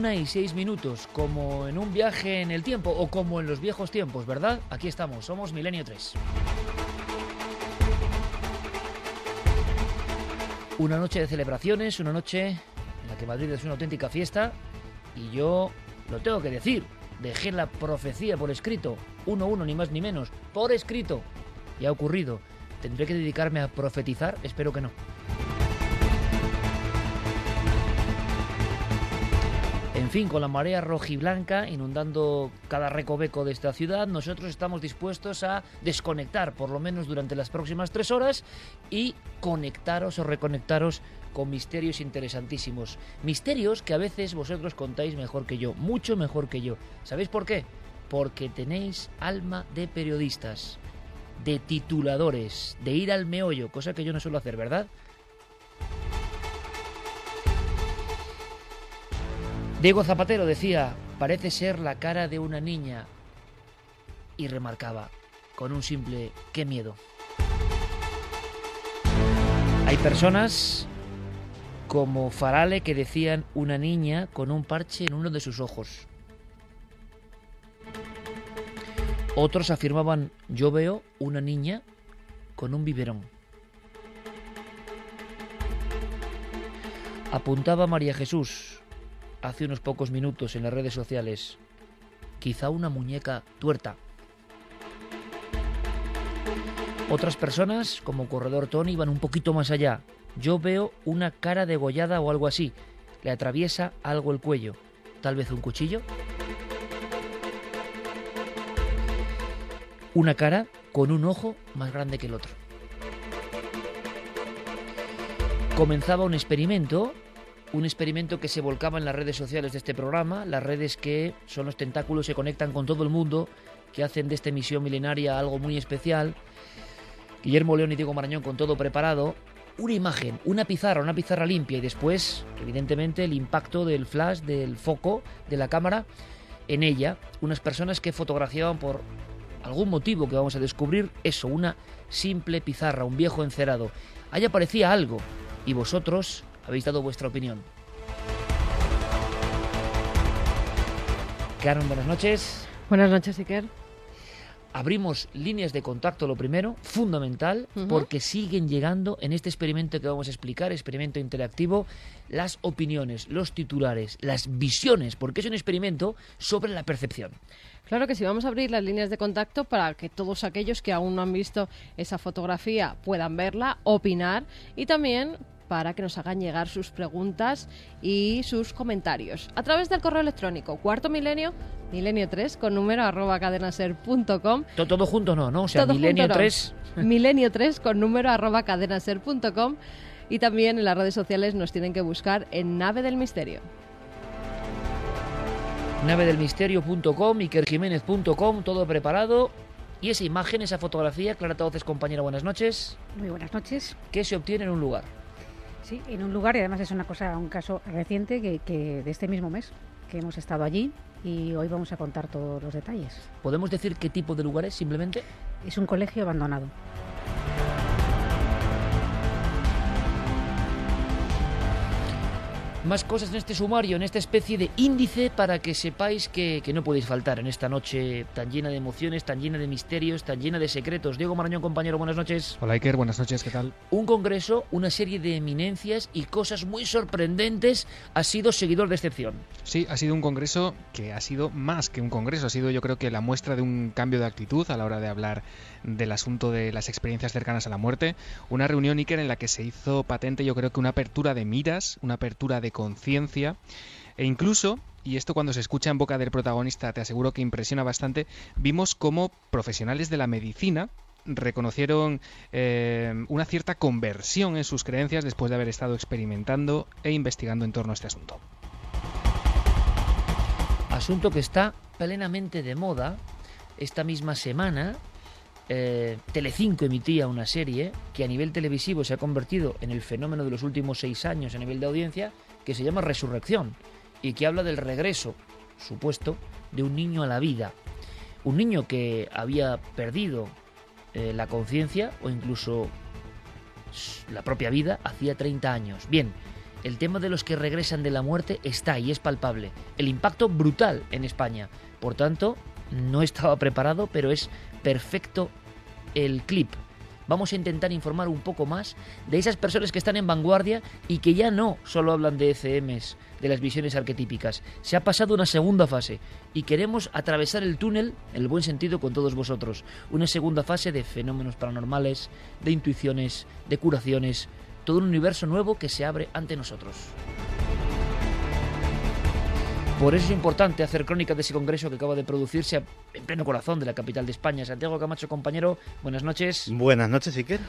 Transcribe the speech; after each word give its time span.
Una 0.00 0.14
y 0.14 0.24
seis 0.24 0.54
minutos, 0.54 1.06
como 1.12 1.68
en 1.68 1.76
un 1.76 1.92
viaje 1.92 2.40
en 2.40 2.50
el 2.50 2.62
tiempo 2.62 2.88
o 2.88 3.08
como 3.08 3.38
en 3.38 3.46
los 3.46 3.60
viejos 3.60 3.90
tiempos, 3.90 4.24
¿verdad? 4.24 4.58
Aquí 4.70 4.88
estamos, 4.88 5.26
somos 5.26 5.52
Milenio 5.52 5.84
3. 5.84 6.14
Una 10.78 10.96
noche 10.96 11.20
de 11.20 11.26
celebraciones, 11.26 12.00
una 12.00 12.14
noche 12.14 12.48
en 12.48 13.08
la 13.10 13.18
que 13.18 13.26
Madrid 13.26 13.50
es 13.50 13.62
una 13.62 13.72
auténtica 13.72 14.08
fiesta 14.08 14.54
y 15.14 15.36
yo 15.36 15.70
lo 16.10 16.18
tengo 16.20 16.40
que 16.40 16.48
decir, 16.48 16.82
dejé 17.20 17.52
la 17.52 17.66
profecía 17.66 18.38
por 18.38 18.50
escrito, 18.50 18.96
uno 19.26 19.48
uno 19.48 19.66
ni 19.66 19.74
más 19.74 19.90
ni 19.90 20.00
menos, 20.00 20.30
por 20.54 20.72
escrito. 20.72 21.20
Y 21.78 21.84
ha 21.84 21.92
ocurrido. 21.92 22.40
¿Tendré 22.80 23.04
que 23.04 23.12
dedicarme 23.12 23.60
a 23.60 23.68
profetizar? 23.68 24.38
Espero 24.44 24.72
que 24.72 24.80
no. 24.80 24.90
En 30.10 30.14
fin, 30.14 30.28
con 30.28 30.40
la 30.40 30.48
marea 30.48 30.80
rojiblanca 30.80 31.68
inundando 31.68 32.50
cada 32.66 32.88
recoveco 32.88 33.44
de 33.44 33.52
esta 33.52 33.72
ciudad, 33.72 34.08
nosotros 34.08 34.50
estamos 34.50 34.80
dispuestos 34.80 35.44
a 35.44 35.62
desconectar, 35.82 36.52
por 36.52 36.70
lo 36.70 36.80
menos 36.80 37.06
durante 37.06 37.36
las 37.36 37.48
próximas 37.48 37.92
tres 37.92 38.10
horas, 38.10 38.42
y 38.90 39.14
conectaros 39.38 40.18
o 40.18 40.24
reconectaros 40.24 41.00
con 41.32 41.48
misterios 41.48 42.00
interesantísimos. 42.00 42.98
Misterios 43.22 43.82
que 43.82 43.94
a 43.94 43.98
veces 43.98 44.34
vosotros 44.34 44.74
contáis 44.74 45.14
mejor 45.14 45.46
que 45.46 45.58
yo, 45.58 45.74
mucho 45.74 46.16
mejor 46.16 46.48
que 46.48 46.60
yo. 46.60 46.76
¿Sabéis 47.04 47.28
por 47.28 47.46
qué? 47.46 47.64
Porque 48.08 48.48
tenéis 48.48 49.10
alma 49.20 49.64
de 49.76 49.86
periodistas, 49.86 50.80
de 51.44 51.60
tituladores, 51.60 52.76
de 52.82 52.90
ir 52.90 53.12
al 53.12 53.26
meollo, 53.26 53.70
cosa 53.70 53.94
que 53.94 54.02
yo 54.02 54.12
no 54.12 54.18
suelo 54.18 54.38
hacer, 54.38 54.56
¿verdad? 54.56 54.88
Diego 59.80 60.04
Zapatero 60.04 60.44
decía, 60.44 60.94
parece 61.18 61.50
ser 61.50 61.78
la 61.78 61.94
cara 61.94 62.28
de 62.28 62.38
una 62.38 62.60
niña. 62.60 63.06
Y 64.36 64.46
remarcaba, 64.48 65.08
con 65.56 65.72
un 65.72 65.82
simple, 65.82 66.32
qué 66.52 66.66
miedo. 66.66 66.96
Hay 69.86 69.96
personas 69.96 70.86
como 71.88 72.30
Farale 72.30 72.82
que 72.82 72.94
decían 72.94 73.46
una 73.54 73.78
niña 73.78 74.26
con 74.34 74.50
un 74.50 74.64
parche 74.64 75.06
en 75.06 75.14
uno 75.14 75.30
de 75.30 75.40
sus 75.40 75.60
ojos. 75.60 76.06
Otros 79.34 79.70
afirmaban, 79.70 80.30
yo 80.48 80.70
veo 80.70 81.02
una 81.18 81.40
niña 81.40 81.80
con 82.54 82.74
un 82.74 82.84
biberón. 82.84 83.22
Apuntaba 87.32 87.86
María 87.86 88.12
Jesús, 88.12 88.80
hace 89.42 89.64
unos 89.64 89.80
pocos 89.80 90.10
minutos 90.10 90.56
en 90.56 90.62
las 90.62 90.72
redes 90.72 90.94
sociales. 90.94 91.58
Quizá 92.38 92.70
una 92.70 92.88
muñeca 92.88 93.42
tuerta. 93.58 93.96
Otras 97.10 97.36
personas, 97.36 98.00
como 98.02 98.28
Corredor 98.28 98.66
Tony, 98.68 98.96
van 98.96 99.08
un 99.08 99.18
poquito 99.18 99.52
más 99.52 99.70
allá. 99.70 100.00
Yo 100.36 100.58
veo 100.58 100.92
una 101.04 101.32
cara 101.32 101.66
degollada 101.66 102.20
o 102.20 102.30
algo 102.30 102.46
así. 102.46 102.72
Le 103.22 103.30
atraviesa 103.30 103.92
algo 104.02 104.32
el 104.32 104.40
cuello. 104.40 104.74
Tal 105.20 105.34
vez 105.34 105.50
un 105.50 105.60
cuchillo. 105.60 106.02
Una 110.14 110.34
cara 110.34 110.66
con 110.92 111.10
un 111.10 111.24
ojo 111.24 111.56
más 111.74 111.92
grande 111.92 112.18
que 112.18 112.26
el 112.26 112.34
otro. 112.34 112.52
Comenzaba 115.76 116.24
un 116.24 116.34
experimento 116.34 117.12
un 117.72 117.84
experimento 117.84 118.40
que 118.40 118.48
se 118.48 118.60
volcaba 118.60 118.98
en 118.98 119.04
las 119.04 119.14
redes 119.14 119.36
sociales 119.36 119.72
de 119.72 119.78
este 119.78 119.94
programa, 119.94 120.44
las 120.44 120.62
redes 120.62 120.96
que 120.96 121.34
son 121.46 121.66
los 121.66 121.76
tentáculos 121.76 122.26
que 122.26 122.34
conectan 122.34 122.72
con 122.72 122.86
todo 122.86 123.02
el 123.04 123.10
mundo, 123.10 123.48
que 123.92 124.02
hacen 124.02 124.28
de 124.28 124.34
esta 124.34 124.48
emisión 124.48 124.82
milenaria 124.82 125.38
algo 125.38 125.58
muy 125.58 125.76
especial. 125.76 126.34
Guillermo 127.42 127.76
León 127.76 127.92
y 127.92 127.96
Diego 127.96 128.14
Marañón 128.14 128.42
con 128.42 128.56
todo 128.56 128.76
preparado. 128.76 129.34
Una 129.78 129.94
imagen, 129.94 130.38
una 130.44 130.64
pizarra, 130.64 131.00
una 131.00 131.14
pizarra 131.14 131.46
limpia 131.46 131.78
y 131.78 131.80
después, 131.80 132.44
evidentemente, 132.60 133.24
el 133.24 133.32
impacto 133.32 133.84
del 133.84 134.04
flash, 134.04 134.40
del 134.40 134.76
foco, 134.76 135.22
de 135.48 135.56
la 135.56 135.68
cámara 135.68 136.04
en 136.68 136.82
ella. 136.82 137.16
Unas 137.40 137.60
personas 137.60 138.00
que 138.00 138.12
fotografiaban 138.12 138.78
por 138.78 139.00
algún 139.62 139.88
motivo 139.88 140.28
que 140.28 140.36
vamos 140.36 140.56
a 140.56 140.60
descubrir 140.60 141.10
eso, 141.24 141.48
una 141.48 141.76
simple 142.08 142.60
pizarra, 142.60 143.04
un 143.04 143.16
viejo 143.16 143.42
encerado. 143.42 143.90
Ahí 144.30 144.44
aparecía 144.44 144.92
algo 144.92 145.18
y 145.64 145.72
vosotros 145.72 146.44
habéis 146.70 146.84
dado 146.84 147.02
vuestra 147.02 147.26
opinión. 147.26 147.60
Karen, 151.62 151.86
buenas 151.88 152.06
noches. 152.06 152.64
Buenas 152.88 153.10
noches, 153.10 153.38
Iker. 153.40 153.64
Abrimos 154.72 155.28
líneas 155.34 155.72
de 155.72 155.82
contacto, 155.82 156.28
lo 156.28 156.36
primero, 156.36 156.76
fundamental, 156.82 157.68
porque 157.88 158.20
siguen 158.20 158.68
llegando 158.68 159.18
en 159.20 159.32
este 159.32 159.48
experimento 159.48 160.00
que 160.00 160.06
vamos 160.06 160.28
a 160.28 160.30
explicar, 160.30 160.70
experimento 160.70 161.18
interactivo, 161.18 161.86
las 162.28 162.60
opiniones, 162.60 163.28
los 163.28 163.50
titulares, 163.50 164.16
las 164.20 164.58
visiones, 164.58 165.16
porque 165.16 165.40
es 165.40 165.46
un 165.48 165.54
experimento 165.54 166.14
sobre 166.38 166.72
la 166.72 166.84
percepción. 166.84 167.32
Claro 167.88 168.06
que 168.06 168.14
sí, 168.14 168.22
vamos 168.22 168.44
a 168.44 168.48
abrir 168.48 168.70
las 168.70 168.84
líneas 168.84 169.10
de 169.10 169.18
contacto 169.18 169.64
para 169.64 169.94
que 169.94 170.08
todos 170.08 170.44
aquellos 170.44 170.82
que 170.82 170.92
aún 170.92 171.16
no 171.16 171.22
han 171.22 171.32
visto 171.32 171.68
esa 171.96 172.18
fotografía 172.18 172.94
puedan 173.02 173.36
verla, 173.36 173.78
opinar 173.82 174.44
y 174.76 174.86
también 174.86 175.36
para 175.70 175.94
que 175.94 176.02
nos 176.02 176.18
hagan 176.18 176.40
llegar 176.40 176.66
sus 176.66 176.90
preguntas 176.90 177.68
y 178.02 178.42
sus 178.42 178.72
comentarios 178.72 179.48
a 179.54 179.62
través 179.62 179.88
del 179.88 180.00
correo 180.00 180.20
electrónico 180.20 180.78
cuarto 180.78 181.08
milenio 181.08 181.54
Milenio 181.92 182.28
3 182.28 182.56
con 182.56 182.74
número 182.74 183.02
arroba 183.02 183.38
cadenaser.com. 183.40 184.64
Todo, 184.76 184.86
todo 184.86 185.06
junto 185.06 185.34
no, 185.34 185.50
¿no? 185.50 185.64
O 185.64 185.68
sea, 185.68 185.82
Todo 185.82 185.94
Milenio 185.94 186.24
junto 186.24 186.34
no. 186.34 186.38
3. 186.38 186.74
Milenio 186.96 187.50
3 187.50 187.80
con 187.80 187.98
número 187.98 188.30
arroba 188.30 188.62
cadenaser.com. 188.62 189.76
Y 190.28 190.38
también 190.38 190.78
en 190.78 190.84
las 190.84 190.96
redes 190.96 191.14
sociales 191.14 191.56
nos 191.56 191.72
tienen 191.72 191.92
que 191.92 192.00
buscar 192.00 192.46
en 192.52 192.78
Nave 192.78 193.02
del 193.02 193.16
Misterio. 193.16 193.60
navedelmisterio.com, 196.06 197.40
ikerjiménez.com, 197.40 198.62
todo 198.62 198.86
preparado. 198.86 199.50
Y 200.00 200.10
esa 200.10 200.22
imagen, 200.24 200.62
esa 200.62 200.78
fotografía, 200.78 201.34
Clara 201.34 201.56
Tauces, 201.56 201.82
compañera, 201.82 202.22
buenas 202.22 202.44
noches. 202.44 202.96
Muy 203.16 203.30
buenas 203.30 203.52
noches. 203.52 203.96
¿Qué 204.12 204.22
se 204.22 204.36
obtiene 204.36 204.64
en 204.64 204.70
un 204.70 204.80
lugar? 204.80 205.19
Sí, 205.82 206.00
en 206.08 206.22
un 206.22 206.32
lugar, 206.32 206.56
y 206.56 206.60
además 206.60 206.80
es 206.80 206.90
una 206.90 207.04
cosa, 207.04 207.36
un 207.36 207.48
caso 207.48 207.80
reciente 207.86 208.40
que, 208.40 208.60
que 208.60 209.02
de 209.02 209.10
este 209.10 209.28
mismo 209.28 209.50
mes, 209.50 209.72
que 210.10 210.18
hemos 210.18 210.36
estado 210.38 210.64
allí 210.64 210.92
y 211.24 211.54
hoy 211.54 211.68
vamos 211.68 211.92
a 211.92 211.96
contar 211.96 212.28
todos 212.28 212.62
los 212.62 212.72
detalles. 212.72 213.16
¿Podemos 213.42 213.70
decir 213.70 213.96
qué 213.96 214.10
tipo 214.10 214.34
de 214.34 214.42
lugar 214.42 214.64
es 214.64 214.74
simplemente? 214.74 215.22
Es 215.66 215.78
un 215.78 215.86
colegio 215.86 216.22
abandonado. 216.22 216.66
Más 222.82 223.04
cosas 223.04 223.28
en 223.28 223.36
este 223.36 223.54
sumario, 223.54 223.96
en 223.96 224.02
esta 224.02 224.18
especie 224.18 224.56
de 224.56 224.70
índice 224.78 225.28
para 225.28 225.58
que 225.58 225.74
sepáis 225.74 226.30
que, 226.30 226.62
que 226.64 226.72
no 226.72 226.82
podéis 226.82 227.04
faltar 227.04 227.38
en 227.38 227.46
esta 227.46 227.68
noche 227.68 228.24
tan 228.32 228.50
llena 228.50 228.70
de 228.70 228.76
emociones, 228.76 229.22
tan 229.22 229.38
llena 229.38 229.58
de 229.58 229.66
misterios, 229.66 230.24
tan 230.24 230.40
llena 230.40 230.58
de 230.58 230.66
secretos. 230.66 231.18
Diego 231.18 231.34
Marañón, 231.34 231.60
compañero, 231.60 231.98
buenas 231.98 232.16
noches. 232.16 232.56
Hola 232.58 232.72
Iker, 232.72 232.96
buenas 232.96 233.18
noches, 233.18 233.44
¿qué 233.44 233.50
tal? 233.50 233.74
Un 233.90 234.06
congreso, 234.06 234.64
una 234.70 234.88
serie 234.88 235.18
de 235.18 235.36
eminencias 235.36 236.08
y 236.14 236.22
cosas 236.24 236.64
muy 236.64 236.86
sorprendentes. 236.86 237.86
Ha 238.14 238.24
sido 238.24 238.50
seguidor 238.50 238.88
de 238.88 238.94
excepción. 238.94 239.34
Sí, 239.62 239.86
ha 239.90 239.98
sido 239.98 240.14
un 240.14 240.22
congreso 240.22 240.74
que 240.94 241.12
ha 241.12 241.20
sido 241.20 241.50
más 241.50 241.90
que 241.90 242.00
un 242.00 242.08
congreso, 242.08 242.46
ha 242.46 242.50
sido 242.50 242.70
yo 242.70 242.80
creo 242.80 242.96
que 242.96 243.10
la 243.10 243.20
muestra 243.20 243.56
de 243.56 243.62
un 243.62 243.92
cambio 243.94 244.20
de 244.20 244.24
actitud 244.24 244.70
a 244.70 244.78
la 244.78 244.86
hora 244.86 245.00
de 245.00 245.08
hablar 245.08 245.42
del 245.82 246.12
asunto 246.12 246.50
de 246.50 246.72
las 246.72 246.88
experiencias 246.88 247.32
cercanas 247.32 247.66
a 247.66 247.70
la 247.70 247.76
muerte. 247.76 248.16
Una 248.48 248.68
reunión, 248.68 248.98
Iker, 248.98 249.18
en 249.18 249.28
la 249.28 249.36
que 249.36 249.48
se 249.48 249.62
hizo 249.62 250.04
patente 250.04 250.44
yo 250.44 250.54
creo 250.54 250.70
que 250.70 250.80
una 250.80 250.90
apertura 250.90 251.34
de 251.34 251.44
miras, 251.44 251.98
una 252.02 252.14
apertura 252.14 252.60
de 252.60 252.70
conciencia 252.70 253.56
e 254.16 254.24
incluso 254.24 254.78
y 255.02 255.16
esto 255.16 255.32
cuando 255.32 255.52
se 255.52 255.60
escucha 255.60 255.90
en 255.90 255.98
boca 255.98 256.18
del 256.18 256.30
protagonista 256.30 256.92
te 256.92 257.00
aseguro 257.00 257.32
que 257.32 257.40
impresiona 257.40 257.82
bastante, 257.82 258.26
vimos 258.56 258.94
cómo 258.94 259.30
profesionales 259.50 260.10
de 260.10 260.18
la 260.18 260.26
medicina 260.26 260.90
reconocieron 261.24 262.20
eh, 262.52 263.24
una 263.28 263.44
cierta 263.44 263.74
conversión 263.74 264.56
en 264.56 264.64
sus 264.64 264.84
creencias 264.84 265.24
después 265.24 265.50
de 265.50 265.56
haber 265.56 265.68
estado 265.68 265.94
experimentando 265.94 266.86
e 267.02 267.12
investigando 267.12 267.64
en 267.64 267.72
torno 267.72 267.92
a 267.92 267.94
este 267.94 268.06
asunto. 268.06 268.38
Asunto 270.90 271.30
que 271.30 271.38
está 271.38 271.74
plenamente 271.98 272.62
de 272.62 272.74
moda. 272.74 273.16
Esta 273.78 274.04
misma 274.04 274.34
semana, 274.34 274.96
eh, 275.72 276.18
Telecinco 276.32 276.84
emitía 276.84 277.28
una 277.28 277.46
serie 277.46 277.92
que 278.12 278.24
a 278.24 278.26
nivel 278.26 278.50
televisivo 278.50 279.04
se 279.04 279.14
ha 279.14 279.18
convertido 279.18 279.76
en 279.80 279.92
el 279.92 280.02
fenómeno 280.02 280.44
de 280.44 280.50
los 280.50 280.64
últimos 280.64 280.98
seis 280.98 281.24
años 281.24 281.54
a 281.54 281.58
nivel 281.58 281.78
de 281.78 281.86
audiencia, 281.86 282.32
que 282.64 282.74
se 282.74 282.82
llama 282.82 283.02
Resurrección 283.02 283.76
y 284.20 284.32
que 284.32 284.48
habla 284.48 284.64
del 284.64 284.76
regreso 284.76 285.36
supuesto 285.78 286.36
de 286.72 286.82
un 286.82 286.96
niño 286.96 287.22
a 287.22 287.28
la 287.28 287.38
vida. 287.38 287.72
Un 288.42 288.56
niño 288.56 288.88
que 288.88 289.28
había 289.32 289.76
perdido 289.94 290.48
eh, 291.14 291.32
la 291.32 291.46
conciencia 291.46 292.10
o 292.20 292.30
incluso 292.30 292.88
la 294.28 294.42
propia 294.42 294.70
vida 294.70 294.98
hacía 295.04 295.36
30 295.36 295.72
años. 295.72 296.08
Bien, 296.10 296.32
el 296.82 296.98
tema 296.98 297.20
de 297.20 297.28
los 297.28 297.44
que 297.44 297.54
regresan 297.54 298.02
de 298.02 298.10
la 298.10 298.22
muerte 298.22 298.58
está 298.64 298.98
y 298.98 299.12
es 299.12 299.20
palpable. 299.20 299.70
El 299.98 300.08
impacto 300.08 300.48
brutal 300.48 301.04
en 301.12 301.22
España. 301.24 301.68
Por 302.00 302.16
tanto, 302.16 302.56
no 302.90 303.22
estaba 303.22 303.54
preparado, 303.56 304.08
pero 304.08 304.32
es 304.32 304.50
perfecto 304.82 305.48
el 306.14 306.42
clip. 306.42 306.68
Vamos 307.30 307.52
a 307.52 307.56
intentar 307.56 307.92
informar 307.92 308.26
un 308.26 308.40
poco 308.40 308.66
más 308.66 308.96
de 309.28 309.38
esas 309.38 309.56
personas 309.56 309.92
que 309.92 309.98
están 309.98 310.16
en 310.16 310.26
vanguardia 310.26 310.82
y 311.06 311.18
que 311.18 311.34
ya 311.34 311.52
no 311.52 311.78
solo 311.84 312.10
hablan 312.10 312.38
de 312.38 312.50
ECMs, 312.50 313.16
de 313.40 313.48
las 313.48 313.60
visiones 313.60 313.94
arquetípicas. 313.94 314.64
Se 314.82 314.96
ha 314.96 315.04
pasado 315.04 315.34
una 315.34 315.46
segunda 315.46 315.86
fase 315.86 316.18
y 316.54 316.64
queremos 316.64 317.08
atravesar 317.12 317.62
el 317.62 317.78
túnel, 317.78 318.14
en 318.34 318.42
el 318.42 318.48
buen 318.48 318.64
sentido, 318.64 318.98
con 318.98 319.12
todos 319.12 319.36
vosotros. 319.36 319.84
Una 320.10 320.26
segunda 320.26 320.64
fase 320.64 320.90
de 320.90 321.04
fenómenos 321.04 321.54
paranormales, 321.54 322.30
de 322.64 322.72
intuiciones, 322.72 323.46
de 323.68 323.78
curaciones, 323.78 324.48
todo 324.84 324.98
un 324.98 325.04
universo 325.04 325.46
nuevo 325.46 325.78
que 325.78 325.88
se 325.88 326.04
abre 326.04 326.28
ante 326.32 326.56
nosotros. 326.56 326.96
Por 330.00 330.14
eso 330.14 330.24
es 330.24 330.30
importante 330.30 330.82
hacer 330.82 331.04
crónica 331.04 331.34
de 331.34 331.42
ese 331.42 331.52
congreso 331.52 331.90
que 331.90 331.96
acaba 331.96 332.14
de 332.14 332.24
producirse 332.24 332.82
en 333.12 333.24
pleno 333.26 333.44
corazón 333.44 333.78
de 333.78 333.84
la 333.84 333.92
capital 333.92 334.24
de 334.24 334.32
España. 334.32 334.64
Santiago 334.64 334.98
Camacho, 334.98 335.28
compañero, 335.28 335.76
buenas 336.02 336.22
noches. 336.22 336.70
Buenas 336.72 337.10
noches, 337.10 337.36
Iker. 337.36 337.60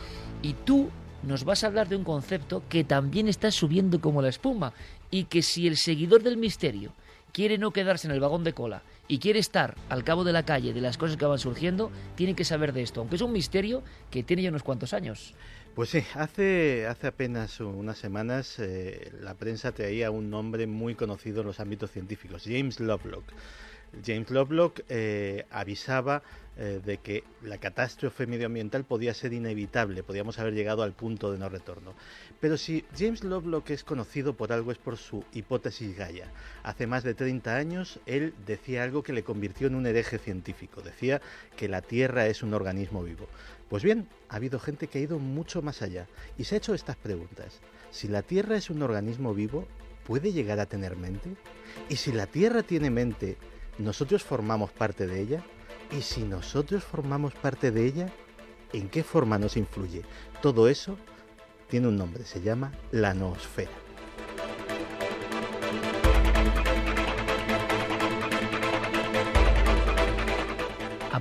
Y 0.41 0.53
tú 0.53 0.89
nos 1.23 1.43
vas 1.43 1.65
a 1.65 1.67
hablar 1.67 1.89
de 1.89 1.97
un 1.97 2.05
concepto 2.05 2.63
que 2.69 2.85
también 2.85 3.27
está 3.27 3.51
subiendo 3.51 3.99
como 3.99 4.21
la 4.21 4.29
espuma 4.29 4.71
y 5.09 5.25
que 5.25 5.41
si 5.41 5.67
el 5.67 5.75
seguidor 5.75 6.23
del 6.23 6.37
misterio 6.37 6.93
quiere 7.33 7.57
no 7.57 7.71
quedarse 7.71 8.07
en 8.07 8.13
el 8.13 8.21
vagón 8.21 8.45
de 8.45 8.53
cola 8.53 8.81
y 9.09 9.19
quiere 9.19 9.39
estar 9.39 9.75
al 9.89 10.05
cabo 10.05 10.23
de 10.23 10.31
la 10.31 10.43
calle 10.43 10.71
de 10.71 10.79
las 10.79 10.97
cosas 10.97 11.17
que 11.17 11.25
van 11.25 11.37
surgiendo, 11.37 11.91
tiene 12.15 12.33
que 12.33 12.45
saber 12.45 12.71
de 12.71 12.81
esto, 12.81 13.01
aunque 13.01 13.17
es 13.17 13.21
un 13.21 13.33
misterio 13.33 13.83
que 14.09 14.23
tiene 14.23 14.43
ya 14.43 14.49
unos 14.49 14.63
cuantos 14.63 14.93
años. 14.93 15.33
Pues 15.75 15.89
sí, 15.89 16.03
hace, 16.15 16.85
hace 16.85 17.07
apenas 17.07 17.61
unas 17.61 17.97
semanas 17.97 18.59
eh, 18.59 19.09
la 19.21 19.35
prensa 19.35 19.71
traía 19.71 20.11
un 20.11 20.29
nombre 20.29 20.67
muy 20.67 20.95
conocido 20.95 21.41
en 21.41 21.47
los 21.47 21.61
ámbitos 21.61 21.91
científicos, 21.91 22.43
James 22.45 22.81
Lovelock. 22.81 23.23
James 24.05 24.29
Lovelock 24.31 24.81
eh, 24.89 25.45
avisaba 25.49 26.23
eh, 26.57 26.81
de 26.83 26.97
que 26.97 27.23
la 27.43 27.57
catástrofe 27.57 28.27
medioambiental 28.27 28.83
podía 28.83 29.13
ser 29.13 29.31
inevitable, 29.31 30.03
podíamos 30.03 30.39
haber 30.39 30.53
llegado 30.53 30.83
al 30.83 30.91
punto 30.91 31.31
de 31.31 31.39
no 31.39 31.47
retorno. 31.47 31.93
Pero 32.41 32.57
si 32.57 32.83
James 32.97 33.23
Lovelock 33.23 33.69
es 33.69 33.85
conocido 33.85 34.33
por 34.33 34.51
algo 34.51 34.73
es 34.73 34.77
por 34.77 34.97
su 34.97 35.23
hipótesis 35.33 35.95
Gaia. 35.95 36.27
Hace 36.63 36.85
más 36.85 37.03
de 37.03 37.13
30 37.13 37.55
años 37.55 37.99
él 38.05 38.33
decía 38.45 38.83
algo 38.83 39.03
que 39.03 39.13
le 39.13 39.23
convirtió 39.23 39.67
en 39.67 39.75
un 39.75 39.85
hereje 39.85 40.17
científico. 40.17 40.81
Decía 40.81 41.21
que 41.55 41.69
la 41.69 41.81
Tierra 41.81 42.27
es 42.27 42.43
un 42.43 42.53
organismo 42.53 43.03
vivo. 43.03 43.29
Pues 43.71 43.83
bien, 43.83 44.09
ha 44.27 44.35
habido 44.35 44.59
gente 44.59 44.87
que 44.87 44.99
ha 44.99 45.01
ido 45.01 45.17
mucho 45.17 45.61
más 45.61 45.81
allá 45.81 46.05
y 46.37 46.43
se 46.43 46.55
ha 46.55 46.57
hecho 46.57 46.73
estas 46.73 46.97
preguntas. 46.97 47.61
Si 47.89 48.09
la 48.09 48.21
Tierra 48.21 48.57
es 48.57 48.69
un 48.69 48.81
organismo 48.81 49.33
vivo, 49.33 49.65
¿puede 50.05 50.33
llegar 50.33 50.59
a 50.59 50.65
tener 50.65 50.97
mente? 50.97 51.37
¿Y 51.87 51.95
si 51.95 52.11
la 52.11 52.27
Tierra 52.27 52.63
tiene 52.63 52.89
mente, 52.89 53.37
nosotros 53.77 54.23
formamos 54.23 54.71
parte 54.73 55.07
de 55.07 55.21
ella? 55.21 55.45
¿Y 55.97 56.01
si 56.01 56.23
nosotros 56.23 56.83
formamos 56.83 57.33
parte 57.33 57.71
de 57.71 57.85
ella, 57.85 58.13
en 58.73 58.89
qué 58.89 59.05
forma 59.05 59.39
nos 59.39 59.55
influye? 59.55 60.01
Todo 60.41 60.67
eso 60.67 60.97
tiene 61.69 61.87
un 61.87 61.95
nombre, 61.95 62.25
se 62.25 62.41
llama 62.41 62.73
la 62.91 63.13
noosfera. 63.13 63.71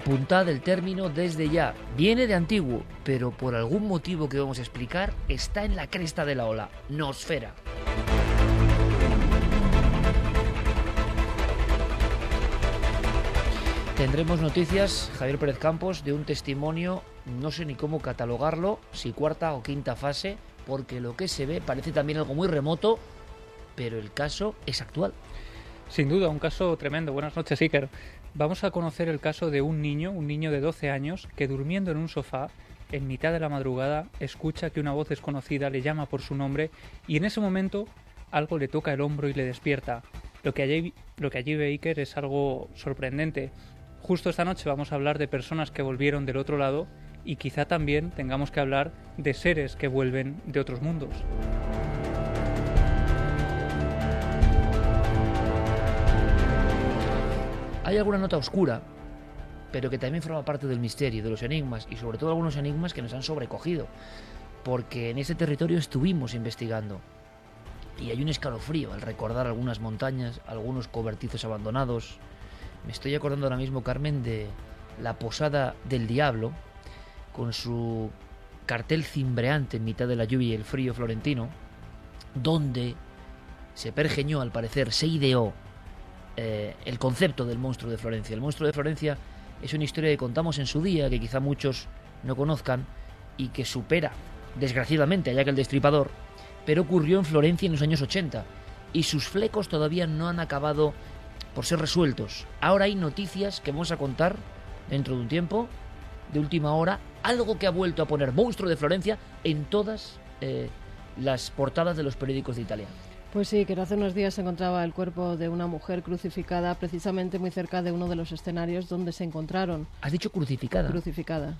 Apuntad 0.00 0.48
el 0.48 0.62
término 0.62 1.10
desde 1.10 1.50
ya. 1.50 1.74
Viene 1.94 2.26
de 2.26 2.32
antiguo, 2.32 2.84
pero 3.04 3.32
por 3.32 3.54
algún 3.54 3.86
motivo 3.86 4.30
que 4.30 4.40
vamos 4.40 4.58
a 4.58 4.62
explicar, 4.62 5.12
está 5.28 5.66
en 5.66 5.76
la 5.76 5.88
cresta 5.88 6.24
de 6.24 6.34
la 6.34 6.46
ola. 6.46 6.70
Nosfera. 6.88 7.52
Tendremos 13.98 14.40
noticias, 14.40 15.12
Javier 15.18 15.36
Pérez 15.36 15.58
Campos, 15.58 16.02
de 16.02 16.14
un 16.14 16.24
testimonio, 16.24 17.02
no 17.38 17.50
sé 17.50 17.66
ni 17.66 17.74
cómo 17.74 18.00
catalogarlo, 18.00 18.80
si 18.92 19.12
cuarta 19.12 19.52
o 19.52 19.62
quinta 19.62 19.96
fase, 19.96 20.38
porque 20.66 21.02
lo 21.02 21.14
que 21.14 21.28
se 21.28 21.44
ve 21.44 21.60
parece 21.60 21.92
también 21.92 22.20
algo 22.20 22.32
muy 22.32 22.48
remoto, 22.48 22.98
pero 23.76 23.98
el 23.98 24.14
caso 24.14 24.54
es 24.64 24.80
actual. 24.80 25.12
Sin 25.90 26.08
duda, 26.08 26.28
un 26.28 26.38
caso 26.38 26.74
tremendo. 26.76 27.12
Buenas 27.12 27.36
noches, 27.36 27.60
Iker. 27.60 27.90
Vamos 28.34 28.62
a 28.62 28.70
conocer 28.70 29.08
el 29.08 29.18
caso 29.18 29.50
de 29.50 29.60
un 29.60 29.82
niño, 29.82 30.12
un 30.12 30.26
niño 30.26 30.52
de 30.52 30.60
12 30.60 30.90
años, 30.90 31.28
que 31.36 31.48
durmiendo 31.48 31.90
en 31.90 31.96
un 31.96 32.08
sofá, 32.08 32.48
en 32.92 33.06
mitad 33.06 33.32
de 33.32 33.40
la 33.40 33.48
madrugada, 33.48 34.06
escucha 34.20 34.70
que 34.70 34.80
una 34.80 34.92
voz 34.92 35.08
desconocida 35.08 35.68
le 35.68 35.82
llama 35.82 36.06
por 36.06 36.22
su 36.22 36.34
nombre 36.34 36.70
y 37.06 37.16
en 37.16 37.24
ese 37.24 37.40
momento 37.40 37.86
algo 38.30 38.58
le 38.58 38.68
toca 38.68 38.92
el 38.92 39.00
hombro 39.00 39.28
y 39.28 39.34
le 39.34 39.44
despierta. 39.44 40.02
Lo 40.42 40.54
que 40.54 40.62
allí, 40.62 40.94
lo 41.18 41.30
que 41.30 41.42
ve 41.42 41.66
Iker 41.66 41.98
es 41.98 42.16
algo 42.16 42.68
sorprendente. 42.74 43.50
Justo 44.00 44.30
esta 44.30 44.44
noche 44.44 44.68
vamos 44.68 44.92
a 44.92 44.94
hablar 44.94 45.18
de 45.18 45.28
personas 45.28 45.70
que 45.70 45.82
volvieron 45.82 46.24
del 46.24 46.36
otro 46.36 46.56
lado 46.56 46.86
y 47.24 47.36
quizá 47.36 47.66
también 47.66 48.10
tengamos 48.10 48.50
que 48.50 48.60
hablar 48.60 48.92
de 49.18 49.34
seres 49.34 49.76
que 49.76 49.88
vuelven 49.88 50.40
de 50.46 50.60
otros 50.60 50.80
mundos. 50.80 51.10
Hay 57.90 57.98
alguna 57.98 58.18
nota 58.18 58.36
oscura, 58.36 58.82
pero 59.72 59.90
que 59.90 59.98
también 59.98 60.22
forma 60.22 60.44
parte 60.44 60.68
del 60.68 60.78
misterio, 60.78 61.24
de 61.24 61.30
los 61.30 61.42
enigmas, 61.42 61.88
y 61.90 61.96
sobre 61.96 62.18
todo 62.18 62.30
algunos 62.30 62.54
enigmas 62.54 62.94
que 62.94 63.02
nos 63.02 63.12
han 63.14 63.24
sobrecogido, 63.24 63.88
porque 64.62 65.10
en 65.10 65.18
ese 65.18 65.34
territorio 65.34 65.76
estuvimos 65.76 66.34
investigando. 66.34 67.00
Y 68.00 68.12
hay 68.12 68.22
un 68.22 68.28
escalofrío 68.28 68.92
al 68.92 69.00
recordar 69.00 69.48
algunas 69.48 69.80
montañas, 69.80 70.40
algunos 70.46 70.86
cobertizos 70.86 71.44
abandonados, 71.44 72.20
Me 72.86 72.92
estoy 72.92 73.12
acordando 73.16 73.46
ahora 73.46 73.56
mismo, 73.56 73.82
Carmen, 73.82 74.22
de 74.22 74.46
la 75.02 75.18
Posada 75.18 75.74
del 75.88 76.06
Diablo, 76.06 76.52
con 77.32 77.52
su 77.52 78.08
cartel 78.66 79.02
cimbreante 79.02 79.78
en 79.78 79.84
mitad 79.84 80.06
de 80.06 80.14
la 80.14 80.26
lluvia 80.26 80.50
y 80.50 80.54
el 80.54 80.62
frío 80.62 80.94
florentino, 80.94 81.48
donde 82.36 82.94
se 83.74 83.90
pergeñó, 83.90 84.42
al 84.42 84.52
parecer, 84.52 84.92
se 84.92 85.08
ideó 85.08 85.52
eh, 86.36 86.74
el 86.84 86.98
concepto 86.98 87.44
del 87.44 87.58
monstruo 87.58 87.90
de 87.90 87.98
Florencia. 87.98 88.34
El 88.34 88.40
monstruo 88.40 88.66
de 88.66 88.72
Florencia 88.72 89.16
es 89.62 89.74
una 89.74 89.84
historia 89.84 90.10
que 90.10 90.16
contamos 90.16 90.58
en 90.58 90.66
su 90.66 90.82
día, 90.82 91.10
que 91.10 91.20
quizá 91.20 91.40
muchos 91.40 91.86
no 92.22 92.36
conozcan, 92.36 92.86
y 93.36 93.48
que 93.48 93.64
supera, 93.64 94.12
desgraciadamente, 94.58 95.30
allá 95.30 95.44
que 95.44 95.50
el 95.50 95.56
destripador, 95.56 96.10
pero 96.66 96.82
ocurrió 96.82 97.18
en 97.18 97.24
Florencia 97.24 97.66
en 97.66 97.72
los 97.72 97.82
años 97.82 98.02
80, 98.02 98.44
y 98.92 99.04
sus 99.04 99.28
flecos 99.28 99.68
todavía 99.68 100.06
no 100.06 100.28
han 100.28 100.40
acabado 100.40 100.92
por 101.54 101.64
ser 101.64 101.78
resueltos. 101.78 102.46
Ahora 102.60 102.84
hay 102.84 102.94
noticias 102.94 103.60
que 103.60 103.72
vamos 103.72 103.92
a 103.92 103.96
contar 103.96 104.36
dentro 104.88 105.14
de 105.14 105.22
un 105.22 105.28
tiempo, 105.28 105.68
de 106.32 106.40
última 106.40 106.74
hora, 106.74 106.98
algo 107.22 107.58
que 107.58 107.66
ha 107.66 107.70
vuelto 107.70 108.02
a 108.02 108.06
poner 108.06 108.32
Monstruo 108.32 108.68
de 108.68 108.76
Florencia 108.76 109.18
en 109.44 109.64
todas 109.64 110.18
eh, 110.40 110.68
las 111.18 111.50
portadas 111.50 111.96
de 111.96 112.02
los 112.02 112.16
periódicos 112.16 112.56
de 112.56 112.62
Italia. 112.62 112.86
Pues 113.32 113.46
sí, 113.46 113.64
que 113.64 113.74
hace 113.74 113.94
unos 113.94 114.12
días 114.12 114.34
se 114.34 114.40
encontraba 114.40 114.82
el 114.82 114.92
cuerpo 114.92 115.36
de 115.36 115.48
una 115.48 115.68
mujer 115.68 116.02
crucificada 116.02 116.74
precisamente 116.74 117.38
muy 117.38 117.52
cerca 117.52 117.80
de 117.80 117.92
uno 117.92 118.08
de 118.08 118.16
los 118.16 118.32
escenarios 118.32 118.88
donde 118.88 119.12
se 119.12 119.22
encontraron. 119.22 119.86
¿Has 120.00 120.10
dicho 120.10 120.32
crucificada? 120.32 120.88
Crucificada. 120.88 121.56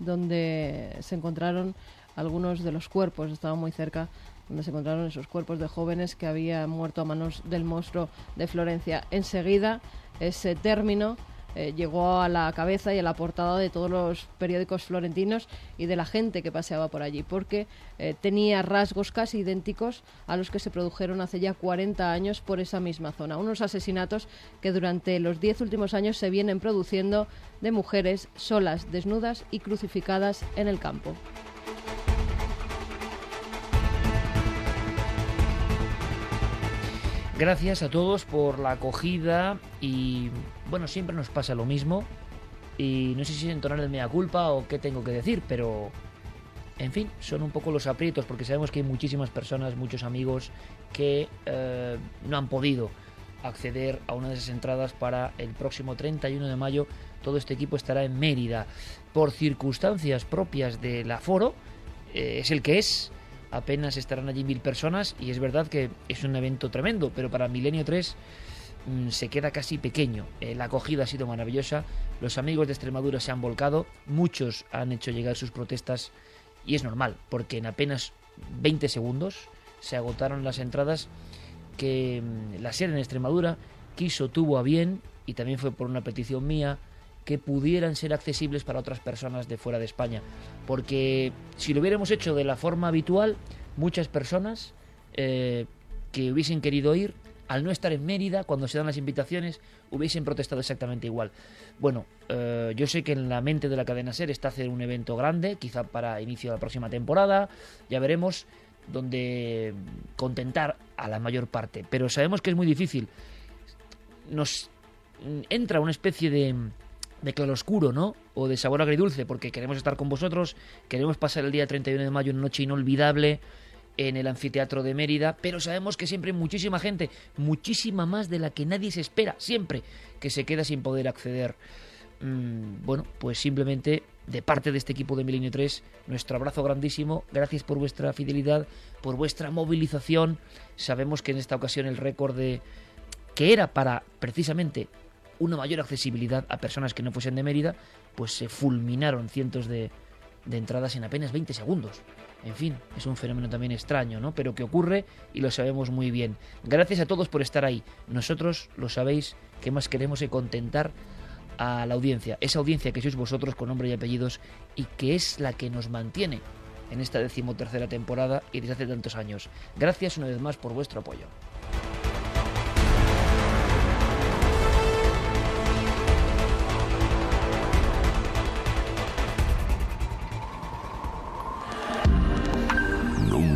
Donde 0.00 0.96
se 0.98 1.14
encontraron 1.14 1.76
algunos 2.16 2.64
de 2.64 2.72
los 2.72 2.88
cuerpos, 2.88 3.30
estaba 3.30 3.54
muy 3.54 3.70
cerca 3.70 4.08
donde 4.48 4.64
se 4.64 4.70
encontraron 4.70 5.06
esos 5.06 5.28
cuerpos 5.28 5.60
de 5.60 5.68
jóvenes 5.68 6.16
que 6.16 6.26
habían 6.26 6.68
muerto 6.68 7.02
a 7.02 7.04
manos 7.04 7.42
del 7.44 7.62
monstruo 7.62 8.08
de 8.34 8.48
Florencia. 8.48 9.04
Enseguida, 9.12 9.80
ese 10.18 10.56
término 10.56 11.16
eh, 11.54 11.72
llegó 11.76 12.20
a 12.20 12.28
la 12.28 12.52
cabeza 12.52 12.94
y 12.94 12.98
a 12.98 13.02
la 13.02 13.14
portada 13.14 13.58
de 13.58 13.70
todos 13.70 13.90
los 13.90 14.28
periódicos 14.38 14.84
florentinos 14.84 15.48
y 15.78 15.86
de 15.86 15.96
la 15.96 16.04
gente 16.04 16.42
que 16.42 16.52
paseaba 16.52 16.88
por 16.88 17.02
allí, 17.02 17.22
porque 17.22 17.66
eh, 17.98 18.14
tenía 18.20 18.62
rasgos 18.62 19.12
casi 19.12 19.38
idénticos 19.38 20.02
a 20.26 20.36
los 20.36 20.50
que 20.50 20.58
se 20.58 20.70
produjeron 20.70 21.20
hace 21.20 21.40
ya 21.40 21.54
40 21.54 22.12
años 22.12 22.40
por 22.40 22.60
esa 22.60 22.80
misma 22.80 23.12
zona. 23.12 23.38
Unos 23.38 23.60
asesinatos 23.60 24.28
que 24.60 24.72
durante 24.72 25.18
los 25.20 25.40
10 25.40 25.60
últimos 25.62 25.94
años 25.94 26.16
se 26.16 26.30
vienen 26.30 26.60
produciendo 26.60 27.26
de 27.60 27.72
mujeres 27.72 28.28
solas, 28.36 28.90
desnudas 28.90 29.44
y 29.50 29.60
crucificadas 29.60 30.44
en 30.56 30.68
el 30.68 30.78
campo. 30.78 31.14
Gracias 37.40 37.82
a 37.82 37.88
todos 37.88 38.26
por 38.26 38.58
la 38.58 38.72
acogida 38.72 39.58
y 39.80 40.28
bueno, 40.70 40.86
siempre 40.86 41.14
nos 41.14 41.28
pasa 41.28 41.54
lo 41.54 41.64
mismo 41.64 42.04
y 42.78 43.14
no 43.16 43.24
sé 43.24 43.32
si 43.32 43.50
entonar 43.50 43.80
el 43.80 43.90
mea 43.90 44.08
culpa 44.08 44.50
o 44.50 44.66
qué 44.66 44.78
tengo 44.78 45.04
que 45.04 45.10
decir, 45.10 45.42
pero 45.46 45.90
en 46.78 46.92
fin, 46.92 47.10
son 47.20 47.42
un 47.42 47.50
poco 47.50 47.70
los 47.70 47.86
aprietos 47.86 48.24
porque 48.24 48.44
sabemos 48.44 48.70
que 48.70 48.80
hay 48.80 48.86
muchísimas 48.86 49.28
personas, 49.30 49.76
muchos 49.76 50.02
amigos 50.02 50.50
que 50.92 51.28
eh, 51.44 51.98
no 52.28 52.36
han 52.38 52.48
podido 52.48 52.90
acceder 53.42 54.00
a 54.06 54.14
una 54.14 54.28
de 54.28 54.34
esas 54.34 54.48
entradas 54.48 54.92
para 54.92 55.32
el 55.38 55.50
próximo 55.50 55.96
31 55.96 56.46
de 56.46 56.56
mayo. 56.56 56.86
Todo 57.22 57.36
este 57.36 57.54
equipo 57.54 57.76
estará 57.76 58.04
en 58.04 58.18
Mérida. 58.18 58.66
Por 59.12 59.30
circunstancias 59.30 60.24
propias 60.24 60.80
del 60.80 61.10
aforo, 61.10 61.54
eh, 62.14 62.38
es 62.40 62.50
el 62.50 62.62
que 62.62 62.78
es 62.78 63.12
apenas 63.50 63.96
estarán 63.96 64.28
allí 64.28 64.44
mil 64.44 64.60
personas 64.60 65.16
y 65.18 65.30
es 65.30 65.38
verdad 65.38 65.66
que 65.66 65.90
es 66.08 66.24
un 66.24 66.36
evento 66.36 66.70
tremendo, 66.70 67.10
pero 67.14 67.30
para 67.30 67.48
Milenio 67.48 67.84
3 67.84 68.16
mm, 68.16 68.49
se 69.10 69.28
queda 69.28 69.50
casi 69.50 69.78
pequeño. 69.78 70.26
Eh, 70.40 70.54
la 70.54 70.64
acogida 70.64 71.04
ha 71.04 71.06
sido 71.06 71.26
maravillosa, 71.26 71.84
los 72.20 72.38
amigos 72.38 72.66
de 72.66 72.72
Extremadura 72.72 73.20
se 73.20 73.30
han 73.30 73.40
volcado, 73.40 73.86
muchos 74.06 74.64
han 74.72 74.92
hecho 74.92 75.10
llegar 75.10 75.36
sus 75.36 75.50
protestas 75.50 76.12
y 76.66 76.74
es 76.74 76.84
normal, 76.84 77.16
porque 77.28 77.58
en 77.58 77.66
apenas 77.66 78.12
20 78.60 78.88
segundos 78.88 79.48
se 79.80 79.96
agotaron 79.96 80.44
las 80.44 80.58
entradas 80.58 81.08
que 81.76 82.22
mm, 82.22 82.62
la 82.62 82.72
sede 82.72 82.92
en 82.92 82.98
Extremadura 82.98 83.56
quiso, 83.96 84.28
tuvo 84.28 84.58
a 84.58 84.62
bien, 84.62 85.00
y 85.26 85.34
también 85.34 85.58
fue 85.58 85.72
por 85.72 85.86
una 85.86 86.02
petición 86.02 86.46
mía, 86.46 86.78
que 87.24 87.38
pudieran 87.38 87.96
ser 87.96 88.12
accesibles 88.12 88.64
para 88.64 88.80
otras 88.80 89.00
personas 89.00 89.46
de 89.46 89.56
fuera 89.56 89.78
de 89.78 89.84
España. 89.84 90.22
Porque 90.66 91.32
si 91.56 91.74
lo 91.74 91.80
hubiéramos 91.80 92.10
hecho 92.10 92.34
de 92.34 92.44
la 92.44 92.56
forma 92.56 92.88
habitual, 92.88 93.36
muchas 93.76 94.08
personas 94.08 94.74
eh, 95.14 95.66
que 96.12 96.32
hubiesen 96.32 96.60
querido 96.60 96.94
ir, 96.94 97.14
al 97.50 97.64
no 97.64 97.72
estar 97.72 97.92
en 97.92 98.06
Mérida, 98.06 98.44
cuando 98.44 98.68
se 98.68 98.78
dan 98.78 98.86
las 98.86 98.96
invitaciones, 98.96 99.58
hubiesen 99.90 100.24
protestado 100.24 100.60
exactamente 100.60 101.08
igual. 101.08 101.32
Bueno, 101.80 102.06
eh, 102.28 102.72
yo 102.76 102.86
sé 102.86 103.02
que 103.02 103.10
en 103.10 103.28
la 103.28 103.40
mente 103.40 103.68
de 103.68 103.76
la 103.76 103.84
cadena 103.84 104.12
SER 104.12 104.30
está 104.30 104.48
hacer 104.48 104.68
un 104.68 104.80
evento 104.82 105.16
grande, 105.16 105.56
quizá 105.56 105.82
para 105.82 106.20
inicio 106.20 106.50
de 106.50 106.56
la 106.56 106.60
próxima 106.60 106.88
temporada, 106.88 107.48
ya 107.88 107.98
veremos, 107.98 108.46
donde 108.86 109.74
contentar 110.14 110.76
a 110.96 111.08
la 111.08 111.18
mayor 111.18 111.48
parte. 111.48 111.84
Pero 111.90 112.08
sabemos 112.08 112.40
que 112.40 112.50
es 112.50 112.56
muy 112.56 112.68
difícil. 112.68 113.08
Nos 114.30 114.70
entra 115.48 115.80
una 115.80 115.90
especie 115.90 116.30
de 116.30 116.54
de 117.20 117.34
claroscuro, 117.34 117.92
¿no? 117.92 118.14
O 118.32 118.48
de 118.48 118.56
sabor 118.56 118.80
agridulce, 118.80 119.26
porque 119.26 119.50
queremos 119.50 119.76
estar 119.76 119.96
con 119.96 120.08
vosotros, 120.08 120.56
queremos 120.88 121.18
pasar 121.18 121.44
el 121.44 121.52
día 121.52 121.66
31 121.66 122.02
de 122.04 122.10
mayo, 122.10 122.32
una 122.32 122.40
noche 122.40 122.62
inolvidable 122.62 123.40
en 123.96 124.16
el 124.16 124.26
anfiteatro 124.26 124.82
de 124.82 124.94
Mérida, 124.94 125.36
pero 125.40 125.60
sabemos 125.60 125.96
que 125.96 126.06
siempre 126.06 126.30
hay 126.30 126.36
muchísima 126.36 126.78
gente, 126.78 127.10
muchísima 127.36 128.06
más 128.06 128.28
de 128.28 128.38
la 128.38 128.50
que 128.50 128.66
nadie 128.66 128.90
se 128.90 129.00
espera, 129.00 129.34
siempre, 129.38 129.82
que 130.18 130.30
se 130.30 130.44
queda 130.44 130.64
sin 130.64 130.82
poder 130.82 131.08
acceder. 131.08 131.54
Mm, 132.20 132.84
bueno, 132.84 133.04
pues 133.18 133.38
simplemente 133.38 134.02
de 134.26 134.42
parte 134.42 134.72
de 134.72 134.78
este 134.78 134.92
equipo 134.92 135.16
de 135.16 135.24
Milenio 135.24 135.50
3, 135.50 135.82
nuestro 136.06 136.36
abrazo 136.36 136.62
grandísimo, 136.62 137.24
gracias 137.32 137.62
por 137.62 137.78
vuestra 137.78 138.12
fidelidad, 138.12 138.66
por 139.02 139.16
vuestra 139.16 139.50
movilización. 139.50 140.38
Sabemos 140.76 141.22
que 141.22 141.32
en 141.32 141.38
esta 141.38 141.56
ocasión 141.56 141.86
el 141.86 141.96
récord 141.96 142.36
de 142.36 142.60
que 143.34 143.52
era 143.52 143.72
para 143.72 144.02
precisamente 144.18 144.88
una 145.38 145.56
mayor 145.56 145.80
accesibilidad 145.80 146.44
a 146.48 146.58
personas 146.58 146.94
que 146.94 147.02
no 147.02 147.12
fuesen 147.12 147.34
de 147.34 147.42
Mérida, 147.42 147.74
pues 148.14 148.32
se 148.32 148.48
fulminaron 148.48 149.28
cientos 149.28 149.66
de, 149.66 149.90
de 150.44 150.56
entradas 150.58 150.96
en 150.96 151.04
apenas 151.04 151.32
20 151.32 151.54
segundos. 151.54 152.02
En 152.44 152.54
fin, 152.54 152.76
es 152.96 153.06
un 153.06 153.16
fenómeno 153.16 153.48
también 153.48 153.72
extraño, 153.72 154.20
¿no? 154.20 154.34
Pero 154.34 154.54
que 154.54 154.62
ocurre 154.62 155.04
y 155.34 155.40
lo 155.40 155.50
sabemos 155.50 155.90
muy 155.90 156.10
bien. 156.10 156.36
Gracias 156.64 157.00
a 157.00 157.06
todos 157.06 157.28
por 157.28 157.42
estar 157.42 157.64
ahí. 157.64 157.82
Nosotros 158.08 158.70
lo 158.76 158.88
sabéis 158.88 159.36
que 159.60 159.70
más 159.70 159.88
queremos 159.88 160.22
es 160.22 160.30
contentar 160.30 160.92
a 161.58 161.84
la 161.84 161.94
audiencia, 161.94 162.38
esa 162.40 162.58
audiencia 162.58 162.92
que 162.92 163.02
sois 163.02 163.16
vosotros 163.16 163.54
con 163.54 163.68
nombre 163.68 163.88
y 163.88 163.92
apellidos 163.92 164.40
y 164.76 164.84
que 164.96 165.14
es 165.14 165.40
la 165.40 165.52
que 165.52 165.68
nos 165.68 165.90
mantiene 165.90 166.40
en 166.90 167.00
esta 167.00 167.18
decimotercera 167.18 167.86
temporada 167.86 168.42
y 168.50 168.60
desde 168.60 168.72
hace 168.72 168.86
tantos 168.86 169.14
años. 169.14 169.50
Gracias 169.76 170.16
una 170.16 170.26
vez 170.26 170.40
más 170.40 170.56
por 170.56 170.72
vuestro 170.72 171.00
apoyo. 171.00 171.26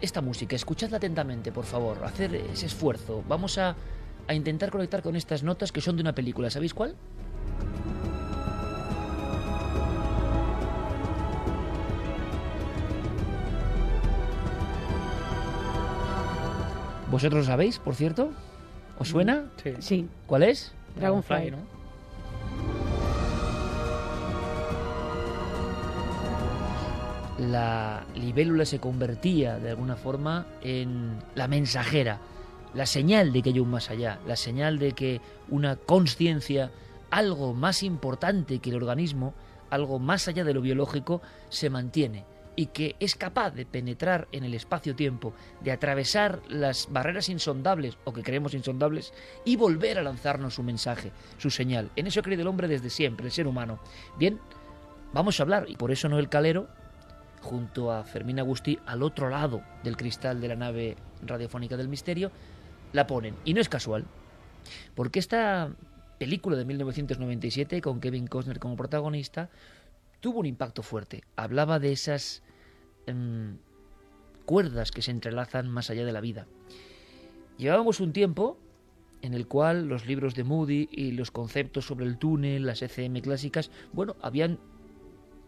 esta 0.00 0.20
música, 0.20 0.56
escuchadla 0.56 0.96
atentamente, 0.98 1.52
por 1.52 1.64
favor, 1.64 1.98
hacer 2.04 2.34
ese 2.34 2.66
esfuerzo. 2.66 3.22
Vamos 3.28 3.58
a, 3.58 3.76
a 4.26 4.34
intentar 4.34 4.70
conectar 4.70 5.02
con 5.02 5.16
estas 5.16 5.42
notas 5.42 5.72
que 5.72 5.80
son 5.80 5.96
de 5.96 6.02
una 6.02 6.14
película. 6.14 6.50
¿Sabéis 6.50 6.74
cuál? 6.74 6.94
¿Vosotros 17.10 17.40
lo 17.40 17.44
sabéis, 17.44 17.78
por 17.78 17.94
cierto? 17.94 18.30
¿Os 18.98 19.08
suena? 19.08 19.46
Sí. 19.62 19.72
Sí, 19.78 20.08
¿Cuál 20.26 20.42
es? 20.42 20.72
Dragonfly. 20.96 21.52
¿no? 21.52 21.77
La 27.38 28.04
libélula 28.14 28.64
se 28.64 28.80
convertía 28.80 29.58
de 29.58 29.70
alguna 29.70 29.96
forma 29.96 30.46
en 30.62 31.18
la 31.34 31.48
mensajera, 31.48 32.18
la 32.74 32.86
señal 32.86 33.32
de 33.32 33.42
que 33.42 33.50
hay 33.50 33.60
un 33.60 33.70
más 33.70 33.90
allá, 33.90 34.18
la 34.26 34.36
señal 34.36 34.78
de 34.78 34.92
que 34.92 35.20
una 35.48 35.76
conciencia, 35.76 36.70
algo 37.10 37.54
más 37.54 37.82
importante 37.82 38.58
que 38.58 38.70
el 38.70 38.76
organismo, 38.76 39.34
algo 39.70 39.98
más 39.98 40.28
allá 40.28 40.44
de 40.44 40.54
lo 40.54 40.60
biológico, 40.60 41.22
se 41.48 41.70
mantiene 41.70 42.24
y 42.56 42.66
que 42.66 42.96
es 42.98 43.14
capaz 43.14 43.52
de 43.52 43.64
penetrar 43.66 44.26
en 44.32 44.42
el 44.42 44.52
espacio-tiempo, 44.52 45.32
de 45.60 45.70
atravesar 45.70 46.40
las 46.48 46.90
barreras 46.90 47.28
insondables 47.28 47.96
o 48.02 48.12
que 48.12 48.24
creemos 48.24 48.52
insondables 48.52 49.12
y 49.44 49.54
volver 49.54 49.96
a 49.96 50.02
lanzarnos 50.02 50.54
su 50.54 50.64
mensaje, 50.64 51.12
su 51.36 51.50
señal. 51.50 51.90
En 51.94 52.08
eso 52.08 52.20
creído 52.20 52.42
el 52.42 52.48
hombre 52.48 52.66
desde 52.66 52.90
siempre, 52.90 53.26
el 53.26 53.32
ser 53.32 53.46
humano. 53.46 53.78
Bien, 54.18 54.40
vamos 55.12 55.38
a 55.38 55.44
hablar, 55.44 55.66
y 55.68 55.76
por 55.76 55.92
eso 55.92 56.08
Noel 56.08 56.28
Calero, 56.28 56.66
junto 57.40 57.92
a 57.92 58.04
Fermín 58.04 58.38
Agustí, 58.38 58.78
al 58.86 59.02
otro 59.02 59.28
lado 59.28 59.62
del 59.82 59.96
cristal 59.96 60.40
de 60.40 60.48
la 60.48 60.56
nave 60.56 60.96
radiofónica 61.22 61.76
del 61.76 61.88
misterio, 61.88 62.30
la 62.92 63.06
ponen. 63.06 63.34
Y 63.44 63.54
no 63.54 63.60
es 63.60 63.68
casual, 63.68 64.04
porque 64.94 65.18
esta 65.18 65.72
película 66.18 66.56
de 66.56 66.64
1997, 66.64 67.80
con 67.80 68.00
Kevin 68.00 68.26
Costner 68.26 68.58
como 68.58 68.76
protagonista, 68.76 69.50
tuvo 70.20 70.40
un 70.40 70.46
impacto 70.46 70.82
fuerte. 70.82 71.22
Hablaba 71.36 71.78
de 71.78 71.92
esas 71.92 72.42
em, 73.06 73.58
cuerdas 74.44 74.90
que 74.90 75.02
se 75.02 75.10
entrelazan 75.10 75.68
más 75.68 75.90
allá 75.90 76.04
de 76.04 76.12
la 76.12 76.20
vida. 76.20 76.46
Llevábamos 77.56 78.00
un 78.00 78.12
tiempo 78.12 78.58
en 79.22 79.34
el 79.34 79.46
cual 79.48 79.86
los 79.86 80.06
libros 80.06 80.34
de 80.34 80.44
Moody 80.44 80.88
y 80.92 81.12
los 81.12 81.30
conceptos 81.30 81.86
sobre 81.86 82.06
el 82.06 82.18
túnel, 82.18 82.66
las 82.66 82.82
ECM 82.82 83.20
clásicas, 83.20 83.70
bueno, 83.92 84.16
habían 84.22 84.58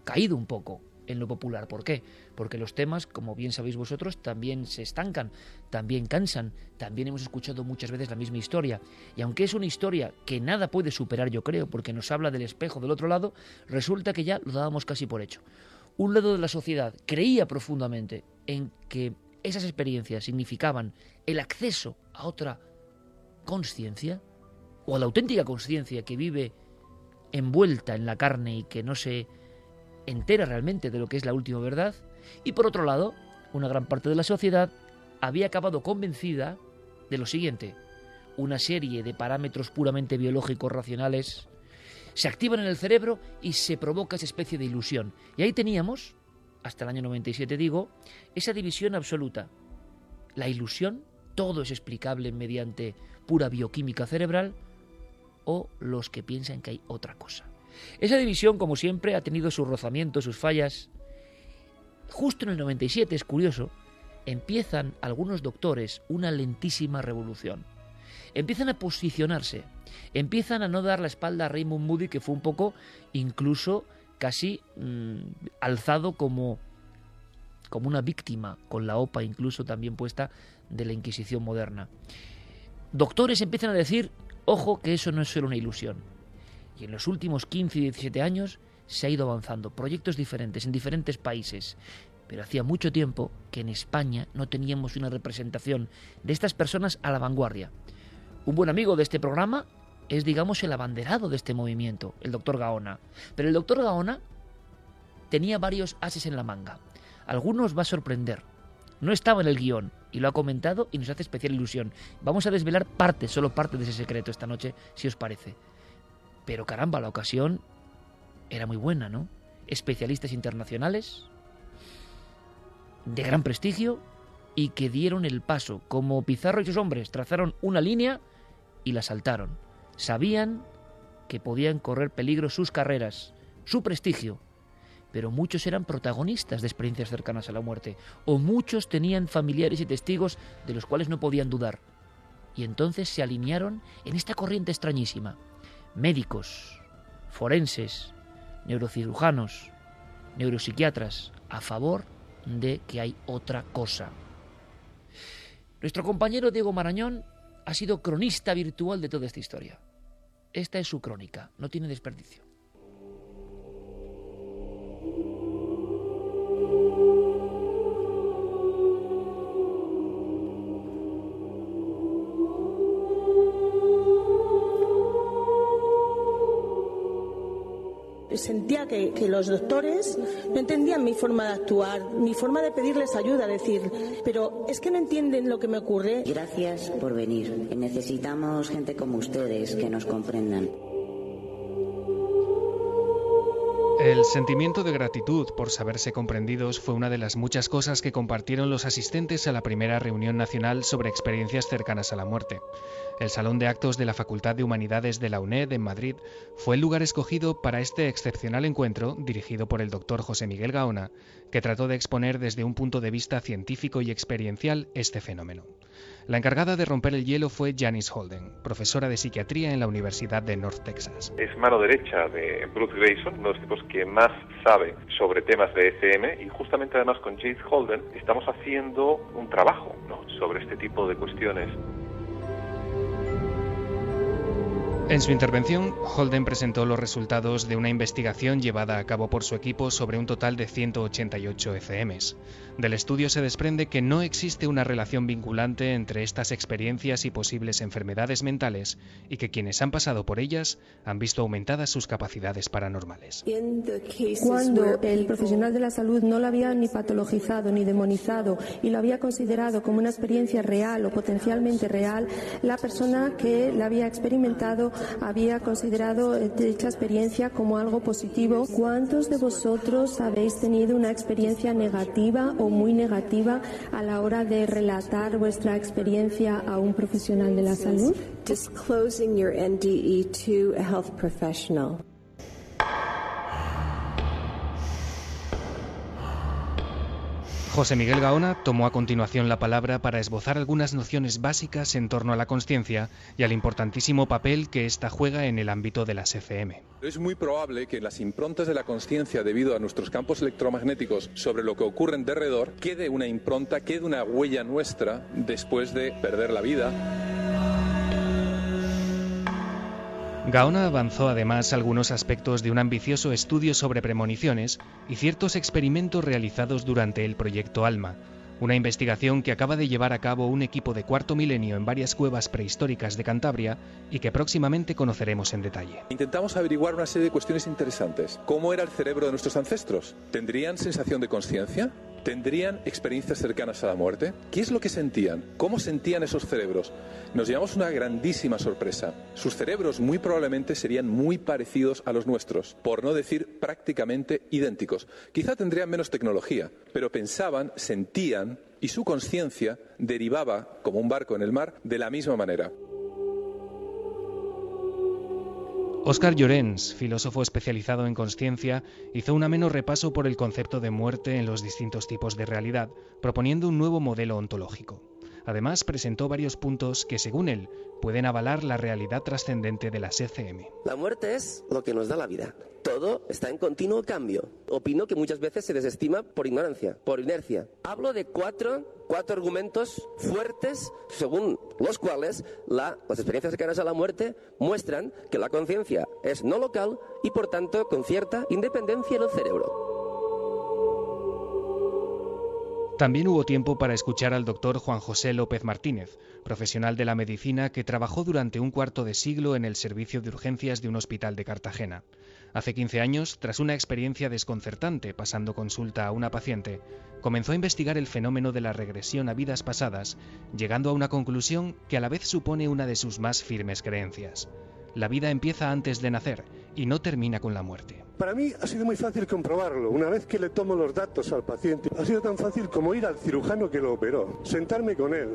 caído 0.04 0.36
un 0.36 0.46
poco 0.46 0.80
en 1.10 1.18
lo 1.18 1.28
popular. 1.28 1.68
¿Por 1.68 1.84
qué? 1.84 2.02
Porque 2.34 2.58
los 2.58 2.74
temas, 2.74 3.06
como 3.06 3.34
bien 3.34 3.52
sabéis 3.52 3.76
vosotros, 3.76 4.22
también 4.22 4.66
se 4.66 4.82
estancan, 4.82 5.30
también 5.70 6.06
cansan, 6.06 6.52
también 6.76 7.08
hemos 7.08 7.22
escuchado 7.22 7.64
muchas 7.64 7.90
veces 7.90 8.10
la 8.10 8.16
misma 8.16 8.38
historia. 8.38 8.80
Y 9.16 9.22
aunque 9.22 9.44
es 9.44 9.54
una 9.54 9.66
historia 9.66 10.12
que 10.24 10.40
nada 10.40 10.70
puede 10.70 10.90
superar, 10.90 11.30
yo 11.30 11.42
creo, 11.42 11.68
porque 11.68 11.92
nos 11.92 12.10
habla 12.10 12.30
del 12.30 12.42
espejo 12.42 12.80
del 12.80 12.90
otro 12.90 13.08
lado, 13.08 13.34
resulta 13.66 14.12
que 14.12 14.24
ya 14.24 14.40
lo 14.44 14.52
dábamos 14.52 14.84
casi 14.84 15.06
por 15.06 15.22
hecho. 15.22 15.40
Un 15.96 16.14
lado 16.14 16.32
de 16.32 16.38
la 16.38 16.48
sociedad 16.48 16.94
creía 17.06 17.46
profundamente 17.46 18.24
en 18.46 18.72
que 18.88 19.14
esas 19.42 19.64
experiencias 19.64 20.24
significaban 20.24 20.92
el 21.26 21.40
acceso 21.40 21.96
a 22.12 22.26
otra 22.26 22.60
conciencia, 23.44 24.20
o 24.86 24.96
a 24.96 24.98
la 24.98 25.04
auténtica 25.04 25.44
conciencia 25.44 26.04
que 26.04 26.16
vive 26.16 26.52
envuelta 27.32 27.94
en 27.94 28.06
la 28.06 28.16
carne 28.16 28.58
y 28.58 28.64
que 28.64 28.82
no 28.82 28.94
se 28.94 29.26
entera 30.06 30.44
realmente 30.44 30.90
de 30.90 30.98
lo 30.98 31.06
que 31.06 31.16
es 31.16 31.24
la 31.24 31.34
última 31.34 31.60
verdad, 31.60 31.94
y 32.44 32.52
por 32.52 32.66
otro 32.66 32.84
lado, 32.84 33.14
una 33.52 33.68
gran 33.68 33.86
parte 33.86 34.08
de 34.08 34.14
la 34.14 34.22
sociedad 34.22 34.70
había 35.20 35.46
acabado 35.46 35.82
convencida 35.82 36.56
de 37.10 37.18
lo 37.18 37.26
siguiente, 37.26 37.74
una 38.36 38.58
serie 38.58 39.02
de 39.02 39.14
parámetros 39.14 39.70
puramente 39.70 40.16
biológicos 40.16 40.72
racionales 40.72 41.48
se 42.14 42.28
activan 42.28 42.60
en 42.60 42.66
el 42.66 42.76
cerebro 42.76 43.18
y 43.40 43.52
se 43.52 43.76
provoca 43.76 44.16
esa 44.16 44.24
especie 44.24 44.58
de 44.58 44.64
ilusión. 44.64 45.12
Y 45.36 45.42
ahí 45.42 45.52
teníamos, 45.52 46.14
hasta 46.62 46.84
el 46.84 46.90
año 46.90 47.02
97 47.02 47.56
digo, 47.56 47.88
esa 48.34 48.52
división 48.52 48.94
absoluta. 48.94 49.48
La 50.34 50.48
ilusión, 50.48 51.04
todo 51.34 51.62
es 51.62 51.70
explicable 51.70 52.32
mediante 52.32 52.94
pura 53.26 53.48
bioquímica 53.48 54.06
cerebral, 54.06 54.54
o 55.44 55.68
los 55.80 56.10
que 56.10 56.22
piensan 56.22 56.60
que 56.60 56.72
hay 56.72 56.80
otra 56.86 57.14
cosa. 57.14 57.49
Esa 58.00 58.16
división, 58.16 58.58
como 58.58 58.76
siempre, 58.76 59.14
ha 59.14 59.22
tenido 59.22 59.50
sus 59.50 59.66
rozamientos, 59.66 60.24
sus 60.24 60.36
fallas. 60.36 60.88
Justo 62.10 62.44
en 62.44 62.50
el 62.50 62.58
97, 62.58 63.14
es 63.14 63.24
curioso, 63.24 63.70
empiezan 64.26 64.94
algunos 65.00 65.42
doctores 65.42 66.02
una 66.08 66.30
lentísima 66.30 67.02
revolución. 67.02 67.64
Empiezan 68.34 68.68
a 68.68 68.78
posicionarse, 68.78 69.64
empiezan 70.14 70.62
a 70.62 70.68
no 70.68 70.82
dar 70.82 71.00
la 71.00 71.06
espalda 71.06 71.46
a 71.46 71.48
Raymond 71.48 71.84
Moody, 71.84 72.08
que 72.08 72.20
fue 72.20 72.34
un 72.34 72.40
poco 72.40 72.74
incluso 73.12 73.84
casi 74.18 74.60
mm, 74.76 75.20
alzado 75.60 76.12
como, 76.12 76.58
como 77.70 77.88
una 77.88 78.02
víctima, 78.02 78.58
con 78.68 78.86
la 78.86 78.98
OPA 78.98 79.22
incluso 79.22 79.64
también 79.64 79.96
puesta 79.96 80.30
de 80.68 80.84
la 80.84 80.92
Inquisición 80.92 81.42
moderna. 81.42 81.88
Doctores 82.92 83.40
empiezan 83.40 83.70
a 83.70 83.74
decir, 83.74 84.10
ojo, 84.44 84.80
que 84.80 84.94
eso 84.94 85.10
no 85.10 85.22
es 85.22 85.28
solo 85.28 85.46
una 85.46 85.56
ilusión. 85.56 85.96
Y 86.80 86.84
en 86.84 86.92
los 86.92 87.06
últimos 87.06 87.44
15 87.44 87.78
y 87.78 87.82
17 87.82 88.22
años 88.22 88.58
se 88.86 89.06
ha 89.06 89.10
ido 89.10 89.30
avanzando, 89.30 89.70
proyectos 89.70 90.16
diferentes 90.16 90.64
en 90.64 90.72
diferentes 90.72 91.18
países. 91.18 91.76
Pero 92.26 92.42
hacía 92.42 92.62
mucho 92.62 92.90
tiempo 92.90 93.30
que 93.50 93.60
en 93.60 93.68
España 93.68 94.28
no 94.32 94.48
teníamos 94.48 94.96
una 94.96 95.10
representación 95.10 95.90
de 96.22 96.32
estas 96.32 96.54
personas 96.54 96.98
a 97.02 97.10
la 97.10 97.18
vanguardia. 97.18 97.70
Un 98.46 98.54
buen 98.54 98.70
amigo 98.70 98.96
de 98.96 99.02
este 99.02 99.20
programa 99.20 99.66
es, 100.08 100.24
digamos, 100.24 100.62
el 100.62 100.72
abanderado 100.72 101.28
de 101.28 101.36
este 101.36 101.52
movimiento, 101.52 102.14
el 102.22 102.32
doctor 102.32 102.56
Gaona. 102.56 102.98
Pero 103.34 103.48
el 103.48 103.54
doctor 103.54 103.82
Gaona 103.82 104.20
tenía 105.28 105.58
varios 105.58 105.96
ases 106.00 106.24
en 106.24 106.34
la 106.34 106.42
manga. 106.42 106.78
Algunos 107.26 107.76
va 107.76 107.82
a 107.82 107.84
sorprender. 107.84 108.42
No 109.00 109.12
estaba 109.12 109.42
en 109.42 109.48
el 109.48 109.58
guion 109.58 109.92
y 110.12 110.20
lo 110.20 110.28
ha 110.28 110.32
comentado 110.32 110.88
y 110.92 110.98
nos 110.98 111.10
hace 111.10 111.22
especial 111.22 111.54
ilusión. 111.54 111.92
Vamos 112.22 112.46
a 112.46 112.50
desvelar 112.50 112.86
parte, 112.86 113.28
solo 113.28 113.54
parte 113.54 113.76
de 113.76 113.84
ese 113.84 113.92
secreto 113.92 114.30
esta 114.30 114.46
noche, 114.46 114.74
si 114.94 115.06
os 115.06 115.16
parece. 115.16 115.54
Pero 116.44 116.66
caramba, 116.66 117.00
la 117.00 117.08
ocasión 117.08 117.60
era 118.48 118.66
muy 118.66 118.76
buena, 118.76 119.08
¿no? 119.08 119.28
Especialistas 119.66 120.32
internacionales 120.32 121.24
de 123.04 123.22
gran 123.22 123.42
prestigio 123.42 124.00
y 124.54 124.70
que 124.70 124.90
dieron 124.90 125.24
el 125.24 125.40
paso, 125.40 125.80
como 125.88 126.22
Pizarro 126.22 126.60
y 126.60 126.66
sus 126.66 126.76
hombres, 126.76 127.10
trazaron 127.10 127.54
una 127.62 127.80
línea 127.80 128.20
y 128.84 128.92
la 128.92 129.02
saltaron. 129.02 129.58
Sabían 129.96 130.62
que 131.28 131.40
podían 131.40 131.78
correr 131.78 132.10
peligro 132.10 132.50
sus 132.50 132.72
carreras, 132.72 133.34
su 133.64 133.82
prestigio, 133.82 134.40
pero 135.12 135.30
muchos 135.30 135.66
eran 135.66 135.84
protagonistas 135.84 136.60
de 136.60 136.68
experiencias 136.68 137.08
cercanas 137.08 137.48
a 137.48 137.52
la 137.52 137.60
muerte, 137.60 137.96
o 138.24 138.38
muchos 138.38 138.88
tenían 138.88 139.28
familiares 139.28 139.80
y 139.80 139.86
testigos 139.86 140.38
de 140.66 140.74
los 140.74 140.86
cuales 140.86 141.08
no 141.08 141.20
podían 141.20 141.50
dudar. 141.50 141.80
Y 142.56 142.64
entonces 142.64 143.08
se 143.08 143.22
alinearon 143.22 143.80
en 144.04 144.16
esta 144.16 144.34
corriente 144.34 144.72
extrañísima 144.72 145.36
médicos, 145.94 146.80
forenses, 147.30 148.12
neurocirujanos, 148.66 149.70
neuropsiquiatras, 150.36 151.32
a 151.48 151.60
favor 151.60 152.04
de 152.46 152.80
que 152.86 153.00
hay 153.00 153.16
otra 153.26 153.64
cosa. 153.72 154.10
Nuestro 155.80 156.04
compañero 156.04 156.50
Diego 156.50 156.72
Marañón 156.72 157.24
ha 157.64 157.74
sido 157.74 158.02
cronista 158.02 158.54
virtual 158.54 159.00
de 159.00 159.08
toda 159.08 159.26
esta 159.26 159.40
historia. 159.40 159.78
Esta 160.52 160.78
es 160.78 160.88
su 160.88 161.00
crónica, 161.00 161.50
no 161.58 161.68
tiene 161.68 161.88
desperdicio. 161.88 162.49
Sentía 178.34 178.86
que, 178.86 179.12
los 179.28 179.46
doctores 179.46 180.18
no 180.52 180.58
entendían 180.58 181.04
mi 181.04 181.14
forma 181.14 181.44
de 181.44 181.52
actuar, 181.54 182.10
mi 182.14 182.34
forma 182.34 182.62
de 182.62 182.72
pedirles 182.72 183.14
ayuda, 183.14 183.46
decir, 183.46 183.82
pero 184.24 184.66
es 184.68 184.80
que 184.80 184.90
no 184.90 184.98
entienden 184.98 185.48
lo 185.48 185.58
que 185.58 185.68
me 185.68 185.78
ocurre. 185.78 186.24
Gracias 186.26 186.90
por 186.90 187.14
venir. 187.14 187.68
Necesitamos 187.76 188.68
gente 188.68 188.96
como 188.96 189.18
ustedes 189.18 189.76
que 189.76 189.88
nos 189.88 190.04
comprendan. 190.06 190.68
El 194.02 194.24
sentimiento 194.24 194.82
de 194.82 194.92
gratitud 194.92 195.48
por 195.54 195.68
saberse 195.68 196.10
comprendidos 196.10 196.80
fue 196.80 196.94
una 196.94 197.10
de 197.10 197.18
las 197.18 197.36
muchas 197.36 197.68
cosas 197.68 198.00
que 198.00 198.12
compartieron 198.12 198.70
los 198.70 198.86
asistentes 198.86 199.46
a 199.46 199.52
la 199.52 199.60
primera 199.60 199.98
reunión 199.98 200.38
nacional 200.38 200.84
sobre 200.84 201.10
experiencias 201.10 201.68
cercanas 201.68 202.10
a 202.10 202.16
la 202.16 202.24
muerte. 202.24 202.60
El 203.20 203.28
Salón 203.28 203.58
de 203.58 203.66
Actos 203.66 203.98
de 203.98 204.06
la 204.06 204.14
Facultad 204.14 204.56
de 204.56 204.64
Humanidades 204.64 205.20
de 205.20 205.28
la 205.28 205.38
UNED 205.38 205.74
en 205.74 205.82
Madrid 205.82 206.16
fue 206.56 206.76
el 206.76 206.80
lugar 206.80 207.02
escogido 207.02 207.60
para 207.60 207.80
este 207.82 208.08
excepcional 208.08 208.64
encuentro 208.64 209.18
dirigido 209.18 209.68
por 209.68 209.82
el 209.82 209.90
doctor 209.90 210.22
José 210.22 210.46
Miguel 210.46 210.72
Gaona, 210.72 211.10
que 211.52 211.60
trató 211.60 211.86
de 211.86 211.96
exponer 211.96 212.38
desde 212.38 212.64
un 212.64 212.72
punto 212.72 213.02
de 213.02 213.10
vista 213.10 213.38
científico 213.42 214.00
y 214.00 214.10
experiencial 214.10 214.88
este 214.94 215.20
fenómeno. 215.20 215.64
La 216.30 216.36
encargada 216.36 216.76
de 216.76 216.84
romper 216.84 217.12
el 217.16 217.24
hielo 217.24 217.48
fue 217.48 217.74
Janice 217.76 218.12
Holden, 218.14 218.52
profesora 218.62 219.08
de 219.08 219.16
psiquiatría 219.16 219.72
en 219.72 219.80
la 219.80 219.88
Universidad 219.88 220.44
de 220.44 220.56
North 220.56 220.84
Texas. 220.84 221.34
Es 221.36 221.58
mano 221.58 221.80
derecha 221.80 222.28
de 222.28 222.66
Bruce 222.72 222.94
Grayson, 222.94 223.34
uno 223.40 223.48
de 223.48 223.54
los 223.54 223.62
tipos 223.62 223.82
que 223.88 224.04
más 224.04 224.30
sabe 224.64 224.94
sobre 225.18 225.42
temas 225.42 225.74
de 225.74 225.88
ECM 225.88 226.40
y 226.40 226.48
justamente 226.48 226.98
además 226.98 227.18
con 227.18 227.36
Janice 227.36 227.60
Holden 227.68 228.00
estamos 228.14 228.44
haciendo 228.44 229.16
un 229.34 229.50
trabajo 229.50 229.96
sobre 230.38 230.62
este 230.62 230.76
tipo 230.76 231.08
de 231.08 231.16
cuestiones. 231.16 231.68
En 235.10 235.20
su 235.20 235.32
intervención, 235.32 235.92
Holden 236.16 236.44
presentó 236.44 236.86
los 236.86 236.96
resultados 236.96 237.66
de 237.66 237.74
una 237.74 237.88
investigación 237.88 238.62
llevada 238.62 238.96
a 238.98 239.04
cabo 239.06 239.28
por 239.28 239.42
su 239.42 239.56
equipo 239.56 239.90
sobre 239.90 240.18
un 240.18 240.26
total 240.26 240.54
de 240.54 240.68
188 240.68 241.74
ECMs. 241.74 242.36
Del 242.78 242.92
estudio 242.92 243.28
se 243.28 243.42
desprende 243.42 243.86
que 243.86 244.02
no 244.02 244.22
existe 244.22 244.68
una 244.68 244.84
relación 244.84 245.26
vinculante 245.26 245.94
entre 245.94 246.22
estas 246.22 246.52
experiencias 246.52 247.24
y 247.24 247.32
posibles 247.32 247.80
enfermedades 247.80 248.44
mentales 248.44 248.98
y 249.28 249.36
que 249.36 249.50
quienes 249.50 249.82
han 249.82 249.90
pasado 249.90 250.24
por 250.24 250.38
ellas 250.38 250.78
han 251.04 251.18
visto 251.18 251.42
aumentadas 251.42 251.90
sus 251.90 252.06
capacidades 252.06 252.68
paranormales. 252.68 253.44
Cuando 254.46 255.00
el 255.02 255.26
profesional 255.26 255.72
de 255.72 255.80
la 255.80 255.90
salud 255.90 256.22
no 256.22 256.38
lo 256.38 256.46
había 256.46 256.72
ni 256.72 256.86
patologizado 256.86 257.72
ni 257.72 257.84
demonizado 257.84 258.58
y 258.80 258.90
lo 258.90 258.98
había 258.98 259.18
considerado 259.18 259.82
como 259.82 259.98
una 259.98 260.10
experiencia 260.10 260.62
real 260.62 261.04
o 261.04 261.10
potencialmente 261.10 261.88
real, 261.88 262.28
la 262.62 262.76
persona 262.76 263.34
que 263.36 263.72
la 263.72 263.86
había 263.86 264.06
experimentado 264.06 264.92
había 265.20 265.60
considerado 265.60 266.38
dicha 266.38 266.88
experiencia 266.88 267.50
como 267.50 267.78
algo 267.78 268.00
positivo. 268.00 268.66
¿Cuántos 268.66 269.28
de 269.30 269.36
vosotros 269.36 270.20
habéis 270.20 270.60
tenido 270.60 270.96
una 270.96 271.10
experiencia 271.10 271.74
negativa 271.74 272.54
o 272.58 272.68
muy 272.68 272.92
negativa 272.92 273.60
a 273.92 274.02
la 274.02 274.20
hora 274.20 274.44
de 274.44 274.66
relatar 274.66 275.38
vuestra 275.38 275.76
experiencia 275.76 276.58
a 276.66 276.78
un 276.78 276.94
profesional 276.94 277.56
de 277.56 277.62
la 277.62 277.76
salud? 277.76 278.14
Disclosing 278.46 279.36
your 279.36 279.52
NDE 279.52 280.24
to 280.46 280.74
a 280.76 280.82
health 280.82 281.10
professional. 281.16 281.98
José 287.72 287.94
Miguel 287.94 288.20
Gaona 288.20 288.64
tomó 288.64 288.84
a 288.84 288.90
continuación 288.90 289.48
la 289.48 289.60
palabra 289.60 290.02
para 290.02 290.18
esbozar 290.18 290.58
algunas 290.58 290.92
nociones 290.92 291.40
básicas 291.40 291.94
en 291.94 292.08
torno 292.08 292.32
a 292.32 292.36
la 292.36 292.46
conciencia 292.46 293.10
y 293.36 293.44
al 293.44 293.52
importantísimo 293.52 294.26
papel 294.26 294.68
que 294.68 294.86
ésta 294.86 295.08
juega 295.08 295.46
en 295.46 295.60
el 295.60 295.68
ámbito 295.68 296.04
de 296.04 296.14
las 296.14 296.34
ECM. 296.34 296.72
Es 297.00 297.18
muy 297.18 297.36
probable 297.36 297.86
que 297.86 298.00
las 298.00 298.18
improntas 298.18 298.66
de 298.66 298.74
la 298.74 298.82
conciencia, 298.82 299.44
debido 299.44 299.76
a 299.76 299.78
nuestros 299.78 300.10
campos 300.10 300.42
electromagnéticos 300.42 301.30
sobre 301.34 301.62
lo 301.62 301.76
que 301.76 301.84
ocurre 301.84 302.16
en 302.16 302.24
derredor, 302.24 302.72
quede 302.72 303.08
una 303.08 303.28
impronta, 303.28 303.82
quede 303.82 304.04
una 304.04 304.24
huella 304.24 304.64
nuestra 304.64 305.24
después 305.34 305.94
de 305.94 306.10
perder 306.10 306.50
la 306.50 306.62
vida. 306.62 306.90
Gaona 310.46 310.86
avanzó 310.86 311.28
además 311.28 311.72
algunos 311.72 312.10
aspectos 312.10 312.62
de 312.62 312.70
un 312.70 312.78
ambicioso 312.78 313.30
estudio 313.32 313.74
sobre 313.74 314.00
premoniciones 314.00 314.78
y 315.08 315.16
ciertos 315.16 315.54
experimentos 315.54 316.24
realizados 316.24 316.84
durante 316.86 317.24
el 317.24 317.36
proyecto 317.36 317.84
ALMA, 317.84 318.16
una 318.58 318.74
investigación 318.74 319.42
que 319.42 319.52
acaba 319.52 319.76
de 319.76 319.86
llevar 319.86 320.12
a 320.12 320.18
cabo 320.18 320.46
un 320.46 320.62
equipo 320.62 320.94
de 320.94 321.04
cuarto 321.04 321.36
milenio 321.36 321.76
en 321.76 321.84
varias 321.84 322.14
cuevas 322.14 322.48
prehistóricas 322.48 323.16
de 323.16 323.24
Cantabria 323.24 323.78
y 324.10 324.18
que 324.18 324.32
próximamente 324.32 324.94
conoceremos 324.94 325.52
en 325.52 325.62
detalle. 325.62 326.02
Intentamos 326.08 326.56
averiguar 326.56 326.94
una 326.94 327.06
serie 327.06 327.26
de 327.26 327.32
cuestiones 327.32 327.66
interesantes. 327.66 328.40
¿Cómo 328.46 328.72
era 328.72 328.82
el 328.82 328.88
cerebro 328.88 329.26
de 329.26 329.32
nuestros 329.32 329.56
ancestros? 329.56 330.14
¿Tendrían 330.30 330.78
sensación 330.78 331.20
de 331.20 331.28
conciencia? 331.28 331.90
¿Tendrían 332.22 332.80
experiencias 332.84 333.38
cercanas 333.38 333.82
a 333.82 333.86
la 333.86 333.94
muerte? 333.94 334.34
¿Qué 334.50 334.60
es 334.60 334.70
lo 334.70 334.78
que 334.78 334.90
sentían? 334.90 335.42
¿Cómo 335.56 335.78
sentían 335.78 336.22
esos 336.22 336.46
cerebros? 336.46 336.92
Nos 337.32 337.48
llevamos 337.48 337.76
una 337.76 337.88
grandísima 337.90 338.58
sorpresa. 338.58 339.14
Sus 339.34 339.56
cerebros 339.56 340.00
muy 340.00 340.18
probablemente 340.18 340.74
serían 340.74 341.08
muy 341.08 341.38
parecidos 341.38 342.02
a 342.04 342.12
los 342.12 342.26
nuestros, 342.26 342.76
por 342.82 343.02
no 343.04 343.14
decir 343.14 343.58
prácticamente 343.58 344.42
idénticos. 344.50 345.08
Quizá 345.32 345.56
tendrían 345.56 345.88
menos 345.88 346.10
tecnología, 346.10 346.70
pero 346.92 347.10
pensaban, 347.10 347.72
sentían 347.76 348.58
y 348.80 348.88
su 348.88 349.04
conciencia 349.04 349.78
derivaba, 349.98 350.80
como 350.82 351.00
un 351.00 351.08
barco 351.08 351.36
en 351.36 351.42
el 351.42 351.52
mar, 351.52 351.74
de 351.84 351.98
la 351.98 352.10
misma 352.10 352.36
manera. 352.36 352.70
Oscar 356.02 356.34
Llorens, 356.34 356.94
filósofo 356.94 357.42
especializado 357.42 358.06
en 358.06 358.14
conciencia, 358.14 358.82
hizo 359.12 359.34
un 359.34 359.42
ameno 359.42 359.68
repaso 359.68 360.14
por 360.14 360.26
el 360.26 360.34
concepto 360.34 360.80
de 360.80 360.90
muerte 360.90 361.36
en 361.36 361.44
los 361.44 361.62
distintos 361.62 362.06
tipos 362.06 362.38
de 362.38 362.46
realidad, 362.46 362.88
proponiendo 363.20 363.68
un 363.68 363.76
nuevo 363.76 364.00
modelo 364.00 364.38
ontológico. 364.38 365.02
Además, 365.46 365.84
presentó 365.84 366.28
varios 366.28 366.56
puntos 366.56 367.06
que, 367.06 367.18
según 367.18 367.48
él, 367.48 367.68
pueden 368.00 368.26
avalar 368.26 368.64
la 368.64 368.76
realidad 368.76 369.22
trascendente 369.22 369.90
de 369.90 370.00
las 370.00 370.20
ECM. 370.20 370.66
La 370.84 370.96
muerte 370.96 371.34
es 371.34 371.64
lo 371.70 371.82
que 371.82 371.94
nos 371.94 372.08
da 372.08 372.16
la 372.16 372.26
vida. 372.26 372.54
Todo 372.82 373.22
está 373.28 373.50
en 373.50 373.58
continuo 373.58 374.02
cambio. 374.02 374.48
Opino 374.70 375.06
que 375.06 375.14
muchas 375.14 375.38
veces 375.38 375.66
se 375.66 375.74
desestima 375.74 376.22
por 376.22 376.46
ignorancia, 376.46 376.96
por 377.04 377.20
inercia. 377.20 377.68
Hablo 377.82 378.14
de 378.14 378.24
cuatro, 378.24 379.04
cuatro 379.06 379.36
argumentos 379.36 380.08
fuertes 380.16 380.90
según 381.08 381.58
los 381.78 381.98
cuales 381.98 382.44
las 382.66 382.96
experiencias 383.10 383.50
cercanas 383.50 383.78
a 383.78 383.84
la 383.84 383.92
muerte 383.92 384.34
muestran 384.58 385.12
que 385.30 385.38
la 385.38 385.50
conciencia 385.50 386.08
es 386.22 386.42
no 386.42 386.58
local 386.58 386.98
y 387.22 387.30
por 387.30 387.48
tanto 387.48 387.86
con 387.86 388.02
cierta 388.02 388.46
independencia 388.48 389.18
del 389.18 389.30
cerebro. 389.30 389.89
También 393.00 393.28
hubo 393.28 393.44
tiempo 393.44 393.78
para 393.78 393.94
escuchar 393.94 394.34
al 394.34 394.44
doctor 394.44 394.76
Juan 394.76 395.00
José 395.00 395.32
López 395.32 395.64
Martínez, 395.64 396.18
profesional 396.44 396.98
de 396.98 397.06
la 397.06 397.14
medicina 397.14 397.72
que 397.72 397.82
trabajó 397.82 398.24
durante 398.24 398.60
un 398.60 398.70
cuarto 398.70 399.04
de 399.04 399.14
siglo 399.14 399.56
en 399.56 399.64
el 399.64 399.74
servicio 399.74 400.20
de 400.20 400.28
urgencias 400.28 400.82
de 400.82 400.88
un 400.90 400.96
hospital 400.96 401.34
de 401.34 401.46
Cartagena. 401.46 402.04
Hace 402.52 402.74
15 402.74 403.00
años, 403.00 403.38
tras 403.38 403.58
una 403.58 403.72
experiencia 403.72 404.28
desconcertante 404.28 405.14
pasando 405.14 405.54
consulta 405.54 406.06
a 406.06 406.12
una 406.12 406.30
paciente, 406.30 406.82
comenzó 407.22 407.52
a 407.52 407.54
investigar 407.54 407.96
el 407.96 408.06
fenómeno 408.06 408.52
de 408.52 408.60
la 408.60 408.74
regresión 408.74 409.30
a 409.30 409.32
vidas 409.32 409.62
pasadas, 409.62 410.18
llegando 410.54 410.90
a 410.90 410.92
una 410.92 411.08
conclusión 411.08 411.76
que 411.88 411.96
a 411.96 412.00
la 412.00 412.10
vez 412.10 412.26
supone 412.26 412.68
una 412.68 412.86
de 412.86 412.96
sus 412.96 413.18
más 413.18 413.42
firmes 413.42 413.80
creencias. 413.80 414.50
La 414.94 415.08
vida 415.08 415.30
empieza 415.30 415.70
antes 415.70 416.02
de 416.02 416.10
nacer 416.10 416.44
y 416.74 416.86
no 416.86 417.00
termina 417.00 417.40
con 417.40 417.54
la 417.54 417.62
muerte. 417.62 418.04
Para 418.20 418.34
mí 418.34 418.52
ha 418.60 418.66
sido 418.66 418.84
muy 418.84 418.96
fácil 418.96 419.26
comprobarlo. 419.26 419.90
Una 419.90 420.10
vez 420.10 420.26
que 420.26 420.38
le 420.38 420.50
tomo 420.50 420.74
los 420.74 420.92
datos 420.92 421.32
al 421.32 421.42
paciente, 421.42 421.88
ha 421.96 422.04
sido 422.04 422.20
tan 422.20 422.36
fácil 422.36 422.68
como 422.68 422.94
ir 422.94 423.06
al 423.06 423.16
cirujano 423.16 423.70
que 423.70 423.78
lo 423.78 423.94
operó, 423.94 424.40
sentarme 424.44 424.94
con 424.94 425.14
él 425.14 425.30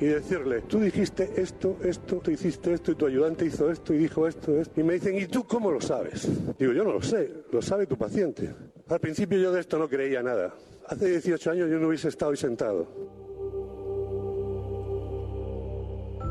y 0.00 0.06
decirle, 0.06 0.62
tú 0.62 0.80
dijiste 0.80 1.34
esto, 1.36 1.76
esto, 1.84 2.16
tú 2.16 2.32
hiciste 2.32 2.72
esto 2.72 2.90
y 2.90 2.94
tu 2.96 3.06
ayudante 3.06 3.46
hizo 3.46 3.70
esto 3.70 3.94
y 3.94 3.98
dijo 3.98 4.26
esto, 4.26 4.58
esto. 4.58 4.80
Y 4.80 4.82
me 4.82 4.94
dicen, 4.94 5.16
¿y 5.16 5.26
tú 5.26 5.44
cómo 5.44 5.70
lo 5.70 5.80
sabes? 5.80 6.28
Digo, 6.58 6.72
yo 6.72 6.82
no 6.82 6.94
lo 6.94 7.02
sé, 7.02 7.30
lo 7.52 7.62
sabe 7.62 7.86
tu 7.86 7.96
paciente. 7.96 8.52
Al 8.88 8.98
principio 8.98 9.38
yo 9.38 9.52
de 9.52 9.60
esto 9.60 9.78
no 9.78 9.88
creía 9.88 10.20
nada. 10.20 10.52
Hace 10.88 11.08
18 11.08 11.52
años 11.52 11.70
yo 11.70 11.78
no 11.78 11.86
hubiese 11.86 12.08
estado 12.08 12.32
ahí 12.32 12.36
sentado. 12.36 12.88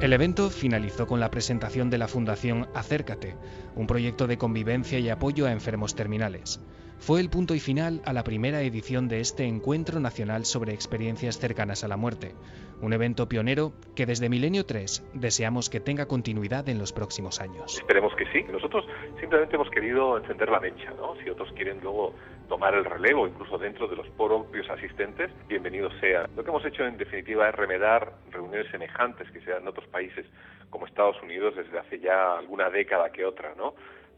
El 0.01 0.11
evento 0.11 0.49
finalizó 0.49 1.07
con 1.07 1.21
la 1.21 1.31
presentación 1.31 1.89
de 1.89 1.97
la 1.97 2.09
Fundación 2.09 2.67
Acércate, 2.73 3.35
un 3.75 3.87
proyecto 3.87 4.27
de 4.27 4.37
convivencia 4.37 4.99
y 4.99 5.09
apoyo 5.09 5.47
a 5.47 5.53
enfermos 5.53 5.95
terminales. 5.95 6.61
Fue 6.99 7.21
el 7.21 7.29
punto 7.29 7.55
y 7.55 7.59
final 7.61 8.01
a 8.05 8.11
la 8.11 8.23
primera 8.23 8.61
edición 8.61 9.07
de 9.07 9.21
este 9.21 9.45
Encuentro 9.45 10.01
Nacional 10.01 10.45
sobre 10.45 10.73
Experiencias 10.73 11.39
cercanas 11.39 11.85
a 11.85 11.87
la 11.87 11.95
muerte, 11.95 12.35
un 12.81 12.91
evento 12.91 13.29
pionero 13.29 13.73
que 13.95 14.05
desde 14.05 14.27
Milenio 14.29 14.65
3 14.65 15.11
deseamos 15.13 15.69
que 15.69 15.79
tenga 15.79 16.07
continuidad 16.07 16.67
en 16.67 16.77
los 16.77 16.91
próximos 16.91 17.39
años. 17.39 17.77
Esperemos 17.77 18.13
que 18.15 18.25
sí. 18.33 18.43
Nosotros 18.51 18.85
simplemente 19.19 19.55
hemos 19.55 19.69
querido 19.69 20.17
encender 20.17 20.49
la 20.49 20.59
mecha, 20.59 20.91
¿no? 20.97 21.15
Si 21.23 21.29
otros 21.29 21.51
quieren 21.53 21.79
luego 21.81 22.13
tomar 22.47 22.73
el 22.73 22.85
relevo, 22.85 23.27
incluso 23.27 23.57
dentro 23.57 23.87
de 23.87 23.95
los 23.95 24.07
propios 24.09 24.69
asistentes, 24.69 25.31
bienvenidos 25.47 25.93
sea. 25.99 26.27
Lo 26.35 26.43
que 26.43 26.49
hemos 26.49 26.65
hecho 26.65 26.85
en 26.85 26.97
definitiva 26.97 27.49
es 27.49 27.55
remedar 27.55 28.13
reuniones 28.31 28.69
semejantes 28.71 29.29
que 29.31 29.41
se 29.41 29.51
dan 29.51 29.63
en 29.63 29.67
otros 29.67 29.87
países 29.87 30.25
como 30.69 30.85
Estados 30.85 31.21
Unidos 31.21 31.55
desde 31.55 31.79
hace 31.79 31.99
ya 31.99 32.37
alguna 32.37 32.69
década 32.69 33.11
que 33.11 33.25
otra, 33.25 33.53
¿no? 33.55 33.73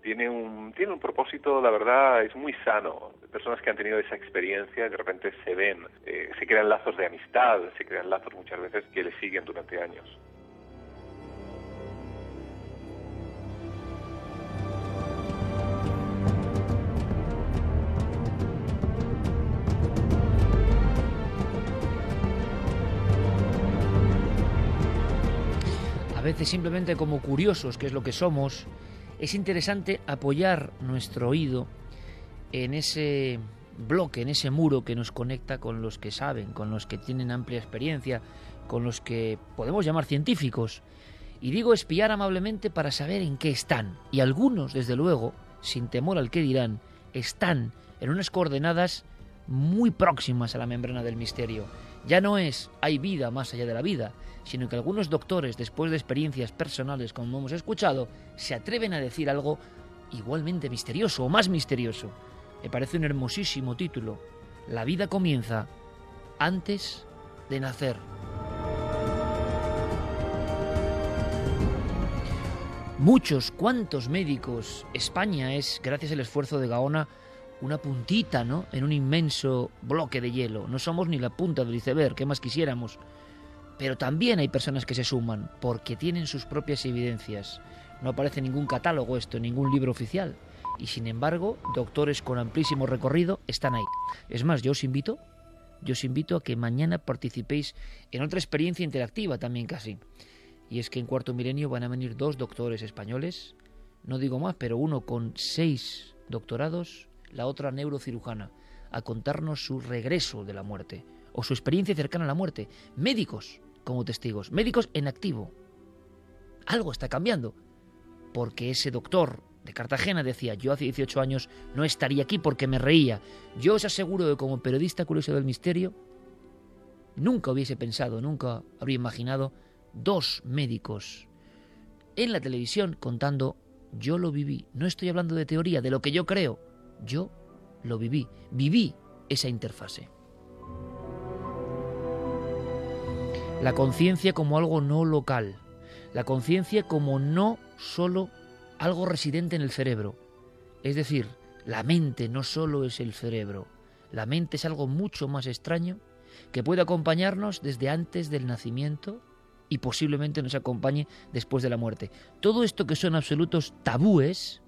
tiene 0.08 0.30
un, 0.30 0.72
tiene 0.72 0.94
un 0.94 1.00
propósito, 1.00 1.62
la 1.62 1.70
verdad, 1.70 2.24
es 2.24 2.34
muy 2.34 2.54
sano. 2.64 3.12
Personas 3.30 3.62
que 3.62 3.70
han 3.70 3.76
tenido 3.76 4.00
esa 4.00 4.16
experiencia 4.16 4.90
de 4.90 4.96
repente 4.96 5.34
se 5.44 5.54
ven, 5.54 5.86
eh, 6.06 6.30
se 6.40 6.48
crean 6.48 6.70
lazos 6.70 6.96
de 6.96 7.08
amistad, 7.08 7.60
se 7.78 7.86
crean 7.86 8.10
lazos 8.10 8.34
muchas 8.34 8.58
veces 8.62 8.86
que 8.94 9.04
le 9.04 9.12
siguen 9.20 9.44
durante 9.44 9.82
años. 9.82 10.18
Simplemente 26.46 26.96
como 26.96 27.22
curiosos, 27.22 27.78
que 27.78 27.88
es 27.88 27.94
lo 27.94 28.04
que 28.04 28.12
somos, 28.12 28.68
es 29.20 29.34
interesante 29.34 30.02
apoyar 30.06 30.72
nuestro 30.82 31.30
oído 31.30 31.68
en 32.52 32.74
ese 32.74 33.40
bloque, 33.78 34.22
en 34.22 34.30
ese 34.30 34.52
muro 34.52 34.84
que 34.84 34.96
nos 34.96 35.12
conecta 35.12 35.60
con 35.60 35.82
los 35.82 35.98
que 35.98 36.12
saben, 36.12 36.52
con 36.54 36.72
los 36.72 36.86
que 36.86 36.98
tienen 36.98 37.32
amplia 37.32 37.60
experiencia, 37.60 38.22
con 38.68 38.84
los 38.84 39.02
que 39.02 39.38
podemos 39.56 39.86
llamar 39.86 40.06
científicos. 40.06 40.82
Y 41.42 41.52
digo 41.52 41.74
espiar 41.74 42.12
amablemente 42.12 42.70
para 42.70 42.92
saber 42.92 43.22
en 43.22 43.38
qué 43.38 43.50
están. 43.50 43.98
Y 44.12 44.22
algunos, 44.22 44.74
desde 44.74 44.96
luego, 44.96 45.34
sin 45.62 45.88
temor 45.88 46.18
al 46.18 46.32
que 46.32 46.42
dirán, 46.42 46.80
están 47.14 47.74
en 48.00 48.10
unas 48.10 48.32
coordenadas 48.32 49.06
muy 49.48 49.92
próximas 49.92 50.56
a 50.56 50.58
la 50.58 50.68
membrana 50.68 51.04
del 51.04 51.16
misterio. 51.16 51.66
Ya 52.08 52.22
no 52.22 52.38
es 52.38 52.70
hay 52.82 52.98
vida 52.98 53.32
más 53.32 53.54
allá 53.54 53.66
de 53.66 53.74
la 53.74 53.82
vida, 53.82 54.14
sino 54.48 54.70
que 54.70 54.78
algunos 54.78 55.10
doctores, 55.10 55.58
después 55.58 55.92
de 55.92 55.98
experiencias 55.98 56.54
personales 56.54 57.12
como 57.12 57.38
hemos 57.38 57.52
escuchado, 57.52 58.08
se 58.38 58.56
atreven 58.56 58.94
a 58.94 59.00
decir 59.00 59.30
algo 59.30 59.60
igualmente 60.12 60.70
misterioso 60.70 61.26
o 61.26 61.30
más 61.30 61.50
misterioso. 61.50 62.10
Me 62.64 62.70
parece 62.70 62.98
un 62.98 63.04
hermosísimo 63.04 63.76
título. 63.76 64.18
La 64.70 64.86
vida 64.86 65.08
comienza 65.08 65.68
antes 66.40 67.06
de 67.50 67.60
nacer. 67.60 67.98
Muchos, 73.00 73.52
cuantos 73.52 74.08
médicos. 74.08 74.86
España 74.94 75.56
es, 75.56 75.82
gracias 75.84 76.14
al 76.14 76.22
esfuerzo 76.22 76.58
de 76.58 76.68
Gaona, 76.68 77.08
una 77.60 77.78
puntita, 77.80 78.44
¿no? 78.44 78.66
En 78.72 78.84
un 78.84 78.92
inmenso 78.94 79.72
bloque 79.82 80.22
de 80.22 80.32
hielo. 80.32 80.68
No 80.68 80.80
somos 80.80 81.08
ni 81.08 81.20
la 81.20 81.30
punta 81.30 81.66
del 81.66 81.76
iceberg, 81.76 82.16
¿qué 82.16 82.26
más 82.26 82.40
quisiéramos? 82.40 82.98
Pero 83.78 83.98
también 83.98 84.40
hay 84.40 84.48
personas 84.48 84.86
que 84.86 84.96
se 84.96 85.04
suman 85.04 85.52
porque 85.62 85.96
tienen 85.96 86.28
sus 86.28 86.46
propias 86.46 86.86
evidencias. 86.86 87.62
No 88.02 88.10
aparece 88.10 88.42
ningún 88.42 88.66
catálogo 88.66 89.18
esto, 89.18 89.40
ningún 89.40 89.72
libro 89.72 89.92
oficial. 89.92 90.36
Y 90.80 90.88
sin 90.88 91.08
embargo, 91.08 91.58
doctores 91.76 92.22
con 92.22 92.38
amplísimo 92.38 92.86
recorrido 92.86 93.40
están 93.48 93.76
ahí. 93.76 93.86
Es 94.30 94.44
más, 94.44 94.62
yo 94.62 94.72
os 94.72 94.84
invito, 94.84 95.18
yo 95.82 95.94
os 95.94 96.04
invito 96.04 96.36
a 96.36 96.44
que 96.44 96.56
mañana 96.56 96.98
participéis 96.98 97.76
en 98.12 98.22
otra 98.22 98.40
experiencia 98.40 98.84
interactiva 98.84 99.38
también 99.38 99.66
casi. 99.66 99.98
Y 100.70 100.80
es 100.80 100.90
que 100.90 101.00
en 101.00 101.06
cuarto 101.06 101.34
milenio 101.34 101.70
van 101.70 101.84
a 101.84 101.88
venir 101.88 102.18
dos 102.18 102.38
doctores 102.38 102.82
españoles, 102.82 103.56
no 104.04 104.18
digo 104.18 104.40
más, 104.40 104.56
pero 104.56 104.78
uno 104.78 105.02
con 105.02 105.34
seis 105.36 106.16
doctorados, 106.30 107.08
la 107.32 107.46
otra 107.48 107.72
neurocirujana, 107.72 108.52
a 108.92 109.02
contarnos 109.02 109.66
su 109.66 109.80
regreso 109.80 110.44
de 110.44 110.54
la 110.54 110.64
muerte 110.64 111.06
o 111.34 111.44
su 111.44 111.54
experiencia 111.54 111.96
cercana 111.96 112.26
a 112.26 112.28
la 112.28 112.34
muerte. 112.34 112.68
Médicos 112.96 113.62
como 113.88 114.04
testigos, 114.04 114.52
médicos 114.52 114.90
en 114.94 115.08
activo. 115.08 115.50
Algo 116.66 116.92
está 116.92 117.08
cambiando, 117.08 117.56
porque 118.34 118.70
ese 118.70 118.92
doctor 118.92 119.42
de 119.64 119.72
Cartagena 119.72 120.24
decía, 120.24 120.56
yo 120.56 120.74
hace 120.74 120.84
18 120.84 121.22
años 121.22 121.48
no 121.74 121.86
estaría 121.86 122.24
aquí 122.24 122.38
porque 122.38 122.68
me 122.68 122.80
reía. 122.80 123.22
Yo 123.62 123.76
os 123.76 123.86
aseguro 123.86 124.28
que 124.28 124.36
como 124.36 124.62
periodista 124.62 125.06
curioso 125.06 125.34
del 125.34 125.46
misterio, 125.46 125.94
nunca 127.16 127.50
hubiese 127.50 127.78
pensado, 127.78 128.20
nunca 128.20 128.62
habría 128.82 128.96
imaginado 128.96 129.54
dos 129.94 130.42
médicos 130.44 131.30
en 132.18 132.34
la 132.34 132.42
televisión 132.42 132.98
contando, 133.00 133.56
yo 133.94 134.18
lo 134.18 134.34
viví. 134.34 134.66
No 134.74 134.86
estoy 134.86 135.08
hablando 135.08 135.34
de 135.34 135.46
teoría, 135.46 135.82
de 135.82 135.92
lo 135.92 136.02
que 136.02 136.12
yo 136.12 136.26
creo. 136.26 136.60
Yo 137.06 137.32
lo 137.84 137.98
viví. 137.98 138.28
Viví 138.52 138.96
esa 139.30 139.48
interfase. 139.48 140.10
La 143.62 143.74
conciencia 143.74 144.34
como 144.34 144.60
algo 144.60 144.82
no 144.82 145.04
local. 145.04 145.56
La 146.14 146.24
conciencia 146.24 146.84
como 146.84 147.18
no 147.18 147.58
solo 147.78 148.30
algo 148.78 149.08
residente 149.08 149.56
en 149.56 149.64
el 149.64 149.72
cerebro. 149.72 150.16
Es 150.84 150.96
decir, 150.96 151.28
la 151.66 151.82
mente 151.82 152.30
no 152.30 152.44
solo 152.44 152.86
es 152.86 153.00
el 153.00 153.14
cerebro. 153.14 153.68
La 154.12 154.28
mente 154.28 154.58
es 154.58 154.66
algo 154.66 154.86
mucho 154.86 155.28
más 155.28 155.48
extraño 155.48 155.98
que 156.52 156.64
puede 156.64 156.82
acompañarnos 156.82 157.64
desde 157.64 157.90
antes 157.90 158.30
del 158.30 158.46
nacimiento 158.46 159.22
y 159.70 159.80
posiblemente 159.80 160.44
nos 160.44 160.54
acompañe 160.54 161.08
después 161.34 161.64
de 161.64 161.72
la 161.72 161.78
muerte. 161.78 162.12
Todo 162.40 162.64
esto 162.64 162.86
que 162.86 162.96
son 162.96 163.16
absolutos 163.16 163.74
tabúes 163.82 164.62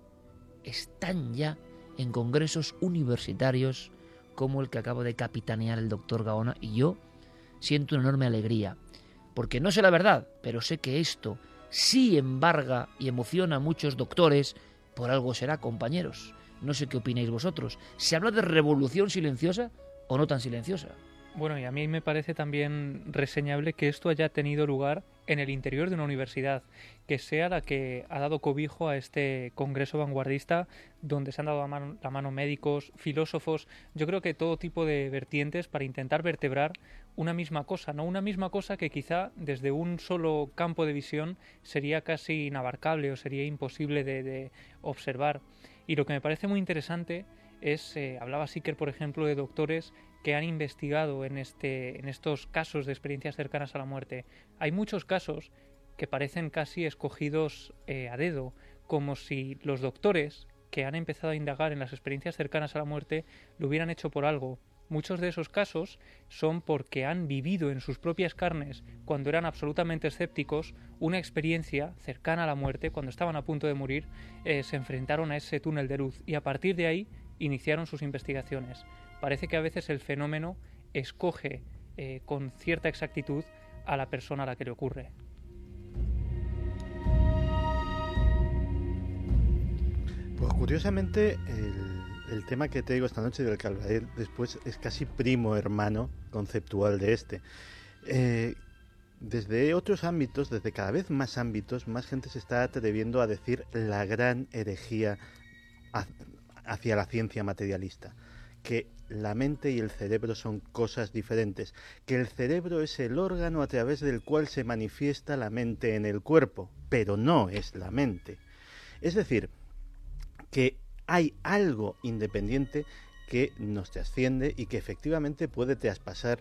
están 0.64 1.36
ya 1.36 1.60
en 1.98 2.12
congresos 2.12 2.76
universitarios 2.82 3.92
como 4.34 4.62
el 4.62 4.70
que 4.70 4.80
acaba 4.80 5.04
de 5.04 5.16
capitanear 5.16 5.78
el 5.78 5.90
doctor 5.90 6.24
Gaona 6.24 6.56
y 6.60 6.74
yo 6.74 6.98
siento 7.60 7.96
una 7.96 8.04
enorme 8.04 8.26
alegría, 8.26 8.78
porque 9.34 9.60
no 9.60 9.72
sé 9.72 9.82
la 9.82 9.90
verdad, 9.90 10.28
pero 10.42 10.62
sé 10.62 10.78
que 10.78 11.00
esto 11.00 11.38
sí 11.70 12.18
embarga 12.18 12.90
y 13.00 13.08
emociona 13.08 13.58
a 13.58 13.60
muchos 13.60 13.98
doctores, 13.98 14.56
por 14.96 15.12
algo 15.12 15.34
será, 15.34 15.60
compañeros. 15.60 16.34
No 16.62 16.74
sé 16.74 16.88
qué 16.88 16.98
opináis 16.98 17.30
vosotros. 17.30 17.80
¿Se 17.98 18.16
habla 18.16 18.32
de 18.32 18.42
revolución 18.42 19.10
silenciosa 19.10 19.72
o 20.08 20.18
no 20.18 20.28
tan 20.28 20.42
silenciosa? 20.42 20.90
Bueno, 21.36 21.58
y 21.58 21.64
a 21.64 21.72
mí 21.72 21.88
me 21.88 22.02
parece 22.02 22.34
también 22.34 23.04
reseñable 23.08 23.74
que 23.74 23.88
esto 23.88 24.10
haya 24.10 24.30
tenido 24.30 24.66
lugar 24.66 25.04
en 25.30 25.38
el 25.38 25.52
interior 25.52 25.90
de 25.90 25.96
una 25.96 26.06
universidad, 26.06 26.64
que 27.08 27.20
sea 27.20 27.50
la 27.50 27.62
que 27.62 28.04
ha 28.10 28.20
dado 28.20 28.40
cobijo 28.40 28.88
a 28.90 28.98
este 28.98 29.52
congreso 29.54 30.00
vanguardista 30.00 30.68
donde 31.04 31.32
se 31.32 31.42
han 31.42 31.46
dado 31.46 31.60
la 31.62 32.10
mano, 32.10 32.32
médicos, 32.32 32.92
filósofos, 32.98 33.68
yo 33.94 34.08
creo 34.08 34.22
que 34.22 34.34
todo 34.34 34.58
tipo 34.58 34.86
de 34.86 35.08
vertientes 35.12 35.68
para 35.68 35.86
intentar 35.86 36.24
vertebrar 36.24 36.74
una 37.16 37.36
misma 37.36 37.66
cosa, 37.66 37.94
no 37.94 38.06
una 38.06 38.22
misma 38.22 38.50
cosa 38.50 38.76
que 38.76 38.90
quizá 38.90 39.32
desde 39.36 39.72
un 39.72 40.00
solo 40.00 40.50
campo 40.56 40.88
de 40.88 40.94
visión 40.94 41.38
sería 41.62 42.02
casi 42.02 42.48
inabarcable 42.48 43.12
o 43.12 43.16
sería 43.16 43.46
imposible 43.46 44.04
de, 44.04 44.52
observar. 44.82 45.42
Y 45.86 45.96
lo 45.96 46.08
que 46.08 46.14
me 46.14 46.22
parece 46.22 46.48
muy 46.48 46.58
interesante 46.58 47.26
es, 47.62 47.96
eh, 47.98 48.18
hablaba 48.20 48.48
Siker, 48.48 48.76
por 48.76 48.90
ejemplo, 48.90 49.28
de 49.28 49.36
doctores 49.36 49.94
que 50.24 50.36
han 50.36 50.44
investigado 50.44 51.26
en, 51.26 51.38
este, 51.38 52.00
en 52.00 52.08
estos 52.08 52.48
casos 52.48 52.86
de 52.86 52.92
experiencias 52.92 53.36
cercanas 53.36 53.76
a 53.76 53.80
la 53.80 53.86
muerte. 53.86 54.26
Hay 54.60 54.72
muchos 54.72 55.06
casos 55.06 55.52
que 55.98 56.08
parecen 56.08 56.50
casi 56.50 56.86
escogidos 56.86 57.74
eh, 57.88 58.10
a 58.10 58.18
dedo, 58.18 58.54
como 58.88 59.16
si 59.16 59.58
los 59.64 59.82
doctores 59.82 60.48
que 60.72 60.86
han 60.86 60.96
empezado 60.96 61.32
a 61.32 61.36
indagar 61.36 61.72
en 61.72 61.80
las 61.80 61.94
experiencias 61.94 62.36
cercanas 62.36 62.76
a 62.76 62.80
la 62.80 62.86
muerte 62.86 63.26
lo 63.58 63.68
hubieran 63.68 63.90
hecho 63.90 64.10
por 64.10 64.26
algo. 64.26 64.60
Muchos 64.90 65.20
de 65.20 65.28
esos 65.28 65.50
casos 65.50 66.00
son 66.30 66.62
porque 66.62 67.06
han 67.06 67.28
vivido 67.28 67.70
en 67.70 67.80
sus 67.80 68.00
propias 68.00 68.34
carnes, 68.34 68.84
cuando 69.06 69.30
eran 69.30 69.46
absolutamente 69.46 70.08
escépticos, 70.08 70.74
una 71.00 71.20
experiencia 71.20 71.94
cercana 72.00 72.46
a 72.46 72.48
la 72.48 72.56
muerte, 72.56 72.90
cuando 72.90 73.12
estaban 73.12 73.36
a 73.36 73.44
punto 73.44 73.68
de 73.68 73.76
morir, 73.76 74.08
eh, 74.46 74.64
se 74.64 74.78
enfrentaron 74.78 75.32
a 75.32 75.38
ese 75.38 75.60
túnel 75.60 75.88
de 75.88 76.00
luz 76.00 76.24
y 76.26 76.34
a 76.34 76.42
partir 76.42 76.76
de 76.76 76.88
ahí 76.88 77.08
iniciaron 77.38 77.86
sus 77.86 78.02
investigaciones. 78.02 78.84
Parece 79.22 79.48
que 79.48 79.58
a 79.58 79.62
veces 79.62 79.90
el 79.90 80.00
fenómeno 80.00 80.56
escoge 80.94 81.62
eh, 81.98 82.22
con 82.26 82.52
cierta 82.52 82.88
exactitud 82.90 83.44
a 83.86 83.98
la 83.98 84.10
persona 84.10 84.44
a 84.44 84.46
la 84.46 84.56
que 84.56 84.66
le 84.66 84.72
ocurre. 84.72 85.12
Pues 90.38 90.54
curiosamente 90.54 91.38
el, 92.30 92.46
tema 92.48 92.70
que 92.70 92.82
te 92.82 92.94
digo 92.94 93.06
esta 93.06 93.22
noche 93.22 93.44
del 93.44 93.58
Calvader 93.58 94.08
después 94.16 94.58
es 94.64 94.78
casi 94.78 95.06
primo 95.06 95.58
hermano 95.58 96.10
conceptual 96.32 96.98
de 96.98 97.14
este. 97.14 97.42
Eh, 98.08 98.56
desde 99.20 99.74
otros 99.74 100.06
ámbitos, 100.06 100.50
desde 100.50 100.72
cada 100.72 100.92
vez 100.92 101.10
más 101.10 101.38
ámbitos, 101.38 101.90
más 101.90 102.06
gente 102.06 102.30
se 102.30 102.40
está 102.40 102.64
atreviendo 102.64 103.20
a 103.20 103.28
decir 103.28 103.66
la 103.74 104.06
gran 104.06 104.48
herejía 104.54 105.18
hacia 106.64 106.96
la 106.96 107.06
ciencia 107.06 107.44
materialista, 107.44 108.16
que 108.64 108.88
la 109.10 109.36
mente 109.36 109.72
y 109.72 109.80
el 109.80 109.90
cerebro 109.90 110.36
son 110.36 110.60
cosas 110.60 111.12
diferentes, 111.12 111.74
que 112.06 112.16
el 112.16 112.28
cerebro 112.28 112.82
es 112.82 113.00
el 113.00 113.18
órgano 113.20 113.62
a 113.62 113.68
través 113.68 114.00
del 114.00 114.22
cual 114.22 114.48
se 114.48 114.64
manifiesta 114.64 115.38
la 115.38 115.50
mente 115.50 115.96
en 115.96 116.06
el 116.06 116.22
cuerpo, 116.22 116.70
pero 116.90 117.18
no 117.18 117.50
es 117.50 117.76
la 117.76 117.92
mente. 117.92 118.38
Es 119.02 119.16
decir, 119.16 119.50
que 120.52 120.78
hay 121.08 121.34
algo 121.44 121.98
independiente 122.04 122.86
que 123.28 123.54
nos 123.58 123.92
trasciende 123.92 124.54
y 124.58 124.68
que 124.68 124.78
efectivamente 124.78 125.48
puede 125.48 125.76
traspasar 125.76 126.40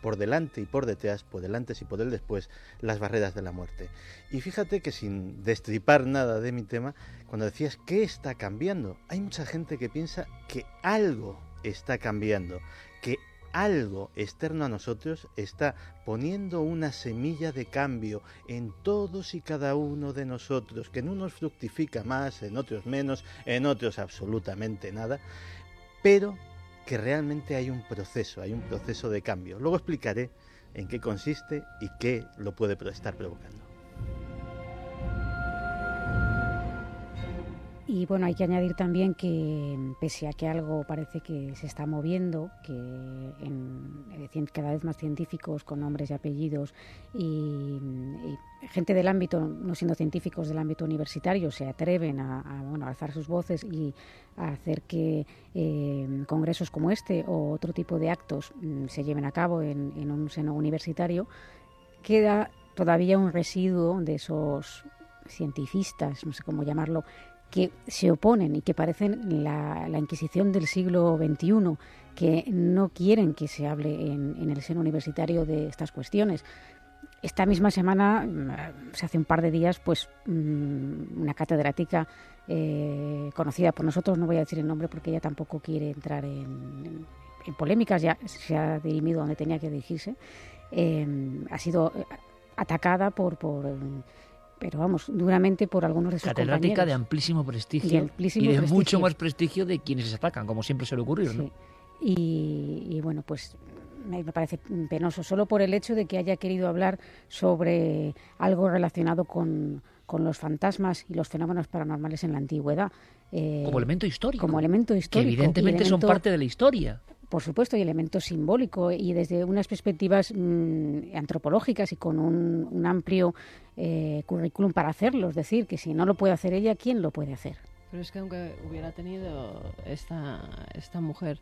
por 0.00 0.16
delante 0.16 0.60
y 0.60 0.66
por 0.66 0.86
detrás, 0.86 1.24
por 1.24 1.42
delante 1.42 1.74
y 1.78 1.84
por 1.84 2.00
el 2.00 2.10
después, 2.10 2.48
las 2.80 2.98
barreras 2.98 3.34
de 3.34 3.42
la 3.42 3.52
muerte. 3.52 3.90
Y 4.30 4.40
fíjate 4.40 4.80
que 4.80 4.92
sin 4.92 5.42
destripar 5.42 6.06
nada 6.06 6.40
de 6.40 6.52
mi 6.52 6.62
tema, 6.62 6.94
cuando 7.26 7.44
decías 7.44 7.78
qué 7.86 8.02
está 8.02 8.34
cambiando, 8.34 8.96
hay 9.08 9.20
mucha 9.20 9.44
gente 9.44 9.78
que 9.78 9.88
piensa 9.90 10.26
que 10.48 10.64
algo 10.82 11.38
está 11.62 11.98
cambiando, 11.98 12.60
que 13.02 13.18
algo 13.52 14.10
externo 14.14 14.64
a 14.64 14.68
nosotros 14.68 15.26
está 15.36 15.74
poniendo 16.04 16.60
una 16.60 16.92
semilla 16.92 17.52
de 17.52 17.66
cambio 17.66 18.22
en 18.48 18.72
todos 18.82 19.34
y 19.34 19.40
cada 19.40 19.74
uno 19.74 20.12
de 20.12 20.24
nosotros, 20.24 20.90
que 20.90 21.00
en 21.00 21.08
unos 21.08 21.34
fructifica 21.34 22.04
más, 22.04 22.42
en 22.42 22.56
otros 22.56 22.86
menos, 22.86 23.24
en 23.46 23.66
otros 23.66 23.98
absolutamente 23.98 24.92
nada, 24.92 25.18
pero 26.02 26.38
que 26.86 26.96
realmente 26.98 27.56
hay 27.56 27.70
un 27.70 27.86
proceso, 27.86 28.40
hay 28.40 28.52
un 28.52 28.62
proceso 28.62 29.10
de 29.10 29.22
cambio. 29.22 29.58
Luego 29.58 29.76
explicaré 29.76 30.30
en 30.74 30.88
qué 30.88 31.00
consiste 31.00 31.62
y 31.80 31.88
qué 31.98 32.24
lo 32.38 32.54
puede 32.54 32.76
estar 32.90 33.16
provocando. 33.16 33.69
Y 37.92 38.06
bueno, 38.06 38.26
hay 38.26 38.36
que 38.36 38.44
añadir 38.44 38.74
también 38.74 39.14
que 39.14 39.76
pese 40.00 40.28
a 40.28 40.32
que 40.32 40.46
algo 40.46 40.84
parece 40.84 41.22
que 41.22 41.56
se 41.56 41.66
está 41.66 41.86
moviendo, 41.86 42.48
que 42.62 42.72
en, 42.72 44.04
eh, 44.12 44.46
cada 44.52 44.70
vez 44.70 44.84
más 44.84 44.96
científicos 44.96 45.64
con 45.64 45.80
nombres 45.80 46.10
y 46.10 46.14
apellidos 46.14 46.72
y, 47.12 47.80
gente 48.70 48.94
del 48.94 49.08
ámbito, 49.08 49.40
no 49.40 49.74
siendo 49.74 49.96
científicos 49.96 50.46
del 50.46 50.58
ámbito 50.58 50.84
universitario, 50.84 51.50
se 51.50 51.66
atreven 51.66 52.20
a, 52.20 52.62
bueno, 52.64 52.86
alzar 52.86 53.10
sus 53.10 53.26
voces 53.26 53.64
y 53.64 53.92
a 54.36 54.50
hacer 54.50 54.82
que 54.82 55.26
eh, 55.56 56.24
congresos 56.28 56.70
como 56.70 56.92
este 56.92 57.24
o 57.26 57.50
otro 57.50 57.72
tipo 57.72 57.98
de 57.98 58.10
actos 58.10 58.52
mm, 58.62 58.86
se 58.86 59.02
lleven 59.02 59.24
a 59.24 59.32
cabo 59.32 59.62
en, 59.62 59.94
en 59.96 60.12
un 60.12 60.30
seno 60.30 60.54
universitario, 60.54 61.26
queda 62.04 62.52
todavía 62.76 63.18
un 63.18 63.32
residuo 63.32 64.00
de 64.00 64.14
esos 64.14 64.84
cientifistas, 65.26 66.24
no 66.26 66.32
sé 66.32 66.42
cómo 66.42 66.62
llamarlo, 66.62 67.04
que 67.50 67.72
se 67.86 68.10
oponen 68.10 68.56
y 68.56 68.62
que 68.62 68.74
parecen 68.74 69.44
la, 69.44 69.88
Inquisición 69.98 70.52
del 70.52 70.66
siglo 70.66 71.18
XXI, 71.18 71.76
que 72.14 72.44
no 72.48 72.88
quieren 72.88 73.34
que 73.34 73.48
se 73.48 73.66
hable 73.66 74.12
en, 74.12 74.50
el 74.50 74.62
seno 74.62 74.80
universitario 74.80 75.44
de 75.44 75.66
estas 75.66 75.92
cuestiones. 75.92 76.44
Esta 77.22 77.44
misma 77.44 77.70
semana, 77.70 78.24
mm, 78.26 78.92
se 78.92 79.06
hace 79.06 79.18
un 79.18 79.24
par 79.24 79.42
de 79.42 79.50
días, 79.50 79.78
pues 79.80 80.08
mm, 80.26 81.20
una 81.20 81.34
catedrática 81.34 82.08
eh, 82.48 83.30
conocida 83.34 83.72
por 83.72 83.84
nosotros, 83.84 84.16
no 84.16 84.26
voy 84.26 84.36
a 84.36 84.40
decir 84.40 84.58
el 84.58 84.66
nombre 84.66 84.88
porque 84.88 85.10
ella 85.10 85.20
tampoco 85.20 85.60
quiere 85.60 85.90
entrar 85.90 86.24
en, 86.24 87.06
polémicas, 87.58 88.00
ya 88.00 88.16
se 88.26 88.56
ha 88.56 88.78
dirimido 88.78 89.20
donde 89.20 89.34
tenía 89.34 89.58
que 89.58 89.70
dirigirse, 89.70 90.14
eh, 90.70 91.06
ha 91.50 91.58
sido 91.58 91.92
atacada 92.56 93.10
por 93.10 93.36
pero 94.60 94.78
vamos, 94.78 95.06
duramente 95.08 95.66
por 95.66 95.84
algunos 95.84 96.12
de 96.12 96.18
sus 96.20 96.28
Catedrática 96.28 96.84
de 96.84 96.92
amplísimo 96.92 97.44
prestigio 97.44 98.10
y, 98.18 98.46
de 98.46 98.60
mucho 98.60 99.00
más 99.00 99.14
prestigio 99.14 99.64
de 99.64 99.78
quienes 99.78 100.08
se 100.08 100.16
atacan, 100.16 100.46
como 100.46 100.62
siempre 100.62 100.86
suele 100.86 101.02
ocurrir, 101.02 101.34
¿no? 101.34 101.50
Y, 102.02 103.00
bueno, 103.02 103.22
pues 103.22 103.56
me 104.06 104.22
parece 104.24 104.58
penoso, 104.88 105.22
solo 105.22 105.46
por 105.46 105.62
el 105.62 105.74
hecho 105.74 105.94
de 105.94 106.06
que 106.06 106.18
haya 106.18 106.36
querido 106.36 106.68
hablar 106.68 106.98
sobre 107.28 108.14
algo 108.38 108.68
relacionado 108.68 109.24
con, 109.24 109.82
con 110.06 110.24
los 110.24 110.38
fantasmas 110.38 111.06
y 111.08 111.14
los 111.14 111.28
fenómenos 111.28 111.66
paranormales 111.66 112.22
en 112.24 112.32
la 112.32 112.38
antigüedad. 112.38 112.92
Eh, 113.32 113.62
como 113.64 113.78
elemento 113.78 114.06
histórico. 114.06 114.46
Como 114.46 114.58
elemento 114.58 114.94
histórico. 114.94 115.26
Que 115.26 115.34
evidentemente 115.34 115.84
son 115.84 116.00
parte 116.00 116.30
de 116.30 116.38
la 116.38 116.44
historia 116.44 117.00
por 117.30 117.42
supuesto, 117.42 117.76
y 117.76 117.80
elemento 117.80 118.20
simbólico 118.20 118.90
y 118.90 119.12
desde 119.12 119.44
unas 119.44 119.68
perspectivas 119.68 120.32
mm, 120.36 121.14
antropológicas 121.16 121.92
y 121.92 121.96
con 121.96 122.18
un, 122.18 122.84
amplio 122.84 123.34
eh, 123.76 124.24
currículum 124.26 124.72
para 124.72 124.88
hacerlo. 124.88 125.28
Es 125.30 125.36
decir, 125.36 125.66
que 125.66 125.78
si 125.78 125.94
no 125.94 126.04
lo 126.04 126.14
puede 126.14 126.32
hacer 126.32 126.52
ella, 126.52 126.74
¿quién 126.74 127.00
lo 127.00 127.12
puede 127.12 127.32
hacer? 127.32 127.56
Pero 127.90 128.02
es 128.02 128.10
que 128.10 128.18
aunque 128.18 128.54
hubiera 128.68 128.90
tenido 128.92 129.62
esta, 129.86 130.40
esta 130.74 131.00
mujer 131.00 131.38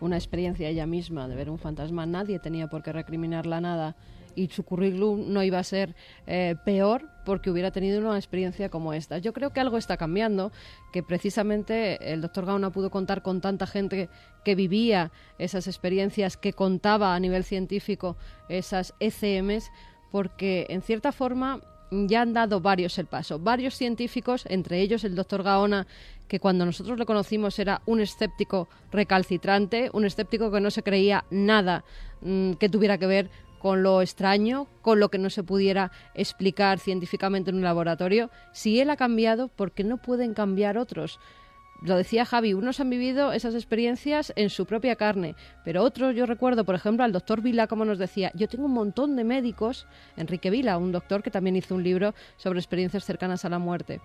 una 0.00 0.16
experiencia 0.16 0.68
ella 0.68 0.86
misma 0.86 1.26
de 1.26 1.34
ver 1.34 1.48
un 1.48 1.58
fantasma, 1.58 2.04
nadie 2.04 2.38
tenía 2.38 2.68
por 2.68 2.82
qué 2.82 2.92
recriminarla 2.92 3.60
nada 3.60 3.96
y 4.40 4.48
su 4.48 4.62
currículum 4.64 5.32
no 5.32 5.42
iba 5.42 5.58
a 5.58 5.64
ser 5.64 5.94
eh, 6.26 6.56
peor 6.64 7.08
porque 7.26 7.50
hubiera 7.50 7.70
tenido 7.70 8.00
una 8.00 8.16
experiencia 8.16 8.70
como 8.70 8.94
esta. 8.94 9.18
Yo 9.18 9.34
creo 9.34 9.50
que 9.50 9.60
algo 9.60 9.76
está 9.76 9.98
cambiando, 9.98 10.50
que 10.92 11.02
precisamente 11.02 12.12
el 12.12 12.22
doctor 12.22 12.46
Gauna 12.46 12.70
pudo 12.70 12.90
contar 12.90 13.22
con 13.22 13.42
tanta 13.42 13.66
gente 13.66 14.08
que 14.42 14.54
vivía 14.54 15.12
esas 15.38 15.66
experiencias, 15.66 16.38
que 16.38 16.54
contaba 16.54 17.14
a 17.14 17.20
nivel 17.20 17.44
científico 17.44 18.16
esas 18.48 18.94
ECMs, 18.98 19.70
porque 20.10 20.66
en 20.70 20.80
cierta 20.80 21.12
forma 21.12 21.60
ya 21.90 22.22
han 22.22 22.32
dado 22.32 22.60
varios 22.60 22.98
el 22.98 23.06
paso. 23.06 23.38
Varios 23.38 23.74
científicos, 23.74 24.44
entre 24.48 24.80
ellos 24.80 25.04
el 25.04 25.14
doctor 25.14 25.42
Gaona, 25.42 25.86
que 26.28 26.40
cuando 26.40 26.64
nosotros 26.64 26.98
lo 26.98 27.06
conocimos 27.06 27.58
era 27.58 27.82
un 27.86 28.00
escéptico 28.00 28.68
recalcitrante, 28.92 29.90
un 29.92 30.04
escéptico 30.04 30.50
que 30.50 30.60
no 30.60 30.70
se 30.70 30.82
creía 30.82 31.24
nada 31.30 31.84
mm, 32.22 32.52
que 32.52 32.68
tuviera 32.68 32.98
que 32.98 33.06
ver 33.06 33.30
con 33.60 33.82
lo 33.82 34.00
extraño, 34.00 34.66
con 34.80 34.98
lo 35.00 35.10
que 35.10 35.18
no 35.18 35.28
se 35.28 35.44
pudiera 35.44 35.92
explicar 36.14 36.78
científicamente 36.78 37.50
en 37.50 37.56
un 37.56 37.62
laboratorio, 37.62 38.30
si 38.52 38.80
él 38.80 38.88
ha 38.88 38.96
cambiado, 38.96 39.48
¿por 39.48 39.72
qué 39.72 39.84
no 39.84 39.98
pueden 39.98 40.32
cambiar 40.32 40.78
otros? 40.78 41.20
Lo 41.82 41.96
decía 41.96 42.24
Javi, 42.24 42.54
unos 42.54 42.80
han 42.80 42.88
vivido 42.88 43.32
esas 43.32 43.54
experiencias 43.54 44.32
en 44.34 44.48
su 44.48 44.64
propia 44.64 44.96
carne, 44.96 45.34
pero 45.62 45.82
otros, 45.82 46.16
yo 46.16 46.24
recuerdo, 46.24 46.64
por 46.64 46.74
ejemplo, 46.74 47.04
al 47.04 47.12
doctor 47.12 47.42
Vila, 47.42 47.66
como 47.66 47.84
nos 47.84 47.98
decía, 47.98 48.32
yo 48.34 48.48
tengo 48.48 48.64
un 48.64 48.72
montón 48.72 49.14
de 49.14 49.24
médicos, 49.24 49.86
Enrique 50.16 50.48
Vila, 50.48 50.78
un 50.78 50.90
doctor 50.90 51.22
que 51.22 51.30
también 51.30 51.56
hizo 51.56 51.74
un 51.74 51.84
libro 51.84 52.14
sobre 52.38 52.58
experiencias 52.60 53.04
cercanas 53.04 53.44
a 53.44 53.50
la 53.50 53.58
muerte, 53.58 54.00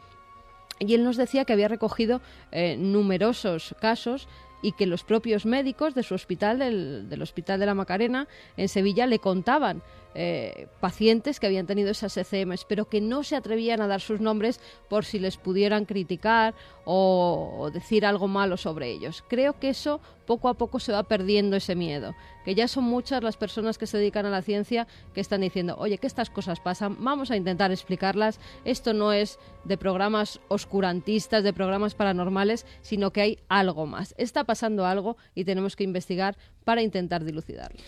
y 0.79 0.93
él 0.93 1.03
nos 1.05 1.15
decía 1.15 1.45
que 1.45 1.53
había 1.53 1.69
recogido 1.69 2.19
eh, 2.51 2.75
numerosos 2.77 3.73
casos 3.79 4.27
y 4.65 4.71
que 4.71 4.87
los 4.87 5.03
propios 5.03 5.45
médicos 5.45 5.93
de 5.93 6.01
su 6.01 6.15
hospital, 6.15 6.57
del, 6.57 7.21
Hospital 7.21 7.59
de 7.59 7.67
la 7.67 7.75
Macarena, 7.75 8.27
en 8.57 8.67
Sevilla, 8.67 9.05
le 9.05 9.19
contaban 9.19 9.83
eh, 10.17 10.67
pacientes 10.79 11.41
que 11.41 11.47
habían 11.47 11.67
tenido 11.67 11.91
esas 11.91 12.15
ECMs, 12.15 12.63
pero 12.63 12.85
que 12.85 13.01
no 13.01 13.23
se 13.23 13.35
atrevían 13.35 13.81
a 13.81 13.87
dar 13.87 13.99
sus 13.99 14.21
nombres 14.21 14.61
por 14.89 15.03
si 15.03 15.19
les 15.19 15.35
pudieran 15.35 15.83
criticar 15.83 16.55
o, 16.85 17.69
decir 17.73 18.05
algo 18.05 18.29
malo 18.29 18.55
sobre 18.55 18.89
ellos. 18.89 19.25
Creo 19.27 19.59
que 19.59 19.67
eso 19.69 19.99
poco 20.25 20.47
a 20.47 20.53
poco 20.53 20.79
se 20.79 20.93
va 20.93 21.03
perdiendo 21.03 21.57
ese 21.57 21.75
miedo, 21.75 22.15
que 22.45 22.55
ya 22.55 22.69
son 22.69 22.85
muchas 22.85 23.21
las 23.23 23.35
personas 23.35 23.77
que 23.77 23.87
se 23.87 23.97
dedican 23.97 24.25
a 24.25 24.29
la 24.29 24.41
ciencia 24.41 24.87
que 25.13 25.19
están 25.19 25.41
diciendo, 25.41 25.75
oye, 25.77 25.97
que 25.97 26.07
estas 26.07 26.29
cosas 26.29 26.61
pasan, 26.61 26.95
vamos 27.03 27.29
a 27.29 27.35
intentar 27.35 27.71
explicarlas, 27.71 28.39
esto 28.63 28.93
no 28.93 29.11
es 29.11 29.37
de 29.65 29.77
programas 29.77 30.39
oscurantistas, 30.47 31.43
de 31.43 31.51
programas 31.51 31.93
paranormales, 31.93 32.65
sino 32.81 33.11
que 33.11 33.21
hay 33.21 33.39
algo 33.49 33.85
más. 33.85 34.15
Está 34.17 34.45
pasando 34.45 34.85
algo 34.85 35.17
y 35.35 35.43
tenemos 35.43 35.75
que 35.75 35.83
investigar 35.83 36.37
para 36.63 36.81
intentar 36.81 37.25
dilucidarlo. 37.25 37.79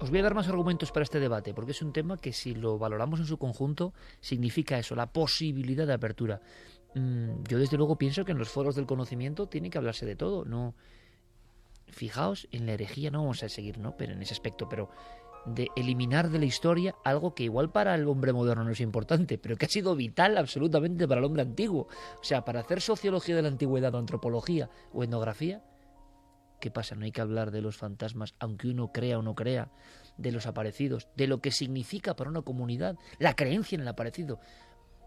Os 0.00 0.08
voy 0.08 0.20
a 0.20 0.22
dar 0.22 0.34
más 0.34 0.48
argumentos 0.48 0.92
para 0.92 1.04
este 1.04 1.20
debate, 1.20 1.52
porque 1.52 1.72
es 1.72 1.82
un 1.82 1.92
tema 1.92 2.16
que 2.16 2.32
si 2.32 2.54
lo 2.54 2.78
valoramos 2.78 3.20
en 3.20 3.26
su 3.26 3.36
conjunto, 3.36 3.92
significa 4.20 4.78
eso, 4.78 4.96
la 4.96 5.12
posibilidad 5.12 5.86
de 5.86 5.92
apertura. 5.92 6.40
Mm, 6.94 7.42
yo 7.46 7.58
desde 7.58 7.76
luego 7.76 7.98
pienso 7.98 8.24
que 8.24 8.32
en 8.32 8.38
los 8.38 8.48
foros 8.48 8.74
del 8.74 8.86
conocimiento 8.86 9.46
tiene 9.46 9.68
que 9.68 9.76
hablarse 9.76 10.06
de 10.06 10.16
todo, 10.16 10.46
no 10.46 10.74
fijaos 11.88 12.48
en 12.50 12.64
la 12.64 12.72
herejía, 12.72 13.10
no 13.10 13.20
vamos 13.20 13.42
a 13.42 13.50
seguir, 13.50 13.78
¿no? 13.78 13.96
Pero 13.98 14.14
en 14.14 14.22
ese 14.22 14.32
aspecto, 14.32 14.68
pero 14.70 14.88
de 15.44 15.68
eliminar 15.76 16.30
de 16.30 16.38
la 16.38 16.44
historia 16.46 16.94
algo 17.04 17.34
que 17.34 17.44
igual 17.44 17.70
para 17.70 17.94
el 17.94 18.08
hombre 18.08 18.32
moderno 18.32 18.64
no 18.64 18.70
es 18.70 18.80
importante, 18.80 19.36
pero 19.36 19.56
que 19.56 19.66
ha 19.66 19.68
sido 19.68 19.94
vital 19.96 20.38
absolutamente 20.38 21.06
para 21.06 21.18
el 21.18 21.26
hombre 21.26 21.42
antiguo. 21.42 21.88
O 22.20 22.24
sea, 22.24 22.44
para 22.44 22.60
hacer 22.60 22.80
sociología 22.80 23.36
de 23.36 23.42
la 23.42 23.48
antigüedad 23.48 23.94
o 23.94 23.98
antropología 23.98 24.70
o 24.92 25.04
etnografía, 25.04 25.62
¿qué 26.60 26.70
pasa? 26.70 26.94
No 26.94 27.04
hay 27.04 27.12
que 27.12 27.20
hablar 27.20 27.50
de 27.50 27.62
los 27.62 27.76
fantasmas, 27.76 28.34
aunque 28.38 28.68
uno 28.68 28.92
crea 28.92 29.18
o 29.18 29.22
no 29.22 29.34
crea, 29.34 29.70
de 30.16 30.32
los 30.32 30.46
aparecidos, 30.46 31.08
de 31.16 31.26
lo 31.26 31.40
que 31.40 31.50
significa 31.50 32.14
para 32.14 32.30
una 32.30 32.42
comunidad 32.42 32.96
la 33.18 33.34
creencia 33.34 33.76
en 33.76 33.82
el 33.82 33.88
aparecido 33.88 34.38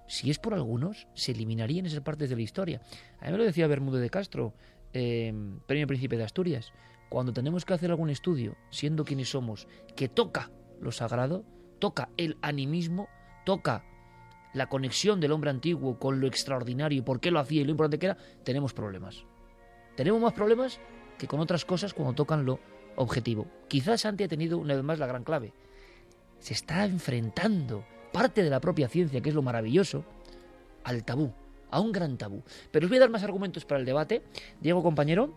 si 0.07 0.29
es 0.29 0.39
por 0.39 0.53
algunos, 0.53 1.07
se 1.13 1.31
eliminarían 1.31 1.85
esas 1.85 2.01
partes 2.01 2.29
de 2.29 2.35
la 2.35 2.41
historia. 2.41 2.81
A 3.19 3.25
mí 3.25 3.31
me 3.31 3.37
lo 3.37 3.43
decía 3.43 3.67
Bermúdez 3.67 4.01
de 4.01 4.09
Castro, 4.09 4.53
eh, 4.93 5.33
Premio 5.65 5.87
Príncipe 5.87 6.17
de 6.17 6.23
Asturias. 6.23 6.73
Cuando 7.09 7.33
tenemos 7.33 7.65
que 7.65 7.73
hacer 7.73 7.91
algún 7.91 8.09
estudio, 8.09 8.55
siendo 8.69 9.05
quienes 9.05 9.29
somos, 9.29 9.67
que 9.95 10.09
toca 10.09 10.51
lo 10.81 10.91
sagrado, 10.91 11.45
toca 11.79 12.09
el 12.17 12.37
animismo, 12.41 13.07
toca 13.45 13.85
la 14.53 14.67
conexión 14.67 15.19
del 15.19 15.31
hombre 15.31 15.49
antiguo 15.49 15.97
con 15.97 16.19
lo 16.19 16.27
extraordinario 16.27 17.03
por 17.03 17.19
qué 17.19 17.31
lo 17.31 17.39
hacía 17.39 17.61
y 17.61 17.65
lo 17.65 17.71
importante 17.71 17.99
que 17.99 18.07
era, 18.07 18.17
tenemos 18.43 18.73
problemas. 18.73 19.25
Tenemos 19.95 20.21
más 20.21 20.33
problemas 20.33 20.79
que 21.17 21.27
con 21.27 21.39
otras 21.39 21.65
cosas 21.65 21.93
cuando 21.93 22.13
tocan 22.13 22.45
lo 22.45 22.59
objetivo. 22.95 23.47
Quizás 23.67 24.01
Santi 24.01 24.23
ha 24.23 24.27
tenido 24.27 24.57
una 24.57 24.75
vez 24.75 24.83
más 24.83 24.99
la 24.99 25.07
gran 25.07 25.23
clave. 25.23 25.53
Se 26.39 26.53
está 26.53 26.85
enfrentando 26.85 27.85
parte 28.11 28.43
de 28.43 28.49
la 28.49 28.59
propia 28.59 28.87
ciencia, 28.87 29.21
que 29.21 29.29
es 29.29 29.35
lo 29.35 29.41
maravilloso, 29.41 30.05
al 30.83 31.03
tabú, 31.03 31.33
a 31.71 31.79
un 31.79 31.91
gran 31.91 32.17
tabú. 32.17 32.43
Pero 32.71 32.85
os 32.85 32.89
voy 32.89 32.97
a 32.97 33.01
dar 33.01 33.09
más 33.09 33.23
argumentos 33.23 33.65
para 33.65 33.79
el 33.79 33.85
debate. 33.85 34.23
Diego, 34.61 34.83
compañero, 34.83 35.35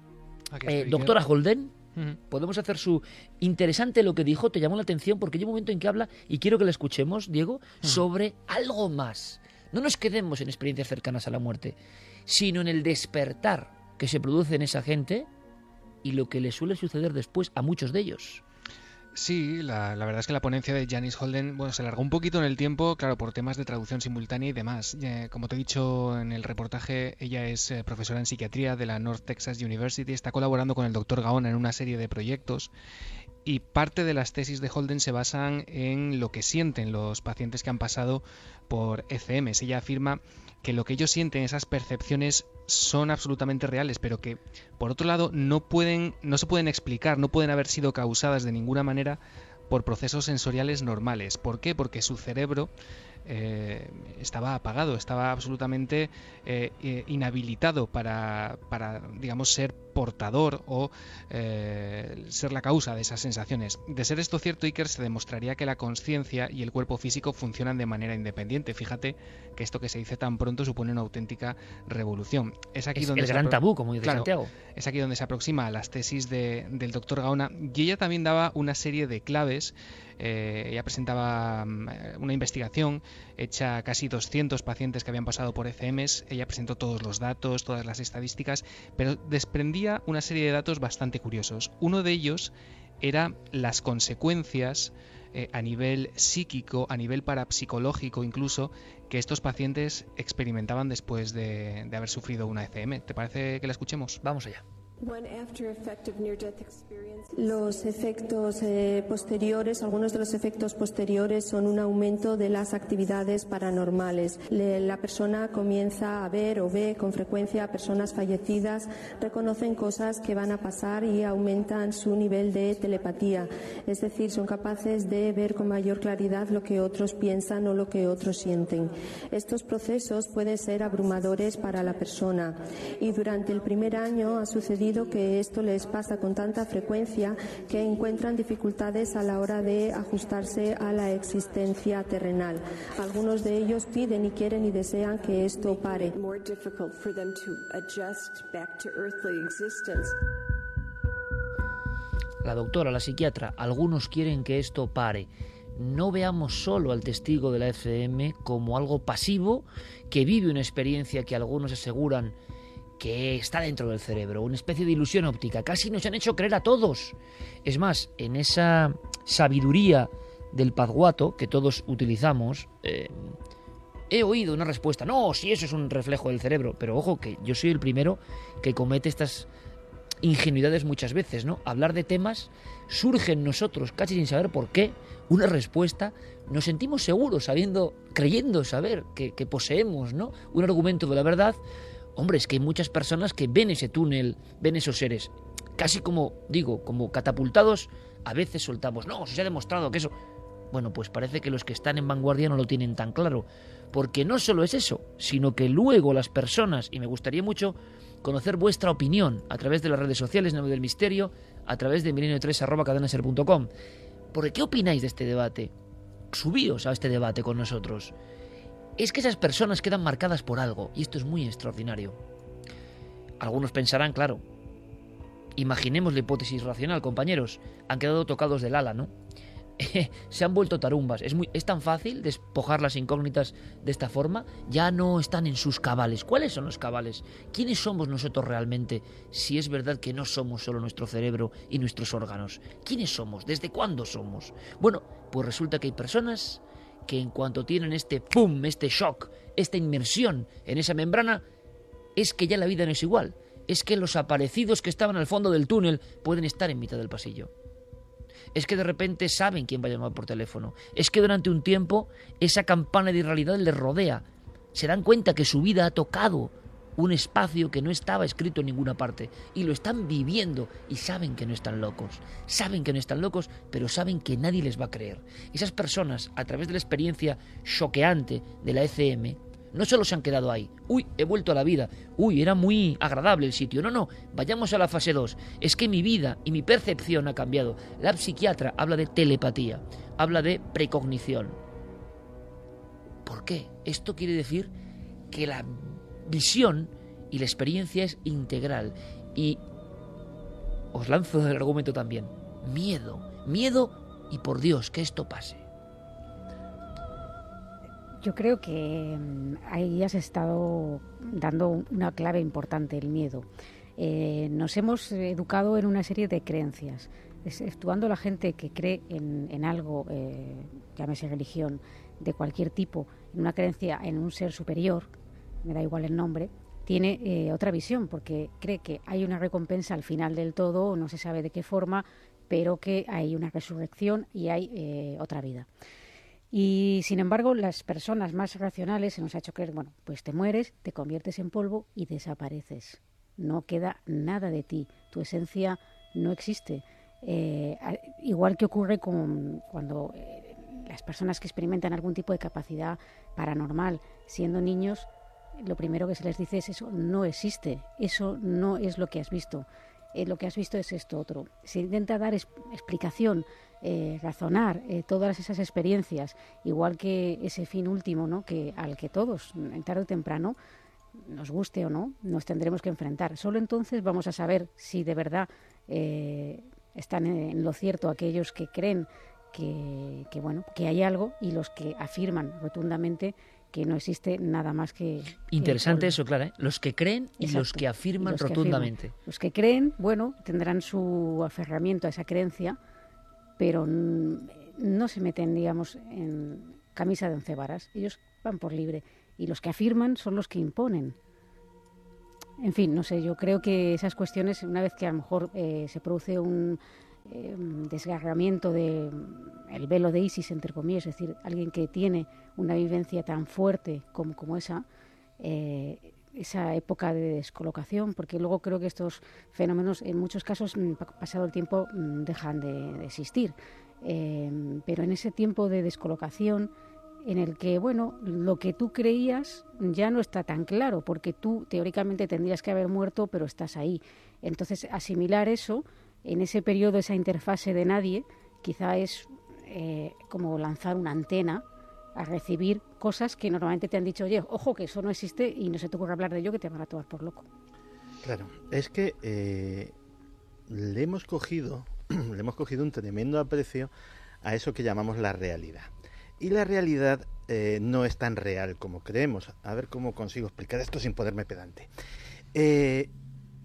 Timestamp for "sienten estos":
128.38-129.62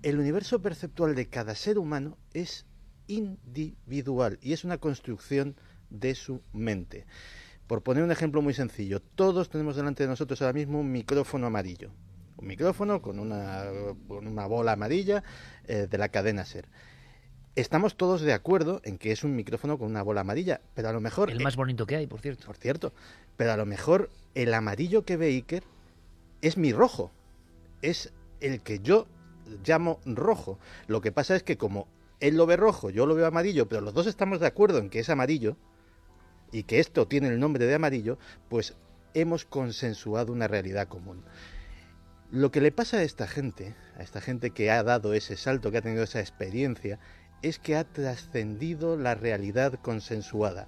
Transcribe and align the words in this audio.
El 0.03 0.19
universo 0.19 0.61
perceptual 0.61 1.15
de 1.15 1.27
cada 1.27 1.55
ser 1.55 1.77
humano 1.77 2.17
es 2.33 2.65
individual 3.07 4.39
y 4.41 4.53
es 4.53 4.63
una 4.63 4.77
construcción 4.77 5.55
de 5.89 6.15
su 6.15 6.41
mente. 6.53 7.05
Por 7.67 7.83
poner 7.83 8.03
un 8.03 8.11
ejemplo 8.11 8.41
muy 8.41 8.53
sencillo, 8.53 9.01
todos 9.01 9.49
tenemos 9.49 9.75
delante 9.75 10.03
de 10.03 10.09
nosotros 10.09 10.41
ahora 10.41 10.53
mismo 10.53 10.79
un 10.79 10.91
micrófono 10.91 11.47
amarillo. 11.47 11.91
Un 12.37 12.47
micrófono 12.47 13.01
con 13.01 13.19
una, 13.19 13.65
con 14.07 14.27
una 14.27 14.47
bola 14.47 14.73
amarilla 14.73 15.23
eh, 15.67 15.87
de 15.89 15.97
la 15.97 16.09
cadena 16.09 16.45
SER. 16.45 16.67
Estamos 17.55 17.97
todos 17.97 18.21
de 18.21 18.33
acuerdo 18.33 18.81
en 18.83 18.97
que 18.97 19.11
es 19.11 19.23
un 19.23 19.35
micrófono 19.35 19.77
con 19.77 19.89
una 19.89 20.01
bola 20.01 20.21
amarilla, 20.21 20.61
pero 20.73 20.89
a 20.89 20.93
lo 20.93 21.01
mejor... 21.01 21.29
El 21.29 21.43
más 21.43 21.57
bonito 21.57 21.85
que 21.85 21.97
hay, 21.97 22.07
por 22.07 22.21
cierto. 22.21 22.47
Por 22.47 22.57
cierto. 22.57 22.93
Pero 23.37 23.51
a 23.51 23.57
lo 23.57 23.65
mejor 23.65 24.09
el 24.35 24.53
amarillo 24.53 25.03
que 25.03 25.17
ve 25.17 25.27
Iker 25.27 25.63
es 26.41 26.57
mi 26.57 26.71
rojo. 26.71 27.11
Es 27.81 28.11
el 28.39 28.61
que 28.61 28.79
yo 28.79 29.05
llamo 29.65 29.99
rojo. 30.05 30.59
Lo 30.87 31.01
que 31.01 31.11
pasa 31.11 31.35
es 31.35 31.43
que 31.43 31.57
como 31.57 31.87
él 32.19 32.37
lo 32.37 32.45
ve 32.45 32.57
rojo, 32.57 32.89
yo 32.89 33.05
lo 33.05 33.15
veo 33.15 33.25
amarillo, 33.25 33.67
pero 33.67 33.81
los 33.81 33.93
dos 33.93 34.07
estamos 34.07 34.39
de 34.39 34.47
acuerdo 34.47 34.77
en 34.77 34.89
que 34.89 34.99
es 34.99 35.09
amarillo, 35.09 35.57
y 36.51 36.63
que 36.63 36.79
esto 36.79 37.07
tiene 37.07 37.29
el 37.29 37.39
nombre 37.39 37.65
de 37.65 37.75
amarillo, 37.75 38.17
pues 38.49 38.75
hemos 39.13 39.45
consensuado 39.45 40.33
una 40.33 40.47
realidad 40.47 40.87
común. 40.87 41.23
Lo 42.29 42.51
que 42.51 42.61
le 42.61 42.71
pasa 42.71 42.97
a 42.97 43.03
esta 43.03 43.27
gente, 43.27 43.75
a 43.97 44.03
esta 44.03 44.21
gente 44.21 44.51
que 44.51 44.71
ha 44.71 44.83
dado 44.83 45.13
ese 45.13 45.35
salto, 45.35 45.71
que 45.71 45.77
ha 45.77 45.81
tenido 45.81 46.03
esa 46.03 46.19
experiencia, 46.19 46.99
es 47.41 47.59
que 47.59 47.75
ha 47.75 47.83
trascendido 47.83 48.97
la 48.97 49.15
realidad 49.15 49.73
consensuada. 49.81 50.67